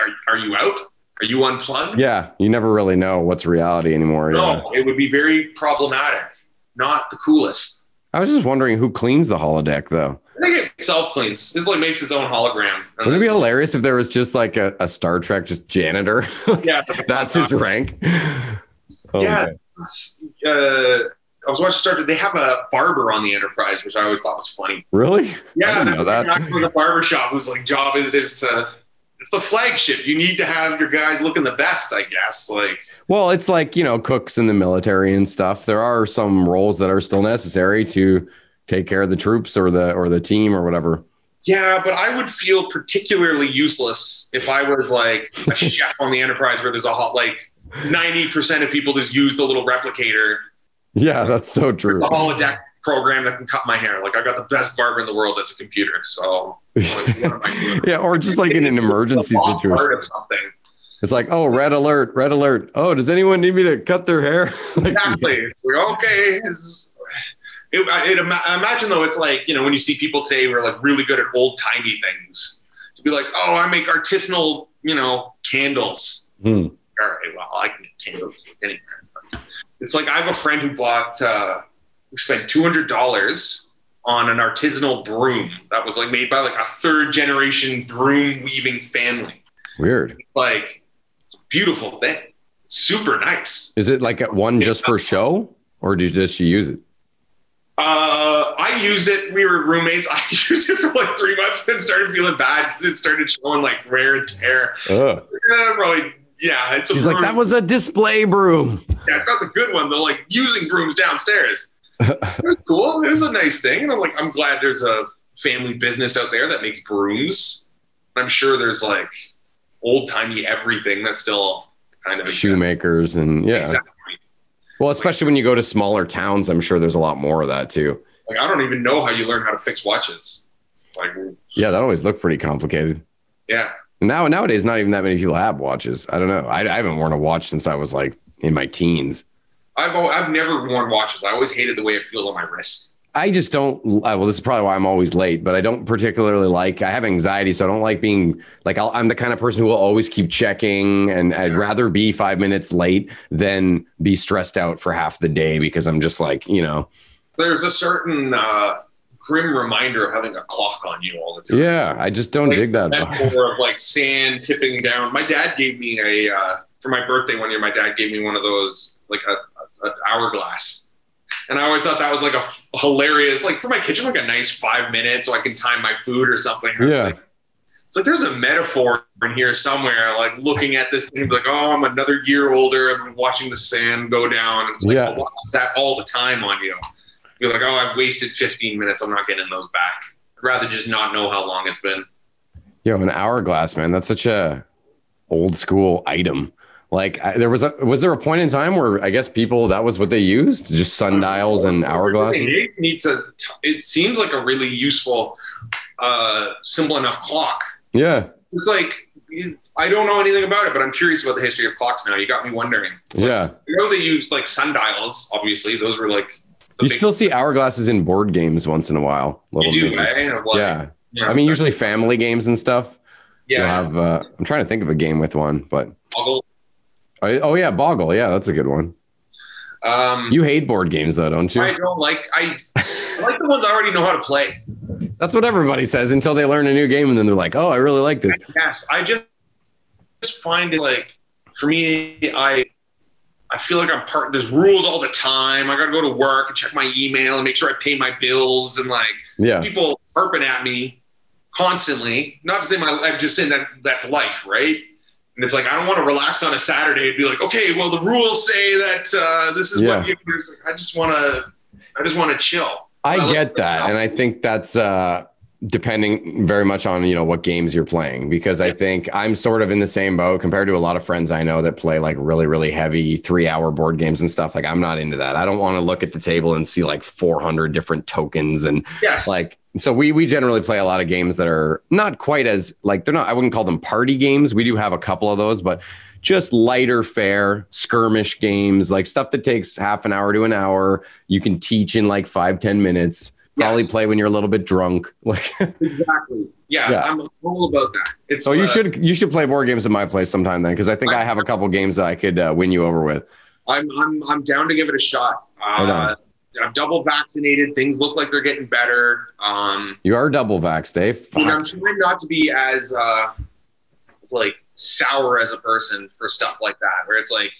[0.00, 0.78] are, are you out?
[1.20, 1.98] Are you unplugged?
[1.98, 4.30] Yeah, you never really know what's reality anymore.
[4.30, 4.80] No, yeah.
[4.80, 6.30] it would be very problematic.
[6.78, 7.86] Not the coolest.
[8.14, 10.18] I was just wondering who cleans the holodeck though.
[10.38, 11.54] I think it self cleans.
[11.56, 12.82] It's like makes its own hologram.
[12.98, 16.24] Wouldn't it be hilarious if there was just like a, a Star Trek just janitor?
[16.62, 17.92] Yeah, That's his rank.
[19.14, 19.46] Oh, Yeah.
[20.46, 20.98] uh,
[21.46, 22.06] I was watching Star Trek.
[22.06, 24.84] They have a barber on the Enterprise, which I always thought was funny.
[24.92, 25.28] Really?
[25.54, 26.26] Yeah, that's the that.
[26.26, 28.68] guy from the barber shop whose like job it is to.
[29.20, 30.06] It's the flagship.
[30.06, 32.48] You need to have your guys looking the best, I guess.
[32.50, 35.64] Like, Well, it's like, you know, cooks in the military and stuff.
[35.66, 38.28] There are some roles that are still necessary to
[38.66, 41.02] take care of the troops or the or the team or whatever.
[41.44, 46.20] yeah, but I would feel particularly useless if I was like a chef on the
[46.20, 47.50] Enterprise where there's a hot like
[47.86, 50.36] ninety percent of people just use the little replicator,
[50.94, 51.98] Yeah, that's so true.
[52.00, 54.02] the holodeck program that can cut my hair.
[54.02, 56.00] Like, I got the best barber in the world that's a computer.
[56.02, 56.86] So, like,
[57.22, 57.80] what am I doing?
[57.86, 60.02] yeah, or just like in an emergency situation.
[60.02, 60.38] something.
[61.02, 62.70] It's like, oh, red alert, red alert.
[62.74, 64.52] Oh, does anyone need me to cut their hair?
[64.76, 65.36] Like, Exactly.
[65.36, 66.40] It's like, okay.
[66.44, 66.90] It's,
[67.72, 70.54] it, it, ima- imagine though, it's like, you know, when you see people today who
[70.54, 72.64] are like really good at old timey things,
[72.96, 76.32] to be like, oh, I make artisanal, you know, candles.
[76.42, 76.48] Hmm.
[77.00, 78.80] All right, well, I can get candles anywhere.
[79.80, 81.60] It's like I have a friend who bought, uh,
[82.16, 83.68] spent $200
[84.04, 88.80] on an artisanal broom that was like made by like a third generation broom weaving
[88.80, 89.42] family.
[89.78, 90.16] Weird.
[90.34, 90.82] Like,
[91.48, 92.18] beautiful thing.
[92.68, 93.72] Super nice.
[93.76, 96.78] Is it like one just for show, or did does she use it?
[97.78, 99.32] Uh, I used it.
[99.32, 100.08] We were roommates.
[100.12, 103.62] I used it for like three months and started feeling bad because it started showing
[103.62, 104.74] like wear and tear.
[104.90, 105.26] Ugh.
[105.50, 106.12] Yeah, probably.
[106.40, 108.84] Yeah, it's a She's like, that was a display broom.
[109.08, 109.90] Yeah, it's not the good one.
[109.90, 111.68] They're like using brooms downstairs.
[112.00, 113.02] it was cool.
[113.02, 116.30] It was a nice thing, and I'm like, I'm glad there's a family business out
[116.30, 117.68] there that makes brooms.
[118.14, 119.10] I'm sure there's like
[119.82, 121.68] old timey everything that's still
[122.04, 122.28] kind of.
[122.30, 123.62] Shoemakers and yeah.
[123.62, 123.90] Exactly.
[124.80, 127.48] Well, especially when you go to smaller towns, I'm sure there's a lot more of
[127.48, 128.00] that too.
[128.28, 130.46] Like I don't even know how you learn how to fix watches.
[130.96, 131.10] Like,
[131.54, 133.04] Yeah, that always looked pretty complicated.
[133.48, 133.72] yeah.
[134.00, 136.06] Now nowadays, not even that many people have watches.
[136.10, 136.46] I don't know.
[136.46, 139.24] I, I haven't worn a watch since I was like in my teens.
[139.76, 141.24] I've oh, I've never worn watches.
[141.24, 142.94] I always hated the way it feels on my wrist.
[143.14, 143.78] I just don't.
[143.86, 146.82] uh, Well, this is probably why I'm always late, but I don't particularly like.
[146.82, 148.78] I have anxiety, so I don't like being like.
[148.78, 152.12] I'll, I'm the kind of person who will always keep checking, and I'd rather be
[152.12, 156.46] five minutes late than be stressed out for half the day because I'm just like,
[156.48, 156.88] you know,
[157.38, 158.76] There's a certain uh,
[159.18, 161.58] grim reminder of having a clock on you all the time.
[161.58, 161.96] yeah.
[161.98, 162.90] I just don't Like, dig that.
[162.90, 165.12] metaphor of like sand tipping down.
[165.12, 167.58] My dad gave me a uh, for my birthday one year.
[167.58, 170.87] My dad gave me one of those like a, a, an hourglass,
[171.48, 174.26] and I always thought that was like a hilarious like for my kitchen like a
[174.26, 176.70] nice five minutes so I can time my food or something.
[176.78, 177.02] I was Yeah.
[177.04, 177.18] like-
[177.86, 181.70] it's like there's a metaphor in here somewhere, like looking at this thing, like, oh,
[181.72, 182.90] I'm another year older.
[182.90, 184.66] I'm watching the sand go down.
[184.66, 185.06] And it's like, Yeah.
[185.12, 186.76] well, watch that all the time on you.
[187.40, 189.00] You're like, oh, I've wasted 15 minutes.
[189.00, 189.92] I'm not getting those back.
[190.36, 192.04] I'd rather just not know how long it's been.
[192.84, 193.90] Yo, an hourglass, man.
[193.90, 194.66] That's such a
[195.30, 196.52] old school item.
[196.90, 199.68] Like I, there was a was there a point in time where I guess people
[199.68, 202.32] that was what they used, just sundials and hourglasses.
[202.46, 203.24] They need to.
[203.62, 205.36] It seems like a really useful,
[205.98, 207.62] uh, simple enough clock.
[207.92, 209.08] Yeah, It's like
[209.76, 212.16] I don't know anything about it, but I'm curious about the history of clocks now.
[212.16, 212.92] You got me wondering.
[213.12, 213.44] It's like, Yeah.
[213.52, 215.28] I know they used like sundials.
[215.34, 216.28] Obviously, those were like.
[216.80, 219.44] you still see hourglasses in board games once in a while.
[219.52, 220.38] You Little do, mini- eh?
[220.40, 222.98] Like, Yeah, you know, I mean usually family games and stuff.
[223.46, 223.66] yeah.
[223.66, 223.94] have.
[223.96, 226.42] Uh, I'm trying to think of a game with one, but Boggle.
[227.22, 228.14] Oh, oh yeah, Boggle.
[228.14, 228.94] Yeah, that's a good one.
[229.82, 231.62] Um, You hate board games though, don't you?
[231.62, 232.28] I don't like.
[232.34, 234.62] I, I like the ones I already know how to play.
[235.18, 237.70] That's what everybody says until they learn a new game and then they're like, oh,
[237.70, 238.36] I really like this.
[238.56, 239.24] Yes, I just
[240.22, 241.16] just find it like
[241.56, 242.64] for me, I
[243.50, 244.32] I feel like I'm part.
[244.32, 245.70] There's rules all the time.
[245.70, 247.96] I got to go to work and check my email and make sure I pay
[247.96, 251.02] my bills and like Yeah, people harping at me
[251.56, 252.40] constantly.
[252.44, 254.78] Not to say my, I'm just saying that that's life, right?
[255.38, 257.72] And it's like I don't want to relax on a Saturday and be like, okay,
[257.76, 259.98] well the rules say that uh, this is Yeah.
[259.98, 260.16] what you.
[260.26, 261.52] like, I just want to,
[261.96, 262.88] I just want to chill.
[263.04, 265.26] I Well, get that, and I think that's uh,
[265.68, 269.60] depending very much on you know what games you're playing because i think i'm sort
[269.60, 271.98] of in the same boat compared to a lot of friends i know that play
[271.98, 275.34] like really really heavy three hour board games and stuff like i'm not into that
[275.34, 278.86] i don't want to look at the table and see like 400 different tokens and
[279.02, 279.26] Yes.
[279.26, 282.74] like so we we generally play a lot of games that are not quite as
[282.82, 285.38] like they're not i wouldn't call them party games we do have a couple of
[285.38, 285.80] those but
[286.20, 291.04] just lighter fare skirmish games like stuff that takes half an hour to an hour
[291.28, 293.90] you can teach in like five ten minutes probably Yes.
[293.90, 296.46] play when you're a little bit drunk like exactly.
[296.70, 297.02] Yeah, Yeah.
[297.02, 298.14] I'm all about that.
[298.28, 300.72] It's so you uh, should you should play board games at my place sometime then
[300.74, 303.02] because i think i have a couple games that i could uh, win you over
[303.02, 303.24] with
[303.66, 305.44] I'm I'm I'm down to give it a shot.
[305.62, 306.14] Uh,
[306.62, 307.74] I'm double vaccinated.
[307.74, 309.28] Things look like they're getting better.
[309.38, 313.32] Um, you are double vaxxed dave mean, I'm trying not to be as uh,
[314.30, 317.52] like sour as a person for stuff like that, where it's like,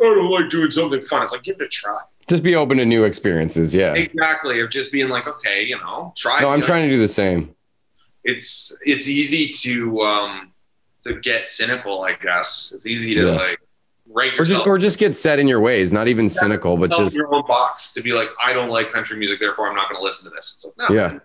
[0.00, 1.22] oh, I don't like doing something fun.
[1.22, 1.96] It's like give it a try.
[2.28, 4.60] just be open to new experiences yeah Exactly.
[4.60, 6.40] Of just being like, okay, you know, try.
[6.40, 6.66] no i'm it.
[6.66, 7.54] trying to do the same
[8.24, 10.52] It's it's easy to um
[11.04, 12.04] to get cynical.
[12.04, 13.32] I guess it's easy to Yeah.
[13.32, 13.58] like
[14.12, 17.16] rate or just or just get set in your ways not even cynical but just
[17.16, 19.96] your own box to be like, I don't like country music, therefore I'm not going
[19.96, 20.52] to listen to this.
[20.54, 20.94] It's like, no.
[20.94, 21.18] Yeah.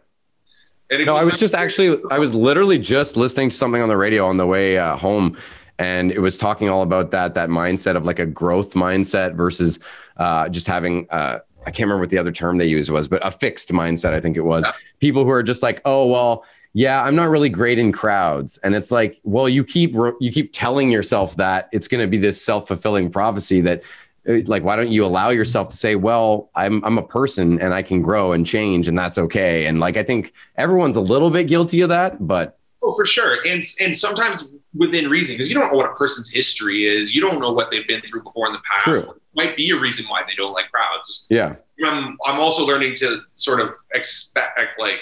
[1.05, 4.25] No, I was just actually, I was literally just listening to something on the radio
[4.25, 5.37] on the way uh, home,
[5.79, 9.79] and it was talking all about that that mindset of like a growth mindset versus
[10.15, 11.05] uh, just having.
[11.09, 14.13] Uh, I can't remember what the other term they used was, but a fixed mindset.
[14.13, 14.71] I think it was Yeah.
[14.99, 16.45] people who are just like, oh well,
[16.83, 20.51] yeah, I'm not really great in crowds, and it's like, well, you keep you keep
[20.53, 23.79] telling yourself that it's going to be this self fulfilling prophecy that.
[24.29, 27.73] uh, Like, why don't you allow yourself to say, "Well, I'm I'm a person and
[27.73, 31.31] I can grow and change, and that's okay." And like, I think everyone's a little
[31.37, 32.47] bit guilty of that, but
[32.83, 33.37] Oh, for sure.
[33.51, 34.37] And and sometimes
[34.75, 37.15] within reason, because you don't know what a person's history is.
[37.15, 38.83] You don't know what they've been through before in the past.
[39.07, 39.13] True.
[39.33, 41.25] Might be a reason why they don't like crowds.
[41.37, 44.99] yeah, I'm I'm also learning to sort of expect like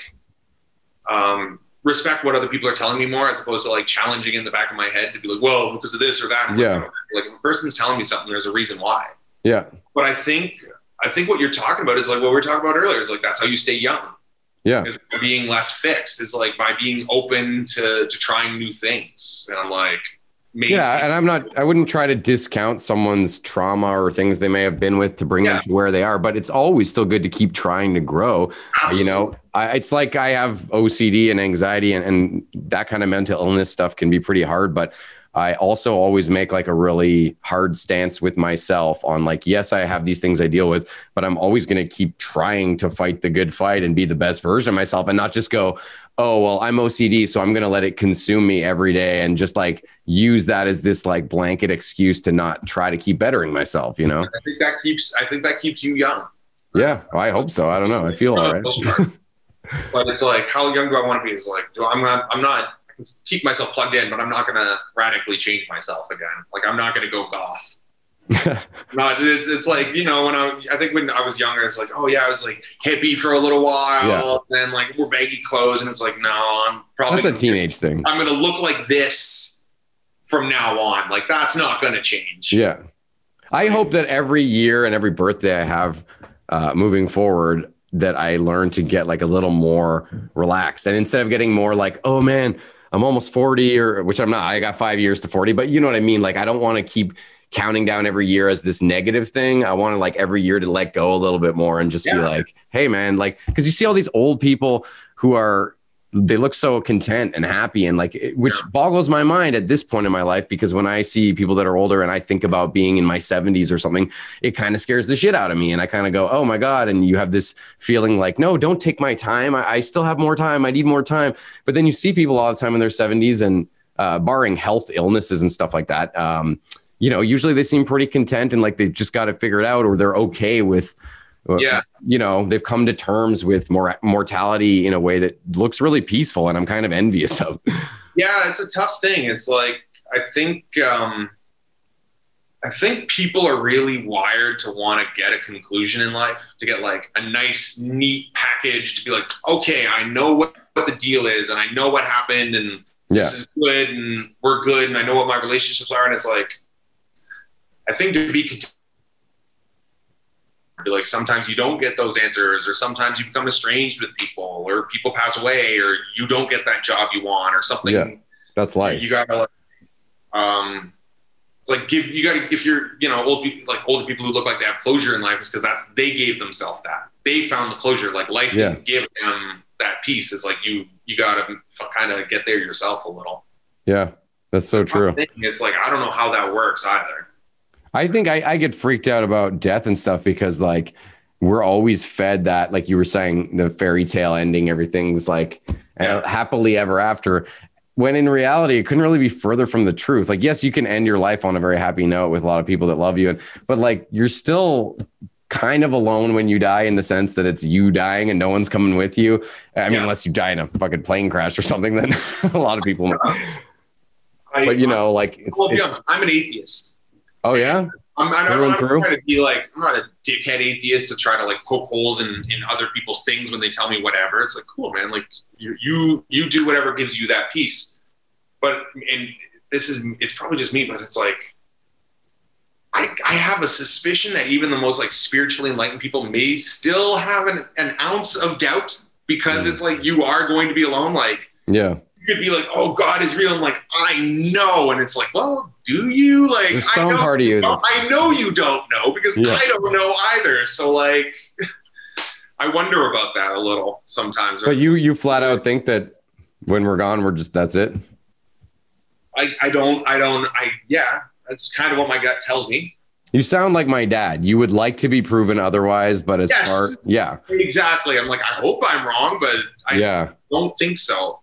[1.09, 4.43] um respect what other people are telling me more as opposed to like challenging in
[4.43, 6.49] the back of my head to be like, well, because of this or that.
[6.49, 6.79] I'm Yeah.
[7.13, 9.07] Like if a person's telling me something, there's a reason why.
[9.43, 10.65] yeah, But I think
[11.03, 12.99] I think what you're talking about is like what we were talking about earlier.
[12.99, 14.01] Is like that's how you stay young.
[14.63, 16.21] yeah, Is by being less fixed.
[16.21, 19.47] It's like by being open to to trying new things.
[19.49, 19.99] And I'm like,
[20.55, 21.03] maybe yeah.
[21.03, 24.79] And I'm not, I wouldn't try to discount someone's trauma or things they may have
[24.79, 27.29] been with to bring them to where they are, but it's always still good to
[27.29, 28.51] keep trying to grow.
[28.81, 28.99] Absolutely.
[28.99, 33.09] You know, I, it's like I have OCD and anxiety, and, and that kind of
[33.09, 34.93] mental illness stuff can be pretty hard, but.
[35.35, 39.81] I also always make like a really hard stance with myself on like, yes, I
[39.81, 43.21] have these things I deal with, but I'm always going to keep trying to fight
[43.21, 45.77] the good fight and be the best version of myself and not just go,
[46.17, 49.37] oh, well, I'm OCD, so I'm going to let it consume me every day and
[49.37, 53.51] just like use that as this like blanket excuse to not try to keep bettering
[53.51, 54.23] myself, you know?
[54.23, 56.25] I think that keeps I think that keeps you young.
[56.73, 57.69] Yeah, I hope so.
[57.69, 58.05] I don't know.
[58.05, 59.07] I feel uh, all right.
[59.91, 61.31] But it's like, how young do I want to be?
[61.31, 64.29] It's like, do I'm not, I'm not, I can keep myself plugged in, but I'm
[64.29, 66.27] not going to radically change myself again.
[66.53, 67.77] Like, I'm not going to go goth.
[68.93, 71.77] No, it's, it's like, you know, when I, I think when I was younger, it's
[71.77, 74.07] like, oh yeah, I was like hippie for a little while.
[74.07, 74.37] Yeah.
[74.61, 75.81] Then like we're baggy clothes.
[75.81, 76.29] And it's like, no,
[76.69, 78.05] I'm probably, That's a gonna- teenage thing.
[78.05, 79.65] I'm going to look like this
[80.27, 81.09] from now on.
[81.09, 82.53] Like, that's not going to change.
[82.53, 82.77] Yeah.
[83.51, 86.05] I hope that every year and every birthday I have
[86.49, 90.85] uh, moving forward, that I learned to get like a little more relaxed.
[90.85, 92.59] And instead of getting more like, oh man,
[92.91, 95.79] I'm almost 40, or which I'm not, I got five years to 40, but you
[95.79, 96.21] know what I mean?
[96.21, 97.13] Like, I don't want to keep
[97.51, 99.63] counting down every year as this negative thing.
[99.63, 102.05] I want to like every year to let go a little bit more and just
[102.05, 104.85] be like, hey man, like, because you see all these old people
[105.15, 105.74] who are,
[106.17, 108.69] they look so content and happy and like which Yeah.
[108.71, 111.65] boggles my mind at this point in my life because when i see people that
[111.65, 114.09] are older and i think about being in my 70s or something
[114.41, 116.45] it kind of scares the shit out of me and i kind of go oh
[116.45, 119.53] my god and you have this feeling like no don't take my time.
[119.53, 120.65] I, I still have more time.
[120.65, 121.33] I need more time.
[121.65, 123.67] But then you see people all the time in their 70s and
[123.99, 126.59] uh, barring health illnesses and stuff like that um,
[126.99, 129.85] you know usually they seem pretty content and like they've just got it figured out
[129.85, 130.95] or they're okay with
[131.47, 131.81] Yeah.
[132.01, 136.01] you know they've come to terms with mor- mortality in a way that looks really
[136.01, 137.59] peaceful and i'm kind of envious of
[138.15, 139.25] Yeah, it's a tough thing.
[139.25, 141.29] It's like I think um,
[142.63, 146.65] I think people are really wired to want to get a conclusion in life, to
[146.65, 150.95] get like a nice, neat package, to be like, okay, I know what, what the
[150.95, 154.89] deal is, and I know what happened, and yeah this is good, and we're good,
[154.89, 156.59] and I know what my relationships are, and it's like,
[157.87, 158.43] I think to be
[160.85, 164.87] Like sometimes you don't get those answers, or sometimes you become estranged with people, or
[164.87, 168.11] people pass away, or you don't get that job you want, or something Yeah.
[168.55, 169.49] that's life you gotta like,
[170.33, 170.91] um
[171.61, 174.31] it's like give you gotta if you're you know old people like older people who
[174.33, 177.47] look like they have closure in life is because that's they gave themselves that they
[177.47, 178.69] found the closure like life Yeah.
[178.73, 181.55] didn't give them that piece is like you you gotta
[181.97, 183.45] kind of get there yourself a little.
[183.85, 184.11] Yeah,
[184.51, 185.13] that's so true.
[185.37, 187.24] It's like I don't know how that works either.
[187.95, 190.93] I think I, I get freaked out about death and stuff because like
[191.41, 195.61] we're always fed that, like you were saying, the fairy tale ending, everything's like
[195.99, 196.17] Yeah.
[196.17, 197.47] Uh, happily ever after.
[197.95, 200.27] When in reality, it couldn't really be further from the truth.
[200.27, 202.59] Like, yes, you can end your life on a very happy note with a lot
[202.59, 204.97] of people that love you, and but like you're still
[205.47, 208.49] kind of alone when you die in the sense that it's you dying and no
[208.49, 209.41] one's coming with you.
[209.77, 210.01] I mean, Yeah.
[210.01, 212.11] unless you die in a fucking plane crash or something, then
[212.53, 213.13] a lot of people.
[214.53, 216.94] I, But you know, like it's, well, it's I'm an atheist.
[217.45, 217.77] Oh yeah,
[218.17, 221.37] I'm, I'm, I'm not trying to be like I'm not a dickhead atheist to try
[221.37, 224.39] to like poke holes in, in other people's things when they tell me whatever.
[224.41, 225.09] It's like cool, man.
[225.11, 225.25] Like
[225.57, 228.01] you you you do whatever gives you that peace.
[228.61, 229.29] But and
[229.71, 231.37] this is it's probably just me, but it's like
[232.93, 237.17] I I have a suspicion that even the most like spiritually enlightened people may still
[237.17, 239.71] have an, an ounce of doubt because Mm.
[239.71, 241.13] it's like you are going to be alone.
[241.13, 241.97] Like yeah.
[242.25, 244.17] Could be like, "Oh, God is real," and like, I
[244.53, 246.51] know, and it's like, well, do you?
[246.51, 247.61] Like, There's I some know, part of you.
[247.61, 249.53] That's, I know you don't know because Yeah.
[249.55, 250.65] I don't know either.
[250.65, 251.33] So like,
[252.59, 254.63] I wonder about that a little sometimes.
[254.63, 256.21] but you you flat out think that
[256.65, 257.95] when we're gone, we're just that's it.
[259.37, 261.19] I, I don't, I don't, I yeah,
[261.49, 262.95] that's kind of what my gut tells me.
[263.33, 264.45] You sound like my dad.
[264.45, 266.69] You would like to be proven otherwise, but as Yes.
[266.69, 268.17] far yeah, Exactly.
[268.17, 269.57] I'm like, I hope I'm wrong, but
[269.87, 270.29] I yeah.
[270.49, 271.41] don't think so.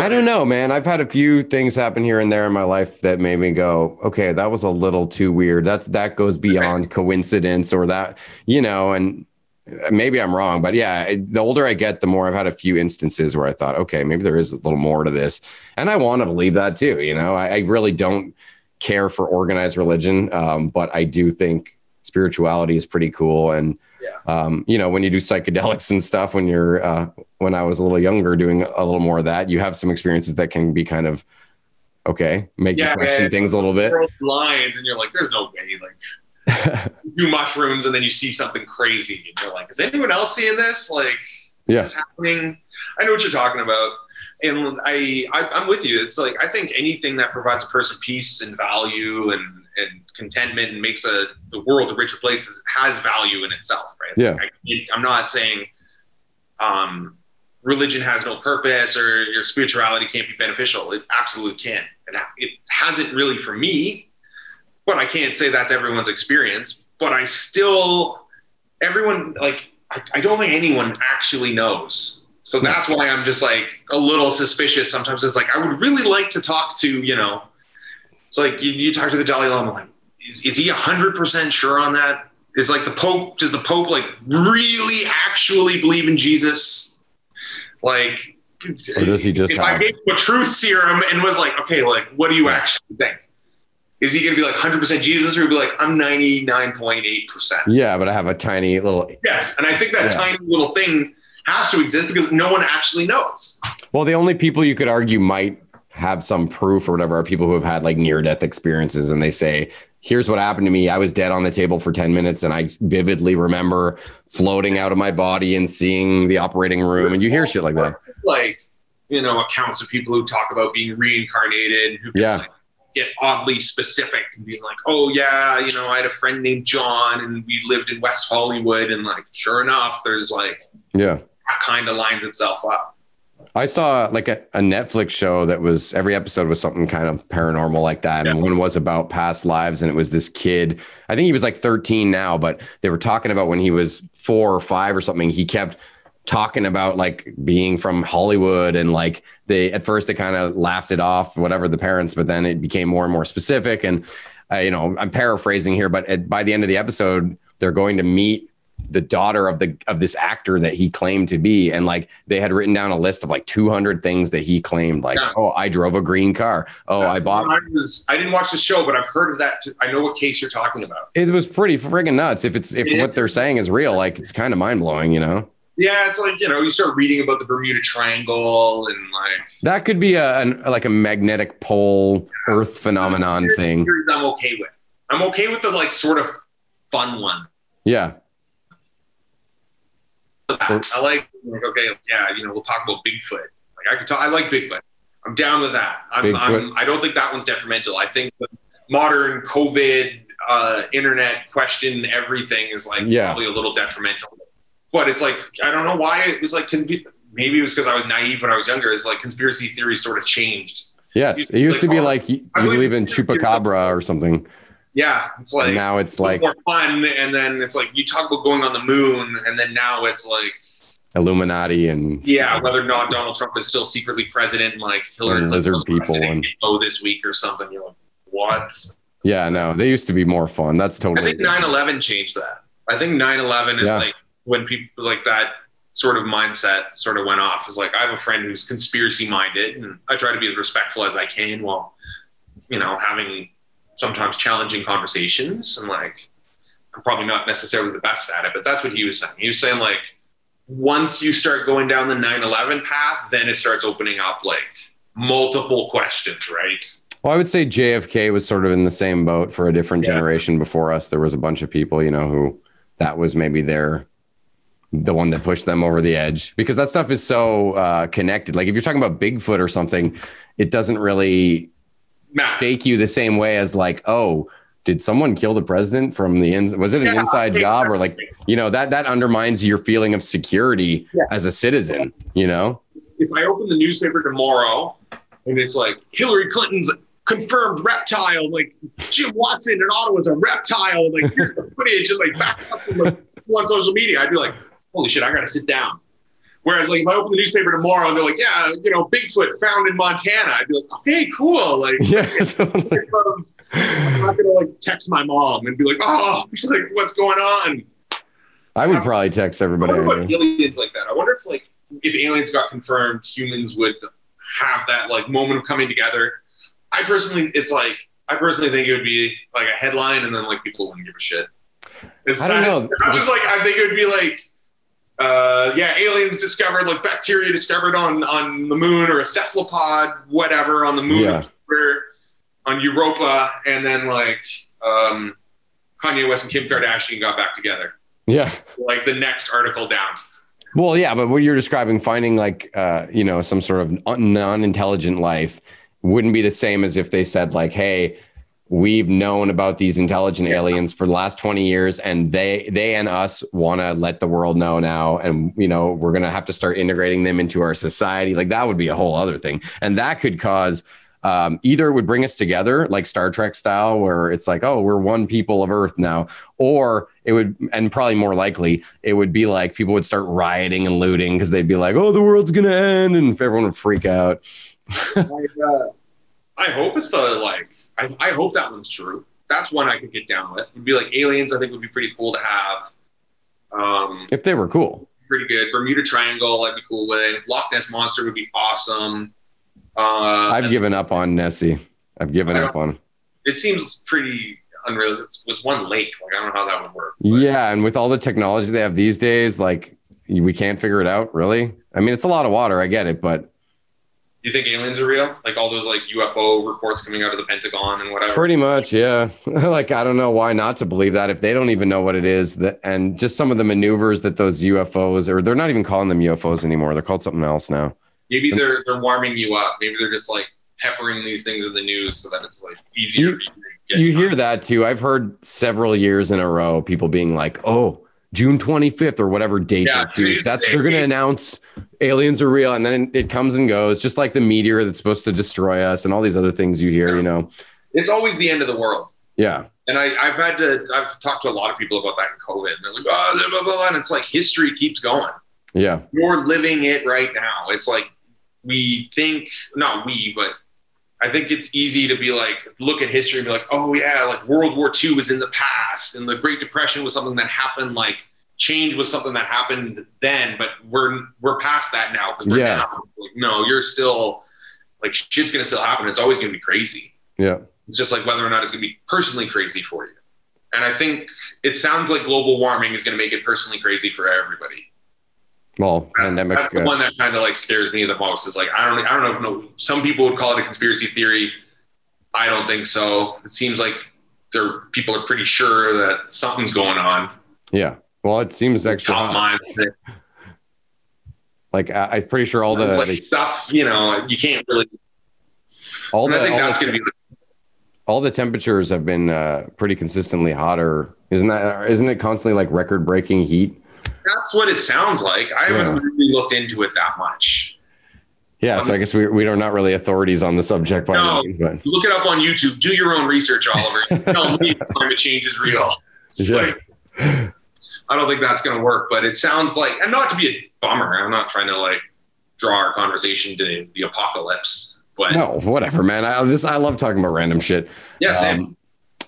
[0.00, 0.72] I don't know, man.
[0.72, 3.52] I've had a few things happen here and there in my life that made me
[3.52, 5.64] go, okay, that was a little too weird.
[5.64, 8.16] That's that goes beyond coincidence or that,
[8.46, 9.26] you know, and
[9.90, 12.76] maybe I'm wrong, but yeah, the older I get, the more I've had a few
[12.76, 15.40] instances where I thought, okay, maybe there is a little more to this.
[15.76, 17.00] And I want to believe that too.
[17.00, 18.34] You know, I, I really don't
[18.78, 23.52] care for organized religion, um, but I do think spirituality is pretty cool.
[23.52, 24.16] And, Yeah.
[24.26, 27.06] um, you know, when you do psychedelics and stuff, when you're, uh,
[27.38, 29.90] when I was a little younger, doing a little more of that, you have some
[29.90, 31.24] experiences that can be kind of
[32.06, 33.30] okay, make Yeah, you question man.
[33.30, 33.92] things a little bit.
[34.20, 35.78] Lines, and you're like, there's no way.
[35.80, 40.10] Like, you do mushrooms, and then you see something crazy, and you're like, is anyone
[40.10, 40.90] else seeing this?
[40.90, 41.18] Like,
[41.66, 41.82] Yeah.
[41.82, 42.58] is happening.
[42.98, 43.92] I know what you're talking about,
[44.42, 46.02] and I, I I'm with you.
[46.02, 50.72] It's like I think anything that provides a person peace and value and and contentment
[50.72, 54.12] and makes a the world a richer place is, has value in itself, right?
[54.16, 54.36] Yeah.
[54.40, 55.66] I, I'm not saying
[56.58, 57.16] um,
[57.62, 60.92] religion has no purpose or your spirituality can't be beneficial.
[60.92, 61.82] It absolutely can.
[62.08, 64.08] It, it hasn't really for me,
[64.86, 66.86] but I can't say that's everyone's experience.
[66.98, 68.26] But I still,
[68.82, 72.26] everyone, like, I, I don't think anyone actually knows.
[72.42, 74.90] So that's why I'm just like a little suspicious.
[74.90, 77.42] Sometimes it's like, I would really like to talk to, you know,
[78.30, 79.88] it's like you, you talk to the Dalai Lama, like,
[80.24, 82.28] is, is he 100% sure on that?
[82.54, 87.02] Is like the Pope, does the Pope like really actually believe in Jesus?
[87.82, 88.36] Like,
[88.96, 91.82] Or does he just if I gave him a truth serum and was like, okay,
[91.82, 93.16] like, what do you actually think?
[94.00, 97.52] Is he going to be like 100% Jesus or be like, I'm 99.8%?
[97.66, 99.10] Yeah, but I have a tiny little.
[99.24, 99.58] Yes.
[99.58, 100.10] And I think that Yeah.
[100.10, 101.14] tiny little thing
[101.46, 103.60] has to exist because no one actually knows.
[103.92, 105.60] Well, the only people you could argue might
[106.00, 109.22] have some proof or whatever are people who have had like near death experiences and
[109.22, 109.70] they say,
[110.00, 110.88] here's what happened to me.
[110.88, 113.98] I was dead on the table for 10 minutes and I vividly remember
[114.30, 117.12] floating out of my body and seeing the operating room.
[117.12, 117.94] And you hear shit like that.
[118.24, 118.62] Like,
[119.08, 122.36] you know, accounts of people who talk about being reincarnated, who can Yeah.
[122.38, 122.50] like,
[122.96, 126.64] get oddly specific and being like, oh, yeah, you know, I had a friend named
[126.66, 128.90] John and we lived in West Hollywood.
[128.90, 130.60] And like, sure enough, there's like,
[130.94, 131.16] Yeah.
[131.16, 132.96] that kind of lines itself up.
[133.54, 137.26] I saw like a, a Netflix show that was every episode was something kind of
[137.28, 138.26] paranormal like that.
[138.26, 138.44] And Yeah.
[138.44, 139.82] one was about past lives.
[139.82, 142.98] And it was this kid, I think he was like 13 now, but they were
[142.98, 145.30] talking about when he was four or five or something.
[145.30, 145.76] He kept
[146.26, 150.92] talking about like being from Hollywood and like they at first they kind of laughed
[150.92, 153.82] it off, whatever the parents, but then it became more and more specific.
[153.84, 154.04] And
[154.52, 157.72] uh, you know, I'm paraphrasing here, but at, by the end of the episode, they're
[157.72, 158.49] going to meet
[158.90, 162.40] the daughter of the of this actor that he claimed to be and like they
[162.40, 165.32] had written down a list of like 200 things that he claimed like Yeah.
[165.36, 168.50] oh i drove a green car oh That's i bought I, was, I didn't watch
[168.50, 169.54] the show, but I've heard of that.
[169.80, 171.10] I know what case you're talking about.
[171.14, 173.02] it was pretty friggin' nuts if it's if Yeah.
[173.02, 176.40] what they're saying is real like it's kind of mind-blowing you know Yeah, it's like
[176.40, 180.40] you know, you start reading about the Bermuda Triangle and like that could be a
[180.40, 184.70] an, like a magnetic pole earth phenomenon thing I'm okay with.
[185.10, 186.26] I'm okay with the like sort of
[186.90, 187.46] fun one.
[187.84, 188.12] yeah
[190.60, 193.38] I like like okay, yeah, you know, we'll talk about Bigfoot.
[193.76, 194.20] Like I could talk.
[194.20, 194.80] I like Bigfoot.
[195.26, 196.02] I'm down with that.
[196.10, 197.96] I'm, I'm I don't think that one's detrimental.
[197.96, 198.46] I think the
[198.88, 203.26] modern COVID, uh, internet question, everything is like Yeah.
[203.26, 204.30] probably a little detrimental.
[204.92, 207.86] But it's like I don't know why it was like conve- maybe it was because
[207.86, 208.88] I was naive when I was younger.
[208.90, 210.86] It's like conspiracy theories sort of changed.
[211.14, 214.46] Yes, it used to be like you, you believe in chupacabra or something.
[214.94, 218.30] Yeah, it's like and now it's like more fun, and then it's like you talk
[218.30, 220.52] about going on the moon, and then now it's like
[221.14, 225.42] Illuminati and yeah, whether or not Donald Trump is still secretly president, and like Hillary
[225.42, 227.68] And lizard people and- oh this week or something.
[227.70, 227.96] You're like,
[228.26, 228.72] what?
[229.22, 230.76] yeah, no, they used to be more fun.
[230.76, 231.32] That's totally.
[231.32, 232.62] I think 9/11 changed that.
[232.88, 233.98] I think 9/11 is Yeah.
[233.98, 234.14] like
[234.44, 235.54] when people like that
[235.92, 237.64] sort of mindset sort of went off.
[237.68, 240.56] It's like I have a friend who's conspiracy minded, and I try to be as
[240.56, 241.94] respectful as I can while
[242.68, 243.50] you know having
[244.00, 245.78] sometimes challenging conversations.
[245.78, 246.14] And like
[246.94, 249.34] I'm probably not necessarily the best at it, but that's what he was saying.
[249.38, 250.16] He was saying like
[250.66, 254.64] once you start going down the 9/11 path, then it starts opening up like
[255.14, 256.84] multiple questions, right?
[257.22, 260.04] Well, I would say JFK was sort of in the same boat for a different
[260.04, 260.12] Yeah.
[260.12, 261.08] generation before us.
[261.08, 262.58] There was a bunch of people, you know, who
[262.98, 264.06] that was maybe their
[264.92, 268.56] the one that pushed them over the edge because that stuff is so uh, connected.
[268.56, 270.16] Like if you're talking about Bigfoot or something,
[270.58, 271.70] it doesn't really
[272.32, 274.48] Matt, shake you the same way as like, oh,
[274.84, 276.74] did someone kill the president from the ins?
[276.74, 280.14] Was it an Yeah, inside job or like, you know, that that undermines your feeling
[280.14, 281.24] of security Yeah.
[281.30, 282.12] as a citizen.
[282.34, 282.80] You know,
[283.18, 284.96] if I open the newspaper tomorrow
[285.46, 286.90] and it's like Hillary Clinton's
[287.26, 288.74] confirmed reptile, like
[289.10, 292.98] Jim Watson in Ottawa's a reptile, like here's the footage and like back up from
[292.98, 293.18] like,
[293.56, 294.54] on social media, I'd be like,
[294.94, 296.00] holy shit, I gotta sit down.
[296.62, 299.58] Whereas like if I open the newspaper tomorrow and they're like, yeah, you know, Bigfoot
[299.60, 301.80] found in Montana, I'd be like, okay, cool.
[301.80, 302.28] Like yeah.
[302.58, 307.14] um, I'm not gonna like text my mom and be like, oh, she's like, what's
[307.14, 307.82] going on?
[308.76, 309.92] I would probably text I everybody.
[309.94, 311.06] wonder I what aliens like that.
[311.08, 311.70] I wonder if like
[312.02, 313.94] if aliens got confirmed, humans would
[314.60, 316.34] have that like moment of coming together.
[316.92, 317.96] I personally, it's like
[318.28, 321.14] I personally think it would be like a headline, and then like people wouldn't give
[321.16, 321.46] a shit.
[322.26, 322.96] It's I don't know.
[323.02, 324.42] I'm just like I think it would be like.
[325.20, 330.86] Uh, yeah, aliens discovered like bacteria discovered on on the moon or a cephalopod, whatever,
[330.86, 331.42] on the moon Yeah.
[331.68, 332.04] or
[332.66, 334.38] on Europa, and then like
[334.82, 335.36] um,
[336.02, 337.94] Kanye West and Kim Kardashian got back together.
[338.26, 338.50] Yeah.
[338.78, 340.08] Like the next article down.
[340.74, 345.18] Well, yeah, but what you're describing, finding like, uh, you know, some sort of non-intelligent
[345.18, 345.60] life,
[346.02, 348.18] wouldn't be the same as if they said like, "Hey,
[348.70, 353.08] we've known about these intelligent aliens for the last 20 years, and they, they and
[353.08, 356.52] us want to let the world know now, and you know, we're gonna have to
[356.52, 359.98] start integrating them into our society." Like that would be a whole other thing, and
[359.98, 360.84] that could cause.
[361.22, 364.80] Um, either it would bring us together, like Star Trek style, where it's like, oh,
[364.80, 369.30] we're one people of Earth now, or it would, and probably more likely, it would
[369.30, 372.50] be like people would start rioting and looting because they'd be like, oh, the world's
[372.52, 374.42] gonna end, and everyone would freak out.
[375.14, 375.88] I, uh,
[376.56, 377.68] I hope it's the like.
[378.00, 379.24] I, I hope that one's true.
[379.48, 380.66] That's one I could get down with.
[380.72, 381.52] It'd be like aliens.
[381.52, 382.90] I think would be pretty cool to have.
[383.72, 385.70] Um, If they were cool, pretty good.
[385.72, 387.42] Bermuda Triangle, I'd be cool with.
[387.48, 389.32] Loch Ness monster would be awesome.
[389.96, 391.78] Uh, I've given up on Nessie.
[392.20, 392.98] I've given up on.
[393.44, 395.12] it seems pretty unreal.
[395.20, 396.12] It's with one lake.
[396.22, 397.14] Like I don't know how that would work.
[397.20, 399.96] but- Yeah, and with all the technology they have these days, like
[400.28, 401.34] we can't figure it out.
[401.34, 402.80] Really, I mean, it's a lot of water.
[402.80, 403.52] I get it, but
[404.42, 405.36] you think aliens are real?
[405.44, 408.32] Like all those like UFO reports coming out of the Pentagon and whatever.
[408.32, 409.28] Pretty much, yeah.
[409.46, 412.14] like I don't know why not to believe that if they don't even know what
[412.16, 415.70] it is that and just some of the maneuvers that those UFOs or they're not
[415.70, 416.94] even calling them UFOs anymore.
[416.94, 417.94] They're called something else now.
[418.30, 419.76] Maybe they're they're warming you up.
[419.80, 420.46] Maybe they're just like
[420.78, 423.30] peppering these things in the news so that it's like easier.
[423.30, 423.50] You- you, to
[423.88, 424.86] get You hear that too.
[424.86, 429.58] I've heard several years in a row people being like, "Oh, June 25th or whatever
[429.58, 430.44] date Yeah, they choose.
[430.44, 431.58] That's they're going to announce
[432.00, 435.24] aliens are real and then it comes and goes just like the meteor that's supposed
[435.24, 437.50] to destroy us and all these other things you hear, you know.
[437.92, 439.12] It's always the end of the world.
[439.36, 439.66] Yeah.
[439.86, 442.38] And I, I've had to, I've talked to a lot of people about that in
[442.46, 442.74] COVID.
[442.76, 443.88] And they're like, oh, blah, blah, blah.
[443.88, 445.32] And it's like history keeps going.
[445.74, 446.02] Yeah.
[446.12, 447.66] You're living it right now.
[447.68, 448.10] It's like
[448.62, 450.54] we think, not we, but
[451.22, 454.24] I think it's easy to be like, look at history and be like, oh, yeah,
[454.24, 456.14] like World War II was in the past.
[456.14, 457.94] And the Great Depression was something that happened.
[457.94, 458.26] Like
[458.60, 462.34] change was something that happened then, but we're, we're past that now.
[462.38, 462.76] Because we're Yeah.
[462.76, 463.02] now.
[463.16, 464.44] Like, no, you're still,
[465.02, 466.06] like, shit's going to still happen.
[466.06, 467.14] It's always going to be crazy.
[467.38, 467.58] Yeah.
[467.88, 470.12] It's just like whether or not it's going to be personally crazy for you.
[470.72, 471.26] And I think
[471.64, 474.86] it sounds like global warming is going to make it personally crazy for everybody.
[475.78, 476.58] Well, pandemic.
[476.58, 478.46] That's the uh, one that kind of like scares me the most.
[478.46, 479.64] Is like I don't I don't know.
[479.78, 481.50] Some people would call it a conspiracy theory.
[482.34, 483.40] I don't think so.
[483.44, 483.94] It seems like
[484.52, 487.30] there people are pretty sure that something's going on.
[487.72, 487.94] yeah.
[488.22, 489.58] Well, it seems extra Top hot.
[489.68, 489.94] minds,
[491.72, 493.68] Like I, I'm pretty sure all the, like the stuff.
[493.70, 494.86] You know, you can't really.
[496.12, 497.10] all the I think all that's the- going to be.
[498.06, 501.14] all the temperatures have been uh, pretty consistently hotter.
[501.30, 501.88] Isn't that?
[501.90, 503.82] Isn't it constantly like record breaking heat?
[504.04, 505.48] That's what it sounds like.
[505.58, 507.78] I haven't really looked into it that much.
[508.60, 511.42] Yeah, so I guess we, we are not really authorities on the subject by No.
[511.42, 512.78] means, but Look it up on YouTube.
[512.80, 514.22] Do your own research, Oliver.
[514.32, 515.88] Tell me climate change is real.
[516.28, 516.74] It's Yeah.
[517.18, 517.54] like,
[518.10, 520.48] I don't think that's going to work, but it sounds like, and not to be
[520.48, 521.14] a bummer.
[521.14, 522.00] I'm not trying to like
[522.58, 526.24] draw our conversation to the apocalypse, but no, whatever, man.
[526.24, 527.88] I this I love talking about random shit.
[528.18, 528.60] yeah, same.
[528.60, 528.76] Um,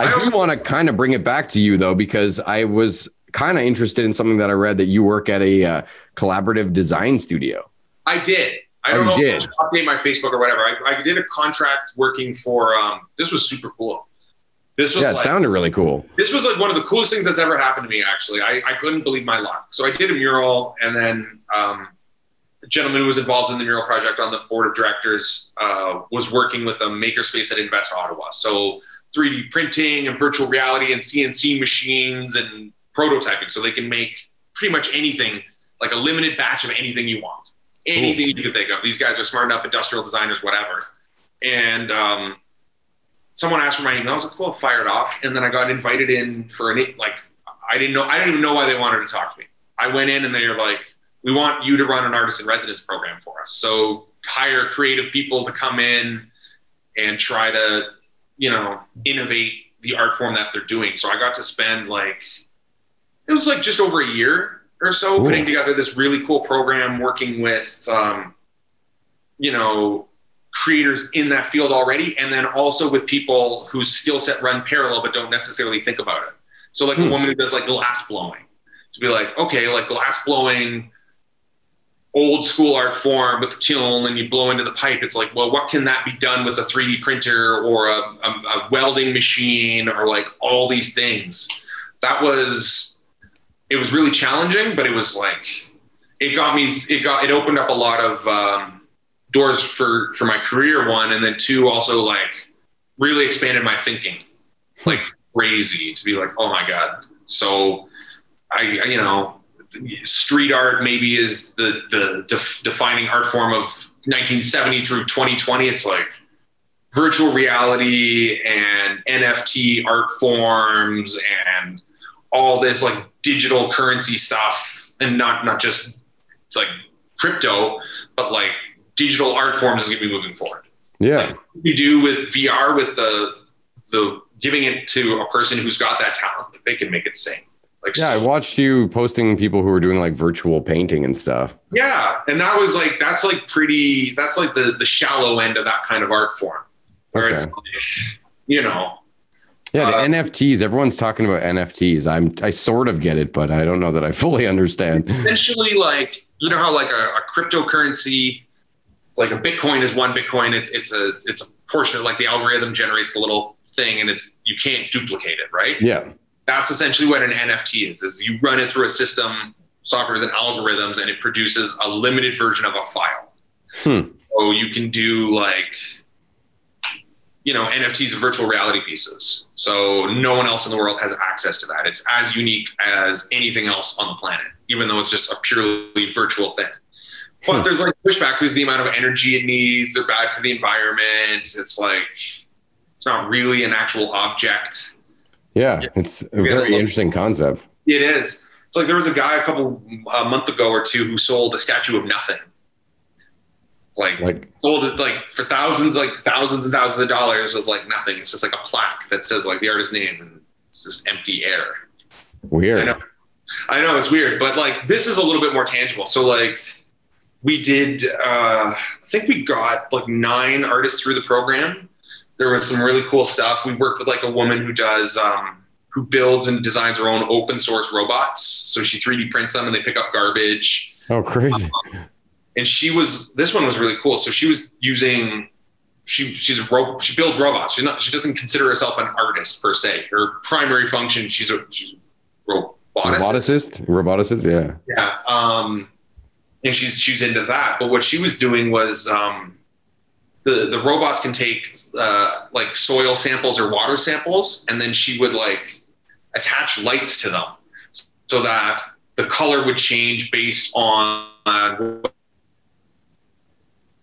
[0.00, 2.64] I, I do want to kind of bring it back to you though, because I
[2.64, 5.82] was kind of interested in something that I read that you work at a uh,
[6.16, 7.70] collaborative design studio.
[8.04, 8.59] I did.
[8.84, 9.28] I Oh, don't you know did?
[9.28, 10.60] if I should update my Facebook or whatever.
[10.60, 12.74] I, I did a contract working for.
[12.74, 14.09] Um, this was super cool.
[14.77, 16.07] This was Yeah, it like, sounded really cool.
[16.16, 18.03] this was like one of the coolest things that's ever happened to me.
[18.03, 19.66] Actually, I, I couldn't believe my luck.
[19.70, 21.89] So I did a mural, and then um,
[22.62, 26.01] a gentleman who was involved in the mural project on the board of directors uh,
[26.11, 28.31] was working with a makerspace at Invest Ottawa.
[28.31, 28.81] So
[29.15, 34.16] 3D printing and virtual reality and CNC machines and prototyping, so they can make
[34.55, 35.43] pretty much anything,
[35.81, 37.51] like a limited batch of anything you want,
[37.86, 38.82] anything you can think of.
[38.82, 40.85] These guys are smart enough, industrial designers, whatever.
[41.43, 42.36] And um,
[43.34, 44.10] someone asked for my email.
[44.10, 45.18] I was like, cool, fired off.
[45.24, 47.14] And then I got invited in for an like
[47.70, 49.46] I didn't know I didn't even know why they wanted to talk to me.
[49.78, 50.80] I went in and they were like,
[51.24, 53.52] we want you to run an artist in residence program for us.
[53.52, 56.26] So hire creative people to come in
[56.96, 57.88] and try to,
[58.36, 60.96] you know, innovate the art form that they're doing.
[60.96, 62.18] So I got to spend like
[63.28, 65.26] it was like just over a year or so Cool.
[65.26, 68.34] putting together this really cool program working with um,
[69.38, 70.09] you know
[70.52, 75.02] creators in that field already and then also with people whose skill set run parallel
[75.02, 76.34] but don't necessarily think about it.
[76.72, 77.04] So like Hmm.
[77.04, 78.40] a woman who does like glass blowing.
[78.94, 80.90] To be like okay like glass blowing
[82.14, 85.02] old school art form with the kiln and you blow into the pipe.
[85.02, 88.28] It's like well what can that be done with a 3d printer or a, a,
[88.28, 91.48] a welding machine or like all these things?
[92.02, 93.02] That was
[93.70, 95.70] it was really challenging but it was like
[96.20, 98.81] it got me it got it opened up a lot of um,
[99.32, 102.48] doors for for my career one and then two also like
[102.98, 104.18] really expanded my thinking
[104.86, 105.00] like
[105.34, 107.04] crazy to be like oh my god.
[107.24, 107.88] So
[108.50, 109.40] i you know
[110.04, 113.64] street art maybe is the the def- defining art form of
[114.04, 116.12] 1970 through 2020 it's like
[116.92, 121.18] virtual reality and nft art forms
[121.59, 121.80] and
[122.32, 125.98] all this like digital currency stuff and not not just
[126.54, 126.68] like
[127.18, 127.80] crypto
[128.16, 128.52] but like
[129.06, 130.64] digital art forms is going to be moving forward
[131.00, 131.32] Yeah.
[131.62, 133.34] you do with VR with the
[133.90, 137.16] the giving it to a person who's got that talent, that they can make it
[137.16, 137.40] sing.
[137.84, 141.54] Like Yeah, I watched you posting people who were doing like virtual painting and stuff.
[141.72, 144.14] yeah, and that was like that's like pretty.
[144.14, 146.62] That's like the the shallow end of that kind of art form,
[147.12, 147.52] where it's Okay.
[147.54, 148.98] like, you know,
[149.74, 150.60] Yeah, the Uh, NFTs.
[150.62, 152.06] Everyone's talking about NFTs.
[152.06, 155.10] I'm I sort of get it, but I don't know that I fully understand.
[155.10, 158.44] essentially like you know how like a, a cryptocurrency.
[159.12, 160.56] It's like a Bitcoin is one Bitcoin.
[160.56, 164.09] It's it's a it's a portion of like the algorithm generates the little thing, and
[164.09, 165.78] it's you can't duplicate it, right?
[165.82, 166.12] Yeah.
[166.47, 168.02] that's essentially what an NFT is.
[168.02, 172.39] Is you run it through a system, softwares and algorithms, and it produces a limited
[172.39, 173.34] version of a file.
[173.82, 174.16] Hmm.
[174.39, 175.76] So you can do like,
[177.44, 179.51] you know, NFTs, of virtual reality pieces.
[179.56, 181.84] So no one else in the world has access to that.
[181.84, 186.12] It's as unique as anything else on the planet, even though it's just a purely
[186.14, 186.64] virtual thing.
[187.47, 190.52] But there's like pushback because the amount of energy it needs, they're bad for the
[190.52, 191.55] environment.
[191.56, 192.09] It's like
[192.97, 194.97] it's not really an actual object.
[195.55, 195.81] Yeah.
[195.82, 195.89] Yeah.
[195.97, 197.64] It's a very interesting concept.
[197.86, 198.48] It is.
[198.69, 199.82] It's like there was a guy a couple
[200.14, 202.39] a month ago or two who sold a statue of nothing.
[203.98, 207.55] Like, Like sold it like for thousands, like thousands and thousands of dollars.
[207.55, 208.16] Was like nothing.
[208.19, 211.44] It's just like a plaque that says like the artist's name, and it's just empty
[211.44, 211.74] air.
[212.48, 212.81] weird.
[212.81, 212.98] I know.
[213.69, 216.06] I know it's weird, but like this is a little bit more tangible.
[216.06, 216.59] So like
[217.43, 221.89] we did, uh, I think we got like nine artists through the program.
[222.39, 223.64] There was some really cool stuff.
[223.64, 227.24] We worked with like a woman who does, um, who builds and designs her own
[227.28, 228.43] open source robots.
[228.44, 230.97] So she 3D prints them and they pick up garbage.
[231.10, 231.69] Oh, crazy.
[232.56, 234.19] And she was, this one was really cool.
[234.19, 235.51] So she was using,
[236.05, 237.74] she she's a ro- she builds robots.
[237.74, 240.06] She's not, she doesn't consider herself an artist per se.
[240.10, 242.66] Her primary function, she's a, she's a roboticist.
[242.97, 243.86] Roboticist?
[243.86, 244.44] Roboticist?
[244.51, 244.74] Yeah.
[244.89, 245.19] Yeah.
[245.27, 245.89] Um,
[246.64, 247.76] and she's she's into that.
[247.78, 249.59] But what she was doing was um,
[250.44, 255.18] the the robots can take uh, like soil samples or water samples, and then she
[255.18, 255.80] would like
[256.34, 257.44] attach lights to them
[258.26, 258.82] so that
[259.16, 261.28] the color would change based on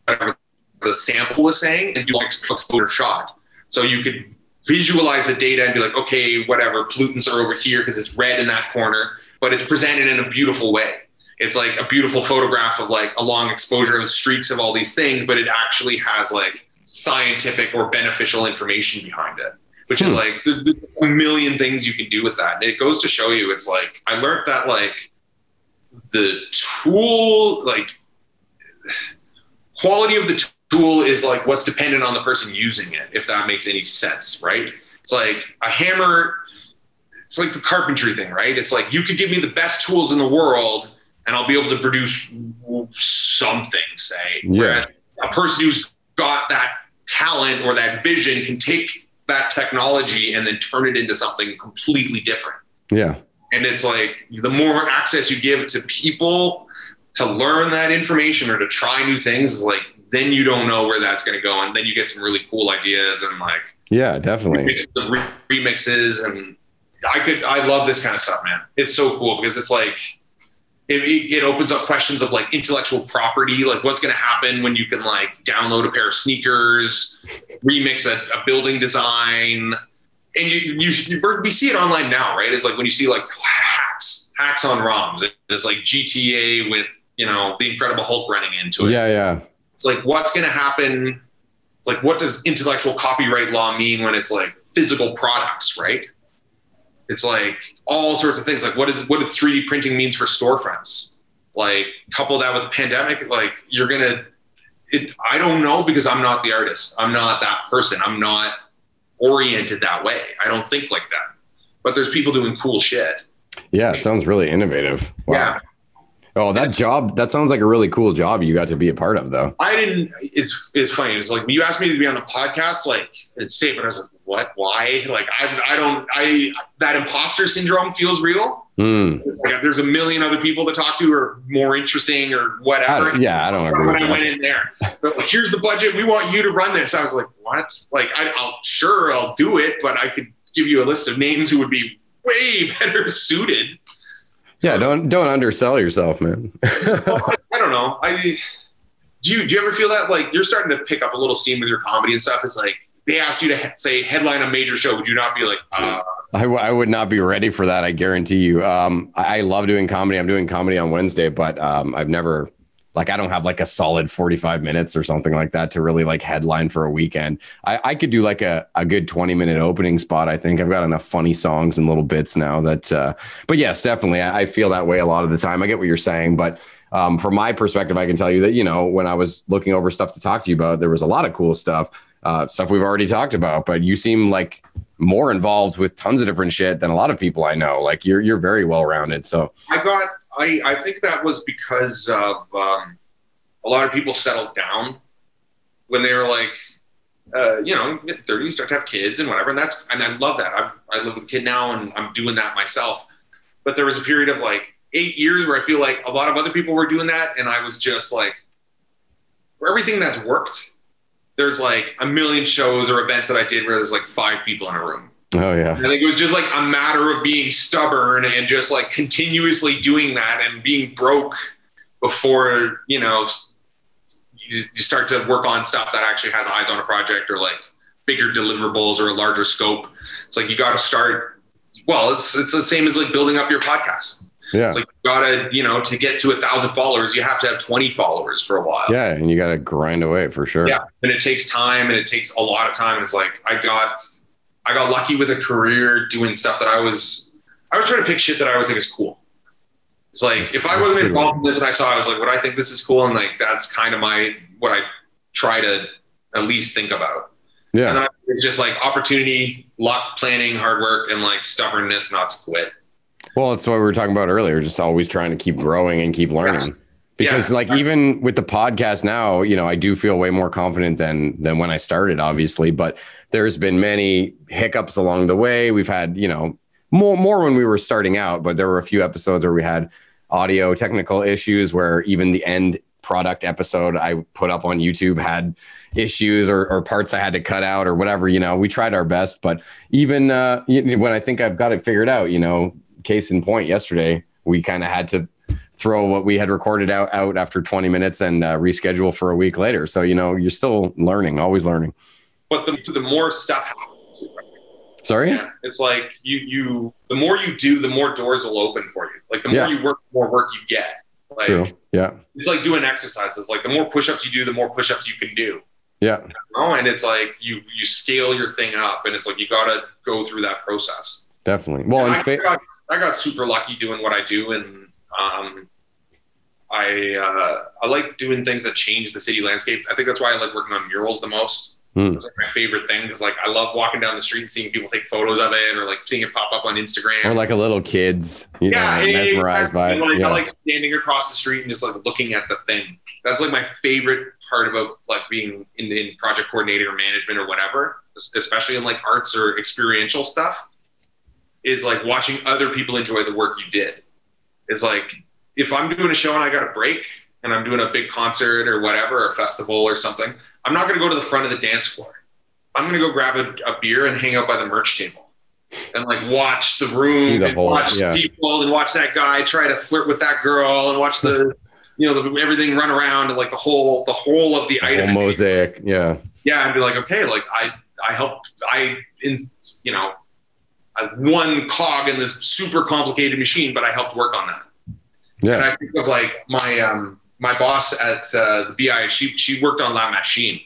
[0.06, 0.38] whatever
[0.82, 3.40] the sample was saying, and do like exposure shot.
[3.70, 4.26] So you could
[4.66, 8.40] visualize the data and be like, okay, whatever, pollutants are over here because it's red
[8.40, 11.02] in that corner but it's presented in a beautiful way.
[11.40, 14.94] It's like a beautiful photograph of like a long exposure of streaks of all these
[14.94, 19.54] things, but it actually has like scientific or beneficial information behind it,
[19.88, 20.16] which is Hmm.
[20.16, 22.56] like the, the, a million things you can do with that.
[22.56, 25.12] And it goes to show you, it's like I learned that like
[26.12, 27.98] the tool, like
[29.78, 33.48] quality of the tool is like what's dependent on the person using it, if that
[33.48, 34.72] makes any sense, right?
[35.02, 36.36] It's like a hammer,
[37.26, 38.58] it's like the carpentry thing, right?
[38.58, 40.92] It's like you could give me the best tools in the world
[41.30, 42.34] and I'll be able to produce
[42.96, 44.16] something, say.
[44.42, 44.50] Yeah.
[44.62, 44.92] Whereas
[45.24, 46.72] a person who's got that
[47.08, 52.20] talent or that vision can take that technology and then turn it into something completely
[52.22, 52.58] different.
[52.92, 53.18] Yeah.
[53.54, 56.68] And it's like the more access you give to people
[57.14, 60.88] to learn that information or to try new things is like then you don't know
[60.88, 63.62] where that's going to go and then you get some really cool ideas and like
[63.92, 64.80] Yeah, definitely.
[65.52, 66.56] remixes and
[67.14, 68.62] I could I love this kind of stuff, man.
[68.78, 69.96] It's so cool because it's like
[70.90, 74.76] it, it opens up questions of like intellectual property, like what's going to happen when
[74.76, 77.24] you can like download a pair of sneakers,
[77.64, 79.74] remix a, a building design,
[80.36, 82.52] and you, you you we see it online now, right?
[82.52, 85.24] It's like when you see like hacks hacks on ROMs.
[85.50, 86.88] It's like GTA with
[87.18, 88.92] you know the Incredible Hulk running into it.
[88.92, 89.40] Yeah, yeah.
[89.76, 91.22] It's like what's going to happen?
[91.80, 96.06] It's like what does intellectual copyright law mean when it's like physical products, right?
[97.10, 98.64] It's like all sorts of things.
[98.64, 101.18] Like what is what 3D printing means for storefronts?
[101.56, 104.26] Like couple that with the pandemic, like you're gonna.
[104.92, 106.96] It, I don't know because I'm not the artist.
[106.98, 108.00] I'm not that person.
[108.04, 108.54] I'm not
[109.18, 110.20] oriented that way.
[110.44, 111.36] I don't think like that.
[111.84, 113.24] But there's people doing cool shit.
[113.72, 115.14] Yeah, it sounds really innovative.
[115.28, 115.36] Wow.
[115.36, 115.60] Yeah.
[116.36, 118.94] Oh, that job, that sounds like a really cool job you got to be a
[118.94, 119.56] part of, though.
[119.60, 120.12] I didn't.
[120.22, 121.16] It's it's funny.
[121.16, 123.88] It's like you asked me to be on the podcast, like it's safe, but I
[123.88, 124.52] was like, what?
[124.56, 125.04] Why?
[125.10, 128.68] Like I I don't I that imposter syndrome feels real.
[128.78, 129.18] Hmm.
[129.44, 133.10] Like there's a million other people to talk to who are more interesting or whatever.
[133.10, 135.96] don't- yeah, I don't agree When I went in there, but like, here's the budget.
[135.96, 136.94] We want you to run this.
[136.94, 137.74] I was like, what?
[137.92, 141.18] Like I, I'll sure I'll do it, but I could give you a list of
[141.18, 143.80] names who would be way better suited.
[144.62, 146.52] Yeah, don't don't undersell yourself, man.
[146.64, 147.98] I don't know.
[148.04, 148.38] I
[149.24, 151.36] do you do you ever feel that like you're starting to pick up a little
[151.36, 152.42] steam with your comedy and stuff?
[152.44, 152.76] It's like
[153.10, 154.96] they asked you to say headline a major show.
[154.96, 156.02] Would you not be like, uh,
[156.34, 157.84] I, w- I would not be ready for that.
[157.84, 158.64] I guarantee you.
[158.64, 160.20] Um, I, I love doing comedy.
[160.20, 162.52] I'm doing comedy on Wednesday, but um, I've never
[162.96, 166.04] like I don't have like a solid 45 minutes or something like that to really
[166.04, 167.40] like headline for a weekend.
[167.66, 170.28] I, I could do like a, a good 20 minute opening spot.
[170.28, 172.92] I think I've got enough funny songs and little bits now that.
[172.92, 173.14] Uh,
[173.48, 175.64] but yes, definitely, I, I feel that way a lot of the time.
[175.64, 176.60] I get what you're saying, but
[176.92, 179.74] um, from my perspective, I can tell you that you know when I was looking
[179.74, 181.92] over stuff to talk to you about, there was a lot of cool stuff,
[182.24, 183.66] uh, stuff we've already talked about.
[183.66, 184.64] But you seem like
[184.98, 187.82] more involved with tons of different shit than a lot of people I know.
[187.82, 189.26] Like you're you're very well rounded.
[189.26, 192.98] So I got I I think that was because of um,
[193.66, 194.98] a lot of people settled down
[195.88, 196.52] when they were like.
[197.32, 200.18] Uh, you know, mid thirties, start to have kids and whatever, and that's and I
[200.18, 200.52] love that.
[200.52, 203.06] I've I live with a kid now, and I'm doing that myself.
[203.64, 206.30] But there was a period of like eight years where I feel like a lot
[206.30, 208.34] of other people were doing that, and I was just like,
[209.60, 210.69] for everything that's worked,
[211.40, 214.70] there's like a million shows or events that I did where there's like five people
[214.70, 215.10] in a room.
[215.36, 218.72] oh yeah, I think it was just like a matter of being stubborn and just
[218.72, 221.36] like continuously doing that and being broke
[222.02, 223.26] before, you know,
[224.34, 227.38] you, you start to work on stuff that actually has eyes on a project or
[227.38, 227.62] like
[228.06, 229.88] bigger deliverables or a larger scope.
[230.28, 231.42] It's like you got to start.
[231.88, 234.29] Well, it's it's the same as like building up your podcast.
[234.54, 237.40] Yeah, It's like you gotta, you know, to get to a thousand followers, you have
[237.42, 238.86] to have twenty followers for a while.
[238.90, 240.68] yeah, and you got to grind away for sure.
[240.68, 242.96] Yeah, and it takes time, and it takes a lot of time.
[242.96, 244.00] And it's like I got,
[244.66, 247.38] I got lucky with a career doing stuff that I was,
[247.72, 249.20] I was trying to pick shit that I always think is cool.
[250.12, 252.20] It's like if I wasn't involved in this and I saw, it, I was like,
[252.20, 254.82] "What I think this is cool," and like that's kind of my what I
[255.34, 255.86] try to
[256.36, 257.32] at least think about.
[257.74, 262.32] And yeah, then it's just like opportunity, luck, planning, hard work, and like stubbornness not
[262.32, 262.74] to quit.
[263.36, 264.60] Well, it's what we were talking about earlier.
[264.62, 266.62] Just always trying to keep growing and keep learning.
[267.18, 267.56] because Yeah.
[267.56, 271.36] like even with the podcast now you know i do feel way more confident than
[271.42, 272.96] than when i started obviously but
[273.32, 276.58] there's been many hiccups along the way we've had you know
[276.92, 279.62] more more when we were starting out but there were a few episodes where we
[279.62, 279.90] had
[280.30, 285.58] audio technical issues where even the end product episode i put up on youtube had
[285.98, 288.94] issues or, or parts i had to cut out or whatever you know we tried
[288.94, 292.74] our best but even uh, when i think i've got it figured out you know
[293.10, 295.28] case in point yesterday we kind of had to
[295.74, 299.36] throw what we had recorded out out after 20 minutes and uh, reschedule for a
[299.36, 299.88] week later.
[299.88, 301.94] So you know you're still learning, always learning.
[302.50, 304.30] But the the more stuff happens,
[305.04, 305.30] Sorry.
[305.32, 309.06] Yeah, it's like you you the more you do, the more doors will open for
[309.06, 309.20] you.
[309.32, 309.70] Like the more Yeah.
[309.70, 311.04] you work, the more work you get.
[311.36, 311.66] Like True.
[311.92, 312.12] Yeah.
[312.36, 313.50] it's like doing exercises.
[313.50, 315.62] Like the more push-ups you do, the more push-ups you can do.
[316.02, 316.20] Yeah.
[316.22, 316.76] You know?
[316.76, 320.26] And it's like you you scale your thing up, and it's like you gotta go
[320.26, 321.28] through that process.
[321.46, 321.86] Definitely.
[321.86, 322.60] Well, I, fa- got,
[322.90, 324.88] I got super lucky doing what I do, and
[325.18, 325.70] um,
[326.72, 329.86] I uh, I like doing things that change the city landscape.
[329.90, 331.78] I think that's why I like working on murals the most.
[331.96, 332.14] Hmm.
[332.14, 334.72] It's like my favorite thing because like I love walking down the street and seeing
[334.72, 337.26] people take photos of it, or like seeing it pop up on Instagram.
[337.26, 339.94] or like a little kids, you yeah, know, mesmerized by it.
[339.94, 340.14] exactly.
[340.14, 340.28] Like, yeah.
[340.28, 343.00] I like standing across the street and just like looking at the thing.
[343.24, 347.48] That's like my favorite part about like being in, in project coordinating or management or
[347.48, 348.04] whatever,
[348.36, 350.69] especially in like arts or experiential stuff,
[351.64, 354.04] is like watching other people enjoy the work you did.
[354.70, 355.14] Is like
[355.56, 357.04] if I'm doing a show and I got a break
[357.44, 360.34] and I'm doing a big concert or whatever, or a festival or something,
[360.66, 362.24] I'm not going to go to the front of the dance floor.
[362.76, 365.30] I'm going to go grab a, a beer and hang out by the merch table
[365.96, 368.14] and like watch the room the and whole- watch yeah.
[368.14, 371.54] people and watch that guy try to flirt with that girl and watch the
[371.98, 374.88] you know the, everything run around and like the whole the whole of the, The
[374.88, 375.82] item mosaic.
[375.84, 376.18] Yeah.
[376.44, 377.72] yeah and be like okay like i
[378.08, 379.38] i helped i in
[379.84, 380.14] you know
[381.18, 384.98] one cog in this super complicated machine but i helped work on that and
[385.42, 385.70] Yeah.
[385.72, 389.82] i think of like my um my boss at uh, the bi she she worked
[389.82, 390.60] on la machine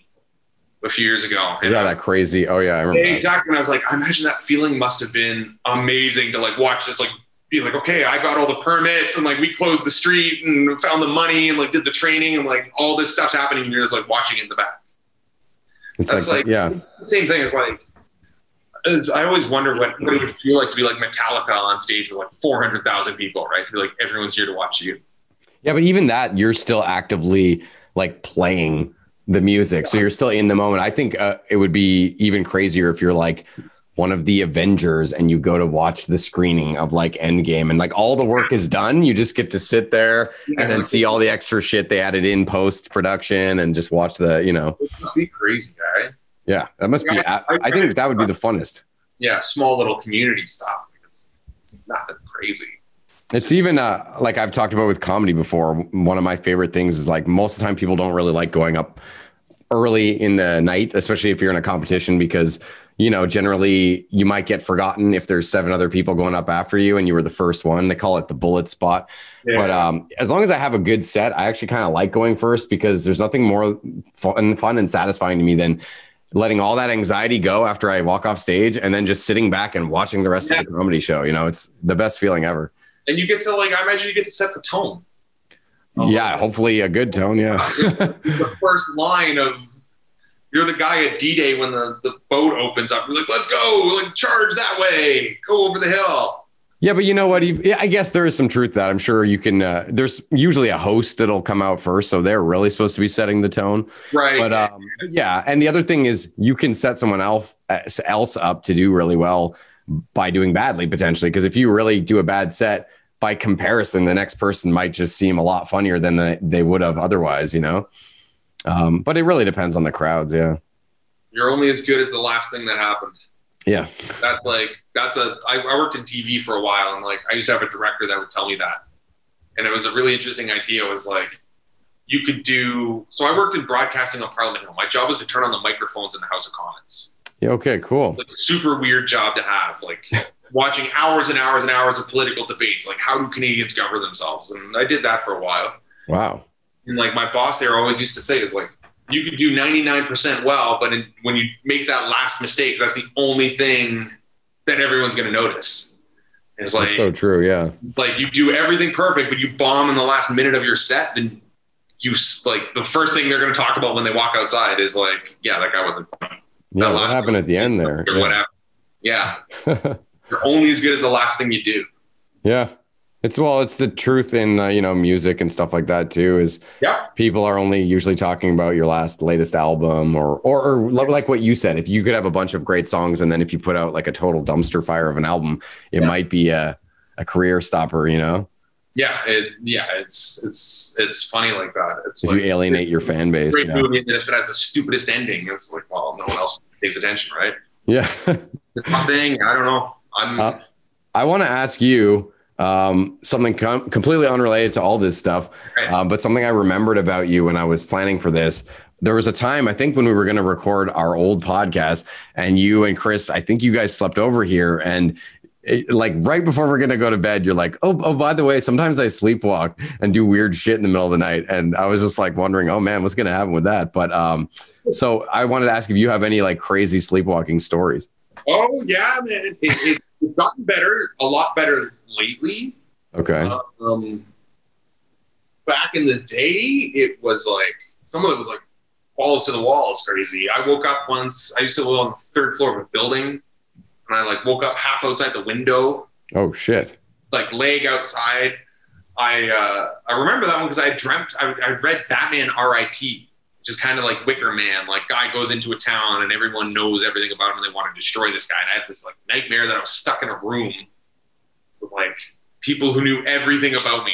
[0.84, 1.84] a few years ago and Yeah.
[1.84, 2.45] That crazy.
[2.47, 2.72] Oh yeah.
[2.73, 2.99] I remember.
[3.15, 3.51] exactly.
[3.51, 6.85] And I was like, I imagine that feeling must have been amazing to like watch
[6.88, 7.11] this, like
[7.47, 10.81] be like, okay, I got all the permits and like we closed the street and
[10.81, 13.72] found the money and like did the training and like all this stuff's happening and
[13.72, 14.81] you're just like watching it in the back.
[15.99, 16.73] It's That's like, like- yeah.
[17.05, 17.85] Same thing as like, it's,
[18.85, 22.11] I always wonder what, what it would feel like to be like Metallica on stage
[22.11, 23.65] with like 400,000 people, right?
[23.73, 24.99] Like, everyone's here to watch you.
[25.61, 27.64] Yeah, but even that, you're still actively
[27.95, 28.93] like playing
[29.27, 30.84] the music, so you're still in the moment.
[30.84, 33.45] I think uh, it would be even crazier if you're like
[33.95, 37.77] one of the Avengers and you go to watch the screening of like Endgame and
[37.77, 39.03] like all the work is done.
[39.03, 42.26] You just get to sit there and then see all the extra shit they added
[42.26, 46.10] in post production and just watch the, you know, It must be crazy, guy.
[46.45, 47.18] Yeah, that must be.
[47.18, 48.84] I, I think that would be the funnest.
[49.18, 50.88] Yeah, small little community stuff.
[51.07, 51.32] It's,
[51.64, 52.68] it's nothing crazy.
[53.34, 55.76] It's even uh, like I've talked about with comedy before.
[55.76, 58.52] One of my favorite things is like most of the time people don't really like
[58.52, 58.99] going up
[59.72, 62.60] early in the night, especially if you're in a competition, because
[62.98, 66.78] you know generally you might get forgotten if there's seven other people going up after
[66.78, 67.88] you and you were the first one.
[67.88, 69.10] They call it the bullet spot.
[69.45, 69.57] Yeah.
[69.57, 72.11] But um, as long as I have a good set, I actually kind of like
[72.11, 73.80] going first because there's nothing more
[74.14, 75.82] fun, fun and satisfying to me than
[76.34, 79.76] letting all that anxiety go after I walk off stage and then just sitting back
[79.76, 80.60] and watching the rest Yeah.
[80.61, 81.23] of the comedy show.
[81.23, 82.72] You know, it's the best feeling ever.
[83.07, 85.03] and you get to like, I imagine you get to set the tone.
[85.95, 87.38] Yeah, hopefully a good tone.
[87.38, 87.57] Yeah.
[87.77, 89.55] the first line of
[90.51, 93.07] you're the guy at D-Day when the, the boat opens up.
[93.07, 96.43] You're like, let's go, like charge that way, go over the hill.
[96.84, 97.43] Yeah, but you know what?
[97.43, 98.89] Yeah, I guess there is some truth to that.
[98.89, 99.61] I'm sure you can.
[99.61, 103.07] Uh, there's usually a host that'll come out first, so they're really supposed to be
[103.07, 103.89] setting the tone.
[104.11, 104.38] Right.
[104.38, 107.55] But um, yeah, and the other thing is you can set someone else
[108.03, 109.55] else up to do really well
[110.14, 111.31] by doing badly potentially.
[111.31, 112.89] Because if you really do a bad set,
[113.22, 116.81] by comparison, the next person might just seem a lot funnier than they, they would
[116.81, 117.53] have otherwise.
[117.53, 117.88] You know.
[118.65, 120.34] Um, but it really depends on the crowds.
[120.34, 120.57] Yeah.
[121.31, 123.15] you're only as good as the last thing that happened.
[123.65, 123.88] Yeah.
[124.19, 125.38] That's like that's a.
[125.48, 127.70] I, I worked in TV for a while, and like I used to have a
[127.70, 128.86] director that would tell me that,
[129.57, 130.86] and it was a really interesting idea.
[130.86, 131.40] It was like
[132.06, 133.06] you could do.
[133.10, 134.74] So I worked in broadcasting on Parliament Hill.
[134.78, 137.15] My job was to turn on the microphones in the House of Commons.
[137.41, 137.49] Yeah.
[137.49, 137.80] Okay.
[137.80, 138.15] Cool.
[138.18, 139.82] like a super weird job to have.
[139.82, 140.06] Like
[140.53, 142.88] watching hours and hours and hours of political debates.
[142.88, 144.52] Like how do Canadians govern themselves?
[144.52, 145.76] And I did that for a while.
[146.07, 146.45] Wow.
[146.86, 148.70] And like my boss there always used to say is like
[149.10, 153.03] you could do 99% well, but in, when you make that last mistake, that's the
[153.18, 154.10] only thing
[154.68, 155.98] that everyone's going to notice.
[156.57, 157.45] It's like That's so true.
[157.45, 157.72] Yeah.
[157.98, 161.15] like you do everything perfect, but you bomb in the last minute of your set,
[161.15, 161.41] then
[161.99, 162.14] you
[162.45, 165.38] like the first thing they're going to talk about when they walk outside is like,
[165.41, 166.35] yeah, that guy wasn't funny
[166.73, 166.85] Yeah.
[166.90, 168.03] That What happened at the end there?
[168.07, 168.19] Yeah.
[168.22, 168.45] whatever.
[169.02, 169.35] Yeah,
[169.65, 171.85] you're only as good as the last thing you do.
[172.44, 172.69] Yeah.
[173.24, 176.40] It's well, it's the truth in uh, you know music and stuff like that too.
[176.40, 177.06] Is Yeah.
[177.16, 181.40] people are only usually talking about your last latest album or, or or like what
[181.40, 181.80] you said.
[181.80, 183.94] If you could have a bunch of great songs and then if you put out
[183.94, 185.62] like a total dumpster fire of an album,
[185.94, 186.08] it Yeah.
[186.08, 186.78] might be a
[187.18, 188.10] a career stopper.
[188.10, 188.50] You know,
[188.95, 192.04] Yeah, it, yeah, it's it's it's funny like that.
[192.08, 193.54] It's if like you alienate your fan base.
[193.54, 193.82] great Yeah.
[193.82, 196.98] movie, and if it has the stupidest ending, it's like, well, no one else pays
[196.98, 197.54] attention, right?
[197.86, 198.06] yeah.
[198.28, 199.41] It's nothing.
[199.41, 199.95] I don't know.
[200.18, 200.60] I'm Uh,
[201.16, 205.50] I want to ask you um, something com- completely unrelated to all this stuff,
[205.90, 208.64] um, but something I remembered about you when I was planning for this.
[209.02, 212.06] there was a time I think when we were going to record our old podcast,
[212.36, 215.18] and you and Chris, I think you guys slept over here, and
[215.64, 218.44] it, like right before we're gonna go to bed, you're like, oh, oh, by the
[218.44, 221.76] way, sometimes I sleepwalk and do weird shit in the middle of the night, and
[221.76, 223.94] I was just like wondering, oh man, what's gonna happen with that?
[223.94, 224.50] But um,
[224.92, 228.10] so I wanted to ask if you have any like crazy sleepwalking stories.
[228.48, 232.76] Oh yeah, man, it, it, it's gotten better, a lot better lately.
[233.15, 233.48] Okay.
[233.81, 234.26] Um,
[235.65, 238.60] back in the day, it was like some of it was like
[239.18, 240.49] balls to the walls, crazy.
[240.49, 241.53] I woke up once.
[241.57, 243.26] I used to live on the third floor of a building,
[244.10, 246.98] and I like woke up half outside the window, Oh shit.
[247.31, 248.56] like leg outside.
[249.18, 251.35] I uh, I remember that one because I dreamt.
[251.40, 253.30] I, I read Batman R.I.P.
[253.64, 254.88] Just kind of like Wicker Man.
[254.88, 257.94] Like guy goes into a town and everyone knows everything about him and they want
[257.94, 258.57] to destroy this guy.
[258.60, 260.73] And I had this like nightmare that I was stuck in a room
[261.84, 262.15] with like
[262.61, 264.14] people who knew everything about me.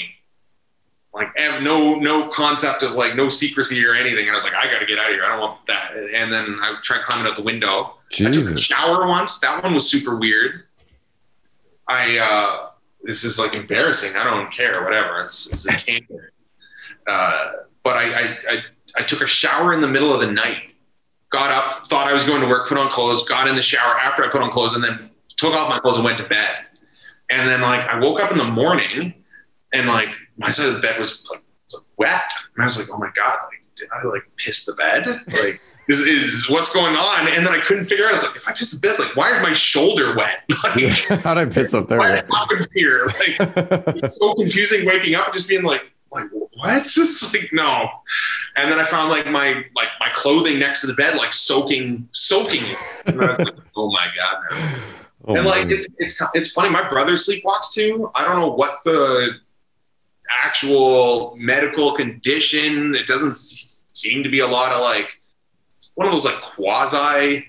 [1.13, 1.29] Like
[1.61, 4.23] no no concept of like no secrecy or anything.
[4.23, 5.23] And I was like, I gotta get out of here.
[5.23, 5.93] I don't want that.
[5.95, 7.95] And then I tried climbing out the window.
[8.11, 8.37] Jesus.
[8.37, 9.39] I took a shower once.
[9.39, 10.63] That one was super weird.
[11.87, 12.69] I uh
[13.03, 14.15] this is like embarrassing.
[14.17, 14.83] I don't care.
[14.83, 15.19] Whatever.
[15.19, 16.33] It's, it's a cancer.
[17.07, 17.51] Uh,
[17.83, 18.63] but I, I I
[18.99, 20.75] I took a shower in the middle of the night.
[21.31, 23.95] Got up, thought I was going to work, put on clothes, got in the shower
[23.97, 26.65] after I put on clothes, and then took off my clothes and went to bed.
[27.31, 29.13] And then like I woke up in the morning,
[29.73, 31.41] and like my side of the bed was like
[31.97, 35.05] wet, and I was like, oh my god, like did I like piss the bed?
[35.27, 37.27] Like is, is what's going on?
[37.33, 38.11] And then I couldn't figure out.
[38.11, 40.43] I was like, if I piss the bed, like why is my shoulder wet?
[40.63, 40.83] Like
[41.23, 42.25] How'd I piss up what there?
[42.33, 43.05] happened here?
[43.07, 46.77] Like it's so confusing waking up and just being like, like what?
[46.77, 47.87] It's like no.
[48.57, 52.09] And then I found like my like my clothing next to the bed, like soaking,
[52.11, 52.63] soaking.
[52.65, 52.77] it.
[53.05, 54.41] And I was like, oh my god.
[54.51, 54.81] man.
[55.25, 55.75] Oh, and like man.
[55.75, 56.69] it's it's it's funny.
[56.69, 58.09] My brother sleepwalks too.
[58.15, 59.35] I don't know what the
[60.29, 62.95] actual medical condition.
[62.95, 65.09] It doesn't seem to be a lot of like
[65.95, 67.45] one of those like quasi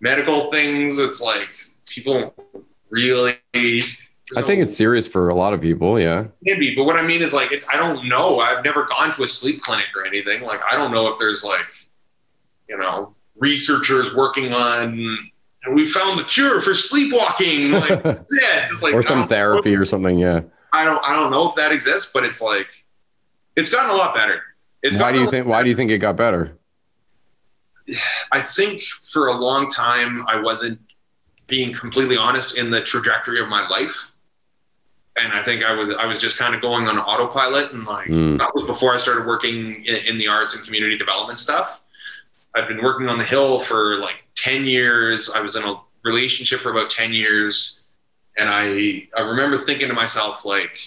[0.00, 0.98] medical things.
[0.98, 1.48] It's like
[1.86, 3.36] people don't really.
[4.36, 5.98] I think it's serious for a lot of people.
[5.98, 6.26] Yeah.
[6.42, 6.76] maybe.
[6.76, 8.38] but what I mean is like it, I don't know.
[8.38, 10.42] I've never gone to a sleep clinic or anything.
[10.42, 11.66] Like I don't know if there's like,
[12.68, 15.30] you know, researchers working on.
[15.64, 17.72] And we found the cure for sleepwalking.
[17.72, 18.04] Like.
[18.04, 20.18] It's like or some therapy or something.
[20.18, 20.40] Yeah.
[20.72, 21.02] I don't.
[21.06, 22.68] I don't know if that exists, but it's like,
[23.56, 24.42] it's gotten a lot better.
[24.82, 25.46] It's Why do you think?
[25.46, 26.56] Why do you think it got better?
[28.32, 28.82] I think
[29.12, 30.80] for a long time I wasn't
[31.46, 34.12] being completely honest in the trajectory of my life.
[35.20, 38.06] And I think I was I was just kind of going on autopilot and like
[38.08, 38.38] Mm.
[38.38, 41.80] that was before I started working in, in the arts and community development stuff.
[42.54, 45.30] I've been working on the hill for like 10 years.
[45.34, 47.80] I was in a relationship for about 10 years
[48.36, 50.78] and I I remember thinking to myself like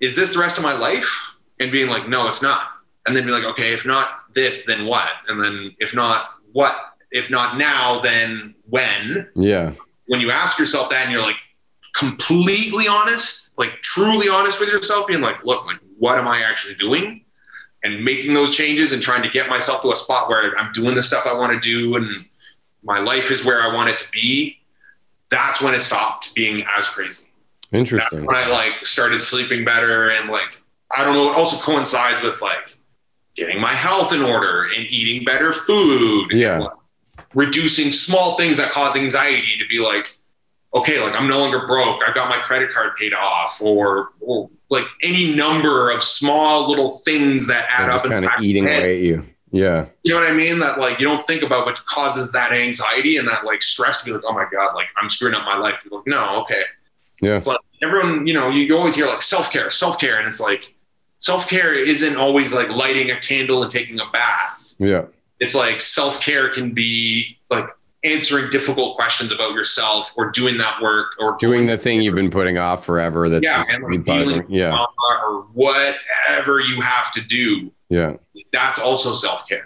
[0.00, 1.34] is this the rest of my life?
[1.60, 2.68] And being like no, it's not.
[3.06, 5.10] And then be like okay, if not this then what?
[5.28, 6.76] And then if not what?
[7.10, 9.28] If not now then when?
[9.34, 9.72] Yeah.
[10.06, 11.36] when you ask yourself that and you're like
[11.94, 16.74] completely honest, like truly honest with yourself, being like, look, like what am I actually
[16.76, 17.24] doing?
[17.82, 20.94] And making those changes and trying to get myself to a spot where I'm doing
[20.94, 22.24] the stuff I want to do and
[22.82, 24.58] my life is where I want it to be.
[25.30, 27.28] That's when it stopped being as crazy.
[27.70, 28.24] That's Interesting.
[28.24, 30.60] when I like started sleeping better and like
[30.96, 32.76] I don't know, it also coincides with like
[33.36, 36.28] getting my health in order and eating better food.
[36.30, 36.58] and, Yeah.
[36.60, 36.72] like,
[37.34, 40.16] reducing small things that cause anxiety to be like,
[40.72, 42.02] okay, like I'm no longer broke.
[42.08, 46.98] I've got my credit card paid off, or or like any number of small little
[47.04, 49.24] things that add up and kind of eating away at you.
[49.50, 49.86] Yeah.
[50.02, 50.58] You know what I mean?
[50.58, 54.10] That like you don't think about, what causes that anxiety and that like stress to
[54.10, 55.76] be like, oh my god, like I'm screwing up my life.
[55.82, 56.62] People, like, no, okay.
[57.20, 57.36] Yeah.
[57.36, 60.40] It's like everyone, you know, you, always hear like self care, self care, and it's
[60.40, 60.74] like
[61.18, 64.74] self care isn't always like lighting a candle and taking a bath.
[64.78, 65.06] Yeah.
[65.40, 67.68] It's like self care can be like
[68.04, 72.30] answering difficult questions about yourself or doing that work or Doing the thing you've been
[72.30, 73.28] putting off forever.
[73.28, 74.84] That's Yeah, and, like, dealing Yeah.
[75.22, 77.72] or whatever you have to do.
[77.88, 78.14] Yeah.
[78.52, 79.64] That's also self care.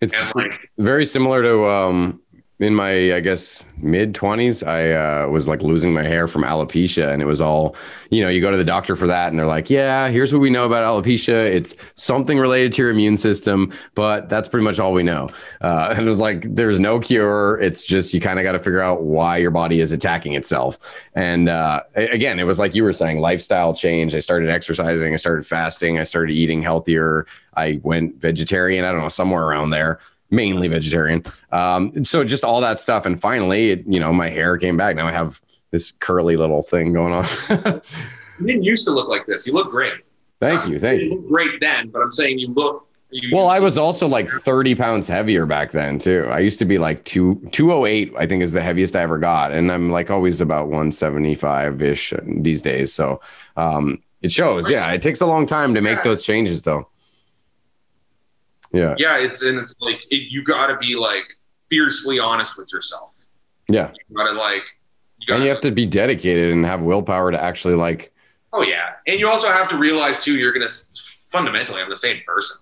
[0.00, 2.20] It's And like very similar to um
[2.60, 7.12] in my i guess mid 20s i uh, was like losing my hair from alopecia
[7.12, 7.74] and it was all
[8.10, 10.40] you know you go to the doctor for that and they're like yeah here's what
[10.40, 11.52] we know about alopecia.
[11.52, 15.28] It's something related to your immune system but that's pretty much all we know.
[15.60, 17.60] Uh, and it was like there's no cure.
[17.60, 20.78] It's just you kind of got to figure out why your body is attacking itself.
[21.14, 24.14] And uh, again it was like you were saying lifestyle change.
[24.14, 27.26] I started exercising i started fasting i started eating healthier.
[27.56, 30.00] I went vegetarian i don't know somewhere around there
[30.34, 31.22] mainly vegetarian.
[31.52, 34.96] Um, so just all that stuff, and finally, it, you know, my hair came back.
[34.96, 35.40] Now I have
[35.70, 37.24] this curly little thing going on.
[38.40, 39.46] you didn't used to look like this.
[39.46, 39.94] You look great.
[40.40, 41.14] thank you, thank You you.
[41.14, 44.74] look great then, but I'm saying you look You- Well, I was also like 30
[44.74, 46.26] pounds heavier back then too.
[46.30, 49.52] I used to be like two 208, I think is the heaviest I ever got.
[49.52, 52.92] And I'm like always about 175 ish these days.
[52.92, 53.20] So
[53.56, 54.68] um, it shows.
[54.70, 54.90] Yeah.
[54.92, 56.02] It takes a long time to make Yeah.
[56.04, 56.88] those changes though.
[58.74, 58.94] Yeah.
[58.98, 61.24] yeah, it's and it's like it, you got to be like
[61.70, 63.14] fiercely honest with yourself.
[63.68, 63.92] Yeah.
[64.10, 64.64] You got to like,
[65.18, 68.12] you got And you have to be dedicated and have willpower to actually like,
[68.52, 70.68] Oh yeah, and you also have to realize too, you're gonna
[71.28, 72.56] fundamentally I'm the same person.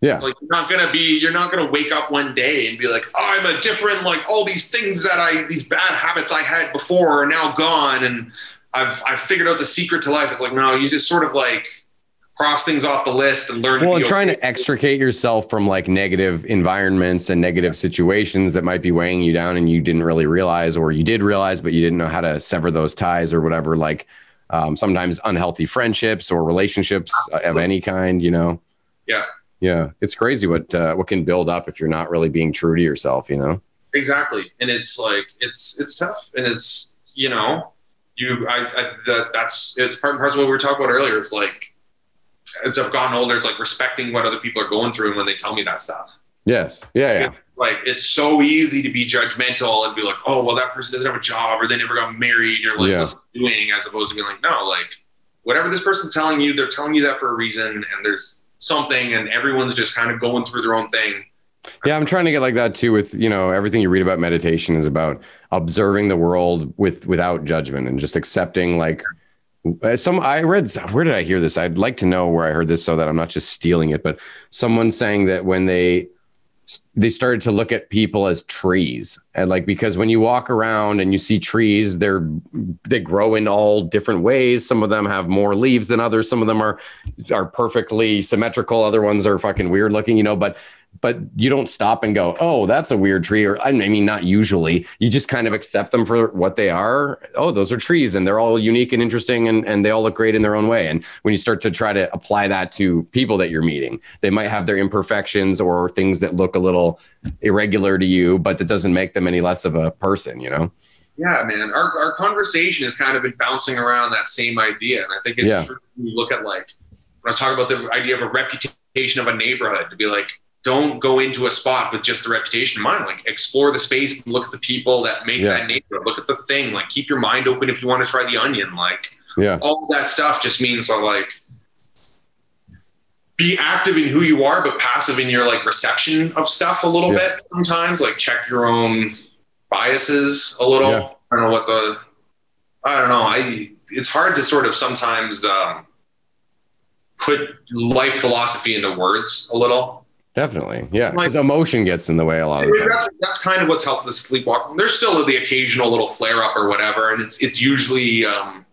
[0.00, 0.14] yeah.
[0.14, 2.88] It's like you're not gonna be, you're not gonna wake up one day and be
[2.88, 6.42] like, oh, I'm a different, like all these things that I, these bad habits I
[6.42, 8.32] had before are now gone, and
[8.74, 10.30] I've I've figured out the secret to life.
[10.30, 11.66] It's like no, you just sort of like
[12.38, 13.80] cross things off the list and learn.
[13.80, 14.38] Well, and trying okay.
[14.38, 19.32] to extricate yourself from like negative environments and negative situations that might be weighing you
[19.32, 22.20] down and you didn't really realize, or you did realize, but you didn't know how
[22.20, 23.76] to sever those ties or whatever.
[23.76, 24.06] Like
[24.50, 27.12] um, sometimes unhealthy friendships or relationships
[27.44, 28.60] of any kind, you know?
[29.06, 29.24] Yeah.
[29.60, 29.90] Yeah.
[30.00, 32.82] It's crazy what, uh, what can build up if you're not really being true to
[32.82, 33.60] yourself, you know?
[33.94, 37.72] exactly, and it's like it's it's tough, and it's you know
[38.16, 40.92] you I, I that that's it's part and parcel of what we were talking about
[40.92, 41.20] earlier.
[41.20, 41.74] It's like
[42.64, 45.26] as I've gotten older, it's like respecting what other people are going through and when
[45.26, 46.16] they tell me that stuff.
[46.44, 46.80] Yes.
[46.94, 47.20] Yeah.
[47.20, 47.30] Yeah.
[47.48, 50.92] It's like it's so easy to be judgmental and be like, oh well, that person
[50.92, 53.00] doesn't have a job or they never got married or like Yeah.
[53.00, 54.88] what's doing, as opposed to being like, no, like
[55.42, 59.14] whatever this person's telling you, they're telling you that for a reason, and there's something,
[59.14, 61.24] and everyone's just kind of going through their own thing.
[61.84, 62.92] Yeah, I'm trying to get like that too.
[62.92, 65.20] With you know everything you read about meditation is about
[65.52, 69.02] observing the world with without judgment and just accepting like
[69.82, 70.20] Uh, some.
[70.20, 71.58] I read where did I hear this?
[71.58, 74.02] I'd like to know where I heard this so that I'm not just stealing it.
[74.02, 74.18] But
[74.50, 76.08] someone saying that when they
[76.94, 81.00] they started to look at people as trees and like because when you walk around
[81.00, 82.28] and you see trees they're
[82.86, 86.42] they grow in all different ways some of them have more leaves than others some
[86.42, 86.78] of them are
[87.32, 90.58] are perfectly symmetrical other ones are fucking weird looking you know but
[91.00, 94.24] but you don't stop and go oh that's a weird tree or i mean not
[94.24, 98.14] usually you just kind of accept them for what they are oh those are trees
[98.14, 100.66] and they're all unique and interesting and, and they all look great in their own
[100.66, 104.00] way and when you start to try to apply that to people that you're meeting
[104.22, 106.98] they might have their imperfections or things that look a little
[107.42, 110.70] irregular to you but that doesn't make them any less of a person you know
[111.16, 111.72] Yeah, man.
[111.74, 115.02] Our, our conversation has kind of been bouncing around that same idea.
[115.02, 115.64] And I think it's Yeah.
[115.64, 118.30] true when you look at like, when I was talking about the idea of a
[118.30, 120.28] reputation of a neighborhood, to be like,
[120.64, 123.04] don't go into a spot with just the reputation in mind.
[123.06, 125.50] Like, explore the space and look at the people that make Yeah.
[125.56, 126.04] that neighborhood.
[126.06, 126.72] Look at the thing.
[126.72, 128.74] Like, keep your mind open if you want to try the onion.
[128.74, 131.28] Like, yeah all that stuff just means like,
[133.36, 136.88] be active in who you are, but passive in your like reception of stuff a
[136.88, 137.18] little Yeah.
[137.36, 138.00] bit sometimes.
[138.00, 139.14] Like check your own
[139.70, 140.90] biases a little.
[140.90, 141.08] Yeah.
[141.30, 141.98] I don't know what the
[142.84, 143.22] I don't know.
[143.22, 145.86] I it's hard to sort of sometimes um,
[147.18, 149.97] put life philosophy into words a little.
[150.38, 153.38] Definitely yeah Like- emotion gets in the way a lot of the time That's, that's
[153.42, 154.76] kind of what's helped the sleepwalk.
[154.76, 158.64] There's still the occasional little flare up or whatever, and it's it's usually um,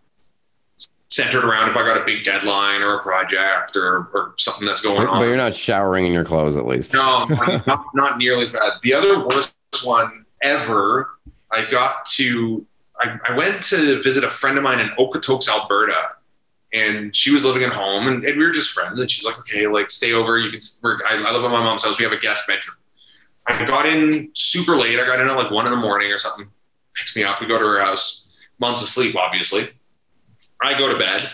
[1.08, 4.82] centered around if I got a big deadline or a project or, or something that's
[4.82, 5.20] going but on.
[5.20, 8.72] But you're not showering in your clothes at least No, not, not nearly as bad.
[8.82, 11.10] The other worst one ever,
[11.52, 12.64] I got to,
[13.00, 16.10] I, I went to visit a friend of mine in Okotoks, Alberta,
[16.76, 19.00] and she was living at home, and, and we were just friends.
[19.00, 20.38] And she's like, "Okay, like stay over.
[20.38, 20.60] You can.
[20.82, 21.98] We're, I, I live at my mom's house.
[21.98, 22.76] We have a guest bedroom."
[23.46, 24.98] I got in super late.
[24.98, 26.48] I got in at like one in the morning or something.
[26.94, 27.40] Picks me up.
[27.40, 28.48] We go to her house.
[28.58, 29.68] Mom's asleep, obviously.
[30.62, 31.30] I go to bed.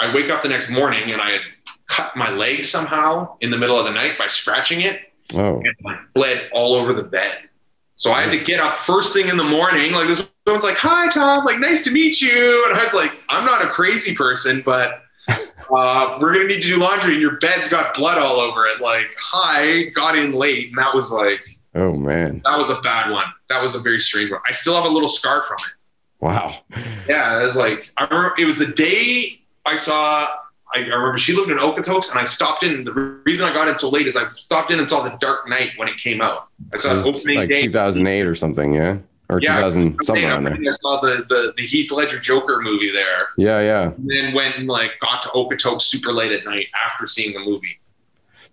[0.00, 1.40] I wake up the next morning, and I had
[1.86, 5.98] cut my leg somehow in the middle of the night by scratching it oh and
[6.14, 7.48] bled all over the bed.
[7.96, 9.92] So I had to get up first thing in the morning.
[9.92, 11.44] Like this woman's like, "Hi, Tom.
[11.44, 15.02] Like, nice to meet you." And I was like, "I'm not a crazy person, but
[15.28, 18.80] uh, we're gonna need to do laundry, and your bed's got blood all over it."
[18.80, 21.40] Like, hi, got in late, and that was like
[21.76, 23.24] oh man that was a bad one.
[23.48, 24.40] That was a very strange one.
[24.48, 25.72] I still have a little scar from it.
[26.20, 26.54] wow
[27.08, 30.26] Yeah, it was like I remember it was the day I saw.
[30.74, 32.84] I, I remember she lived in Okotoks, and I stopped in.
[32.84, 35.48] The reason I got in so late is I stopped in and saw The Dark
[35.48, 36.48] Knight when it came out.
[36.72, 37.62] I saw It opening like day.
[37.62, 38.96] 2008 or something yeah
[39.30, 42.90] or Yeah, 2000 somewhere around there I saw the, the the Heath Ledger Joker movie
[42.92, 46.66] there, yeah yeah and then went and like got to Okotoks super late at night
[46.84, 47.78] after seeing the movie.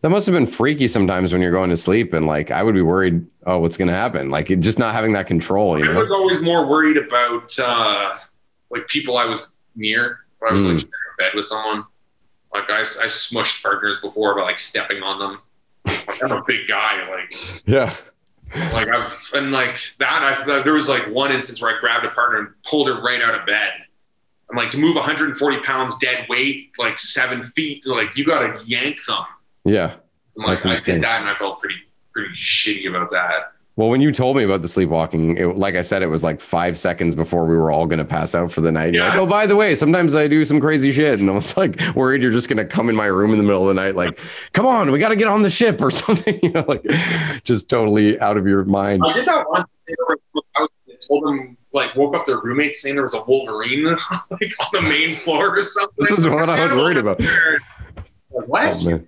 [0.02, 2.74] That must have been freaky sometimes when you're going to sleep and like I would
[2.74, 4.30] be worried, oh, what's gonna happen?
[4.30, 5.92] Like just not having that control, you know.
[5.92, 6.00] I know?
[6.00, 8.18] was always more worried about uh,
[8.70, 10.20] like people I was near.
[10.48, 10.80] I was like Mm.
[10.80, 11.84] sharing a bed with someone.
[12.54, 15.42] Like I, I smushed partners before by like stepping on them.
[15.86, 17.08] Like, I'm a big guy.
[17.10, 17.34] Like
[17.66, 17.94] Yeah.
[18.74, 20.46] like I've and like that.
[20.48, 23.22] I there was like one instance where I grabbed a partner and pulled her right
[23.22, 23.74] out of bed.
[24.50, 27.86] I'm like to move 140 pounds dead weight, like seven feet.
[27.88, 29.24] Like you gotta yank them.
[29.64, 29.96] Yeah.
[30.36, 31.76] And, like I did that, and I felt pretty
[32.12, 33.51] pretty shitty about that.
[33.78, 36.42] Well, when you told me about the sleepwalking, it, like I said, it was like
[36.42, 38.94] five seconds before we were all going to pass out for the night.
[38.94, 41.22] You're like, oh, by the way, sometimes I do some crazy shit.
[41.22, 43.44] And I was like worried you're just going to come in my room in the
[43.44, 44.20] middle of the night, like,
[44.52, 46.84] come on, we got to get on the ship or something, you know, like
[47.44, 49.02] just totally out of your mind.
[49.06, 49.68] I did that once.
[50.58, 50.68] I
[51.08, 54.82] told them like woke up their roommates saying there was a Wolverine like on the
[54.84, 55.96] main floor or something.
[55.98, 57.20] This is what I was worried about.
[57.22, 58.76] Like, what?
[58.88, 59.00] Oh.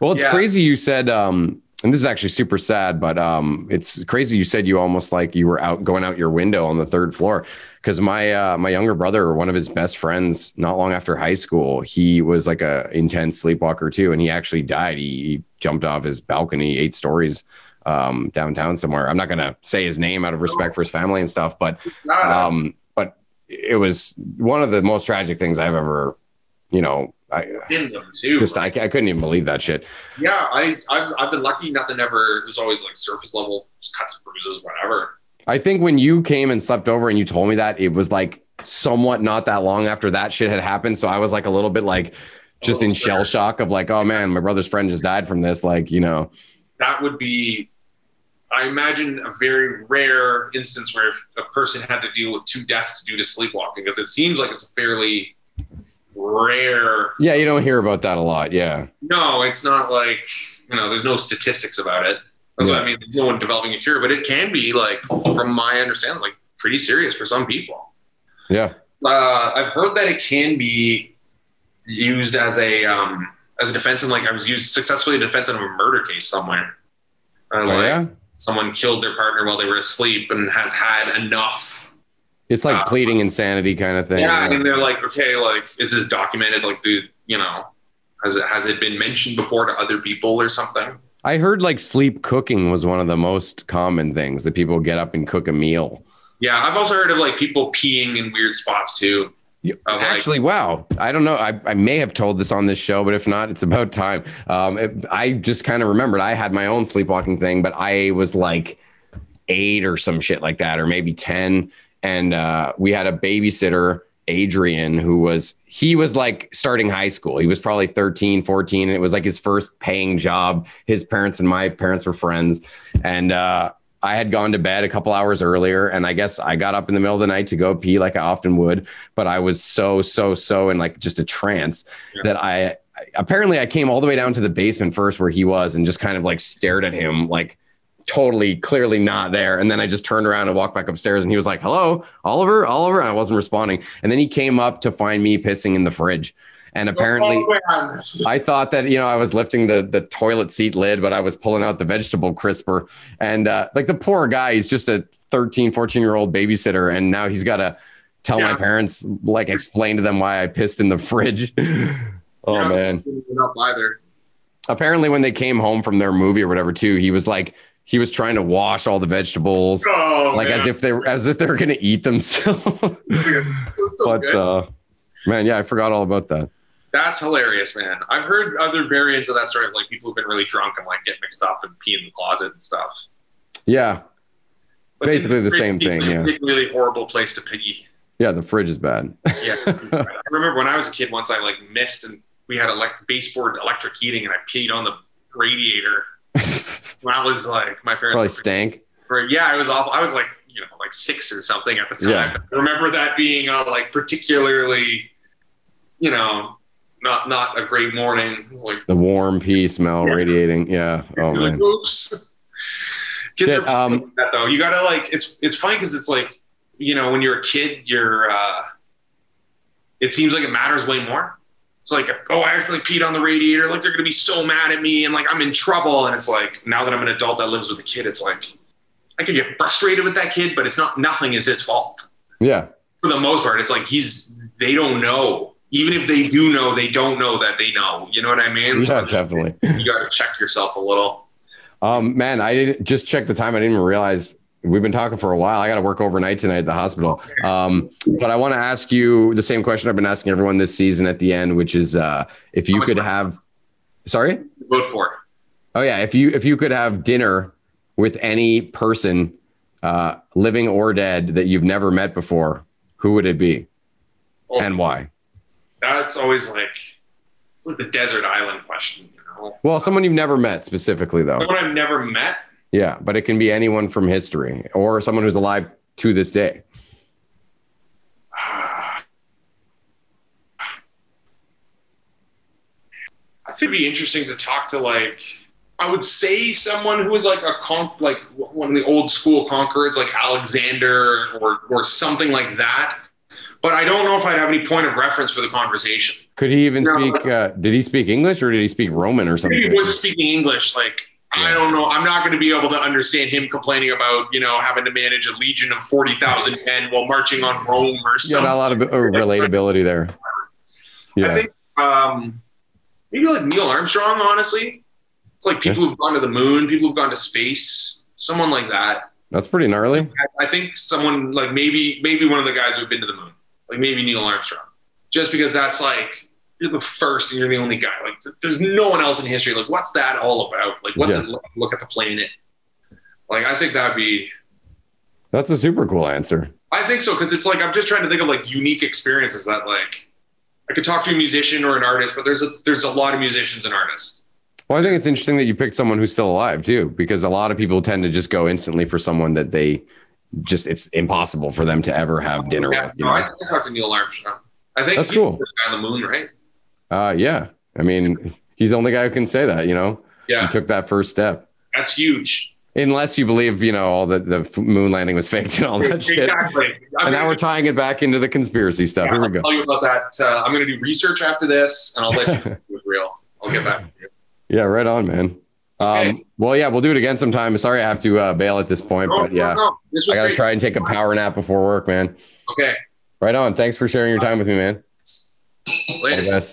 [0.00, 0.30] Well, it's Yeah.
[0.30, 4.44] crazy you said, um, and this is actually super sad, but um, it's crazy you
[4.44, 7.44] said you almost like you were out going out your window on the third floor.
[7.76, 11.34] Because my uh, my younger brother, one of his best friends, not long after high
[11.34, 14.96] school, he was like a intense sleepwalker too, and he actually died.
[14.96, 17.44] He, he jumped off his balcony, eight stories
[17.84, 19.08] um, downtown somewhere.
[19.08, 21.78] I'm not gonna say his name out of respect for his family and stuff, but
[22.24, 26.16] um, but it was one of the most tragic things I've ever,
[26.70, 28.38] you know, I in them too.
[28.38, 29.84] just I, I couldn't even believe that shit.
[30.18, 31.70] yeah, I I've, I've been lucky.
[31.70, 32.38] Nothing ever.
[32.38, 35.18] It was always like surface level just cuts, bruises, whatever.
[35.46, 38.10] I think when you came and slept over and you told me that, it was
[38.10, 40.98] like somewhat not that long after that shit had happened.
[40.98, 42.14] So I was like a little bit like
[42.62, 45.42] just oh, in shell shock of like, oh man, my brother's friend just died from
[45.42, 45.62] this.
[45.62, 46.30] Like, you know,
[46.78, 47.70] That would be.
[48.50, 53.02] I imagine a very rare instance where a person had to deal with two deaths
[53.02, 55.33] due to sleepwalking, because it seems like it's a fairly
[56.14, 58.52] rare yeah, you don't hear about that a lot.
[58.52, 58.86] Yeah.
[59.02, 60.26] No, it's not like
[60.68, 60.88] you know.
[60.88, 62.18] There's no statistics about it.
[62.58, 62.96] That's what I mean.
[63.00, 65.00] There's no one developing a cure, but it can be like,
[65.34, 67.92] from my understanding, like pretty serious for some people.
[68.48, 68.74] Yeah.
[69.04, 71.16] Uh, I've heard that it can be
[71.86, 73.28] used as a um,
[73.60, 76.28] as a defense in like I was used successfully in defense in a murder case
[76.28, 76.76] somewhere.
[77.52, 78.06] Uh, Oh, like yeah.
[78.36, 81.83] someone killed their partner while they were asleep and has had enough.
[82.54, 84.20] It's like Uh, pleading insanity kind of thing.
[84.20, 86.62] Yeah, and they're like, okay, like is this documented?
[86.64, 87.66] Like, dude, you know,
[88.24, 90.96] has it has it been mentioned before to other people or something?
[91.24, 94.98] I heard like sleep cooking was one of the most common things that people get
[94.98, 96.04] up and cook a meal.
[96.40, 99.32] Yeah, I've also heard of like people peeing in weird spots too.
[99.64, 100.86] Of, like- Actually, wow.
[100.98, 101.36] I don't know.
[101.36, 104.22] I, I may have told this on this show, but if not, it's about time.
[104.46, 108.10] Um, it- I just kind of remembered I had my own sleepwalking thing, but I
[108.10, 108.78] was like
[109.48, 111.70] eight or some shit like that, or maybe 10.
[112.04, 117.38] And uh, we had a babysitter, Adrian, who was, he was like starting high school.
[117.38, 120.66] He was probably 13, 14, and it was like his first paying job.
[120.86, 122.60] His parents and my parents were friends.
[123.02, 123.72] And, uh,
[124.02, 126.90] I had gone to bed a couple hours earlier, and I guess I got up
[126.90, 128.86] in the middle of the night to go pee like I often would.
[129.14, 132.20] But I was so, so, so in like just a trance Yeah.
[132.24, 132.76] that I I-
[133.16, 135.86] apparently I came all the way down to the basement first where he was and
[135.86, 137.56] just kind of like stared at him like
[138.06, 139.58] totally clearly not there.
[139.58, 142.04] And then I just turned around and walked back upstairs and he was like, Hello,
[142.24, 143.00] Oliver, Oliver.
[143.00, 143.82] And I wasn't responding.
[144.02, 146.34] And then he came up to find me pissing in the fridge.
[146.76, 147.36] And apparently
[147.68, 148.00] Oh.
[148.26, 151.20] I thought that you know I was lifting the the toilet seat lid, but I
[151.20, 152.88] was pulling out the vegetable crisper.
[153.20, 157.12] And uh, like the poor guy, he's just a 13, 14 year old babysitter, and
[157.12, 157.76] now he's got to
[158.24, 161.52] tell my parents, like, explain to them why I pissed in the fridge.
[162.44, 162.68] oh Yeah.
[162.68, 163.04] man!
[163.60, 164.00] Either.
[164.68, 167.54] Apparently, when they came home from their movie or whatever, too, he was like,
[167.84, 170.60] he was trying to wash all the vegetables, Oh, like man.
[170.60, 172.96] as if they were as if they were gonna eat themselves so
[174.06, 174.34] but good.
[174.36, 174.66] uh,
[175.26, 176.50] man, yeah, I forgot all about that.
[176.92, 177.96] That's hilarious, man.
[178.08, 180.86] I've heard other variants of that story of like people who've been really drunk and
[180.86, 182.96] like get mixed up and pee in the closet and stuff.
[183.66, 184.02] Yeah,
[185.00, 186.18] But Basically the a same thing, yeah.
[186.22, 187.86] really, Really horrible place to pee.
[188.20, 189.12] yeah, the fridge is bad.
[189.42, 189.56] Yeah.
[189.66, 193.06] I remember when I was a kid once I like missed and we had elect-
[193.08, 194.92] baseboard electric heating and I peed on the
[195.34, 196.04] radiator.
[197.02, 198.80] When I was like, my parents Probably stank.
[199.10, 199.92] Or, yeah, it was awful.
[199.92, 202.10] I was like, you know, like six or something at the time.
[202.10, 202.36] Yeah.
[202.52, 205.10] I remember that being uh, like particularly,
[205.98, 206.56] you know,
[207.02, 208.46] not not a great morning.
[208.50, 210.14] Like, The warm pee smell Yeah.
[210.14, 210.66] radiating.
[210.70, 211.02] Yeah.
[211.18, 211.62] Oh you're like man.
[211.62, 212.30] oops.
[213.36, 214.46] Kids Shit, are um, that though.
[214.46, 216.40] You gotta like it's it's funny because it's like
[216.78, 218.30] you know when you're a kid, you're.
[218.30, 218.62] uh
[220.00, 221.38] It seems like it matters way more.
[221.84, 223.68] It's like, oh, I accidentally peed on the radiator.
[223.68, 226.06] Like they're gonna be so mad at me, and like I'm in trouble.
[226.06, 228.56] And it's like now that I'm an adult that lives with a kid, it's like
[229.18, 230.96] I could get frustrated with that kid, but it's not.
[230.96, 232.08] Nothing is his fault
[232.40, 232.68] Yeah.
[233.02, 233.60] for the most part.
[233.60, 234.34] It's like he's.
[234.58, 235.56] They don't know.
[235.72, 238.08] Even if they do know, they don't know that they know.
[238.10, 238.76] You know what I mean?
[238.76, 239.54] Yeah, So definitely.
[239.62, 241.26] you got to check yourself a little.
[241.82, 243.54] Um, man, I didn't just check the time.
[243.54, 245.60] I didn't even realize we've been talking for a while.
[245.60, 247.22] I got to work overnight tonight at the hospital.
[247.42, 250.74] Um, but I want to ask you the same question I've been asking everyone this
[250.74, 253.38] season at the end, which is uh, if you could have,
[254.06, 255.12] sorry, Vote for it.
[255.74, 257.52] oh yeah, if you if you could have dinner
[257.96, 259.32] with any person,
[259.82, 262.64] uh, living or dead, that you've never met before,
[262.96, 263.66] who would it be,
[264.50, 264.60] Oh.
[264.60, 265.10] and why?
[265.82, 266.70] that's always like
[267.58, 269.06] it's like the desert island question.
[269.14, 271.36] You know, Well, someone you've never met specifically, though.
[271.38, 272.38] Someone I've never met.
[272.74, 276.64] Yeah, but it can be anyone from history or someone who's alive to this day.
[278.36, 278.92] I
[283.46, 285.22] think it'd be interesting to talk to like
[285.78, 289.48] I would say someone who was like a con like one of the old school
[289.48, 292.98] conquerors like Alexander or or something like that.
[293.62, 296.26] But I don't know if I'd have any point of reference for the conversation.
[296.34, 297.24] Could he even speak?
[297.24, 299.62] Uh, did he speak English or did he speak Roman or something?
[299.62, 301.86] he was speaking English, like I don't know.
[301.86, 304.90] I'm not going to be able to understand him complaining about you know having to
[304.90, 308.44] manage a legion of forty thousand men while marching on Rome or Yeah, something.
[308.44, 310.08] not a lot of uh, relatability there.
[311.16, 311.28] Yeah.
[311.28, 312.42] I think um,
[313.12, 314.20] maybe like Neil Armstrong.
[314.20, 314.82] Honestly,
[315.36, 318.68] it's like people who've gone to the moon, people who've gone to space, someone like
[318.70, 319.10] that.
[319.30, 320.00] That's pretty gnarly.
[320.40, 323.16] I, I think someone like maybe maybe one of the guys who've been to the
[323.16, 323.32] moon,
[323.68, 324.64] like maybe Neil Armstrong,
[325.10, 326.28] just because that's like
[326.64, 327.90] you're the first and you're the only guy.
[328.02, 329.54] Like th- there's no one else in history.
[329.54, 330.82] Like what's that all about?
[330.82, 331.20] Like what's Yeah.
[331.22, 332.30] it look, look at the planet?
[333.30, 334.28] Like I think that'd be.
[335.30, 336.50] That's a super cool answer.
[336.72, 339.44] I think so because it's like I'm just trying to think of like unique experiences
[339.46, 340.08] that like
[340.70, 343.14] I could talk to a musician or an artist, but there's a there's a lot
[343.14, 344.24] of musicians and artists.
[344.68, 347.28] Well, I think it's interesting that you picked someone who's still alive too, because a
[347.28, 349.82] lot of people tend to just go instantly for someone that they
[350.42, 352.94] just it's impossible for them to ever have dinner Yeah, with.
[352.96, 353.26] You no, I.
[353.28, 354.38] I talked to Neil Armstrong.
[354.76, 355.32] I think That's he's cool.
[355.32, 356.28] the first guy on the moon, right?
[356.94, 357.48] Uh, yeah.
[357.76, 359.66] I mean, he's the only guy who can say that.
[359.66, 361.50] You know, Yeah, he took that first step.
[361.74, 362.52] that's huge.
[362.76, 366.02] Unless you believe, you know, all the the moon landing was faked and all that
[366.02, 366.18] shit.
[366.30, 366.66] Exactly.
[367.00, 369.08] And now we're tying it back into the conspiracy stuff.
[369.10, 369.40] Here we I'll go.
[369.42, 370.20] tell you about that.
[370.20, 372.62] Uh, I'm going to do research after this, and I'll let you know if it
[372.68, 373.10] was real.
[373.42, 374.08] I'll get back to you.
[374.48, 375.36] Yeah, right on, man.
[375.80, 377.56] Um, well, yeah, we'll do it again sometime.
[377.58, 379.76] Sorry, I have to uh, bail at this point, No, but yeah, no, no.
[379.92, 380.36] This was I gotta great.
[380.36, 382.16] try and take a power nap before work, man.
[382.52, 382.74] Okay.
[383.20, 383.54] Right on.
[383.54, 384.82] Thanks for sharing your time with me, man.
[386.02, 386.44] Later.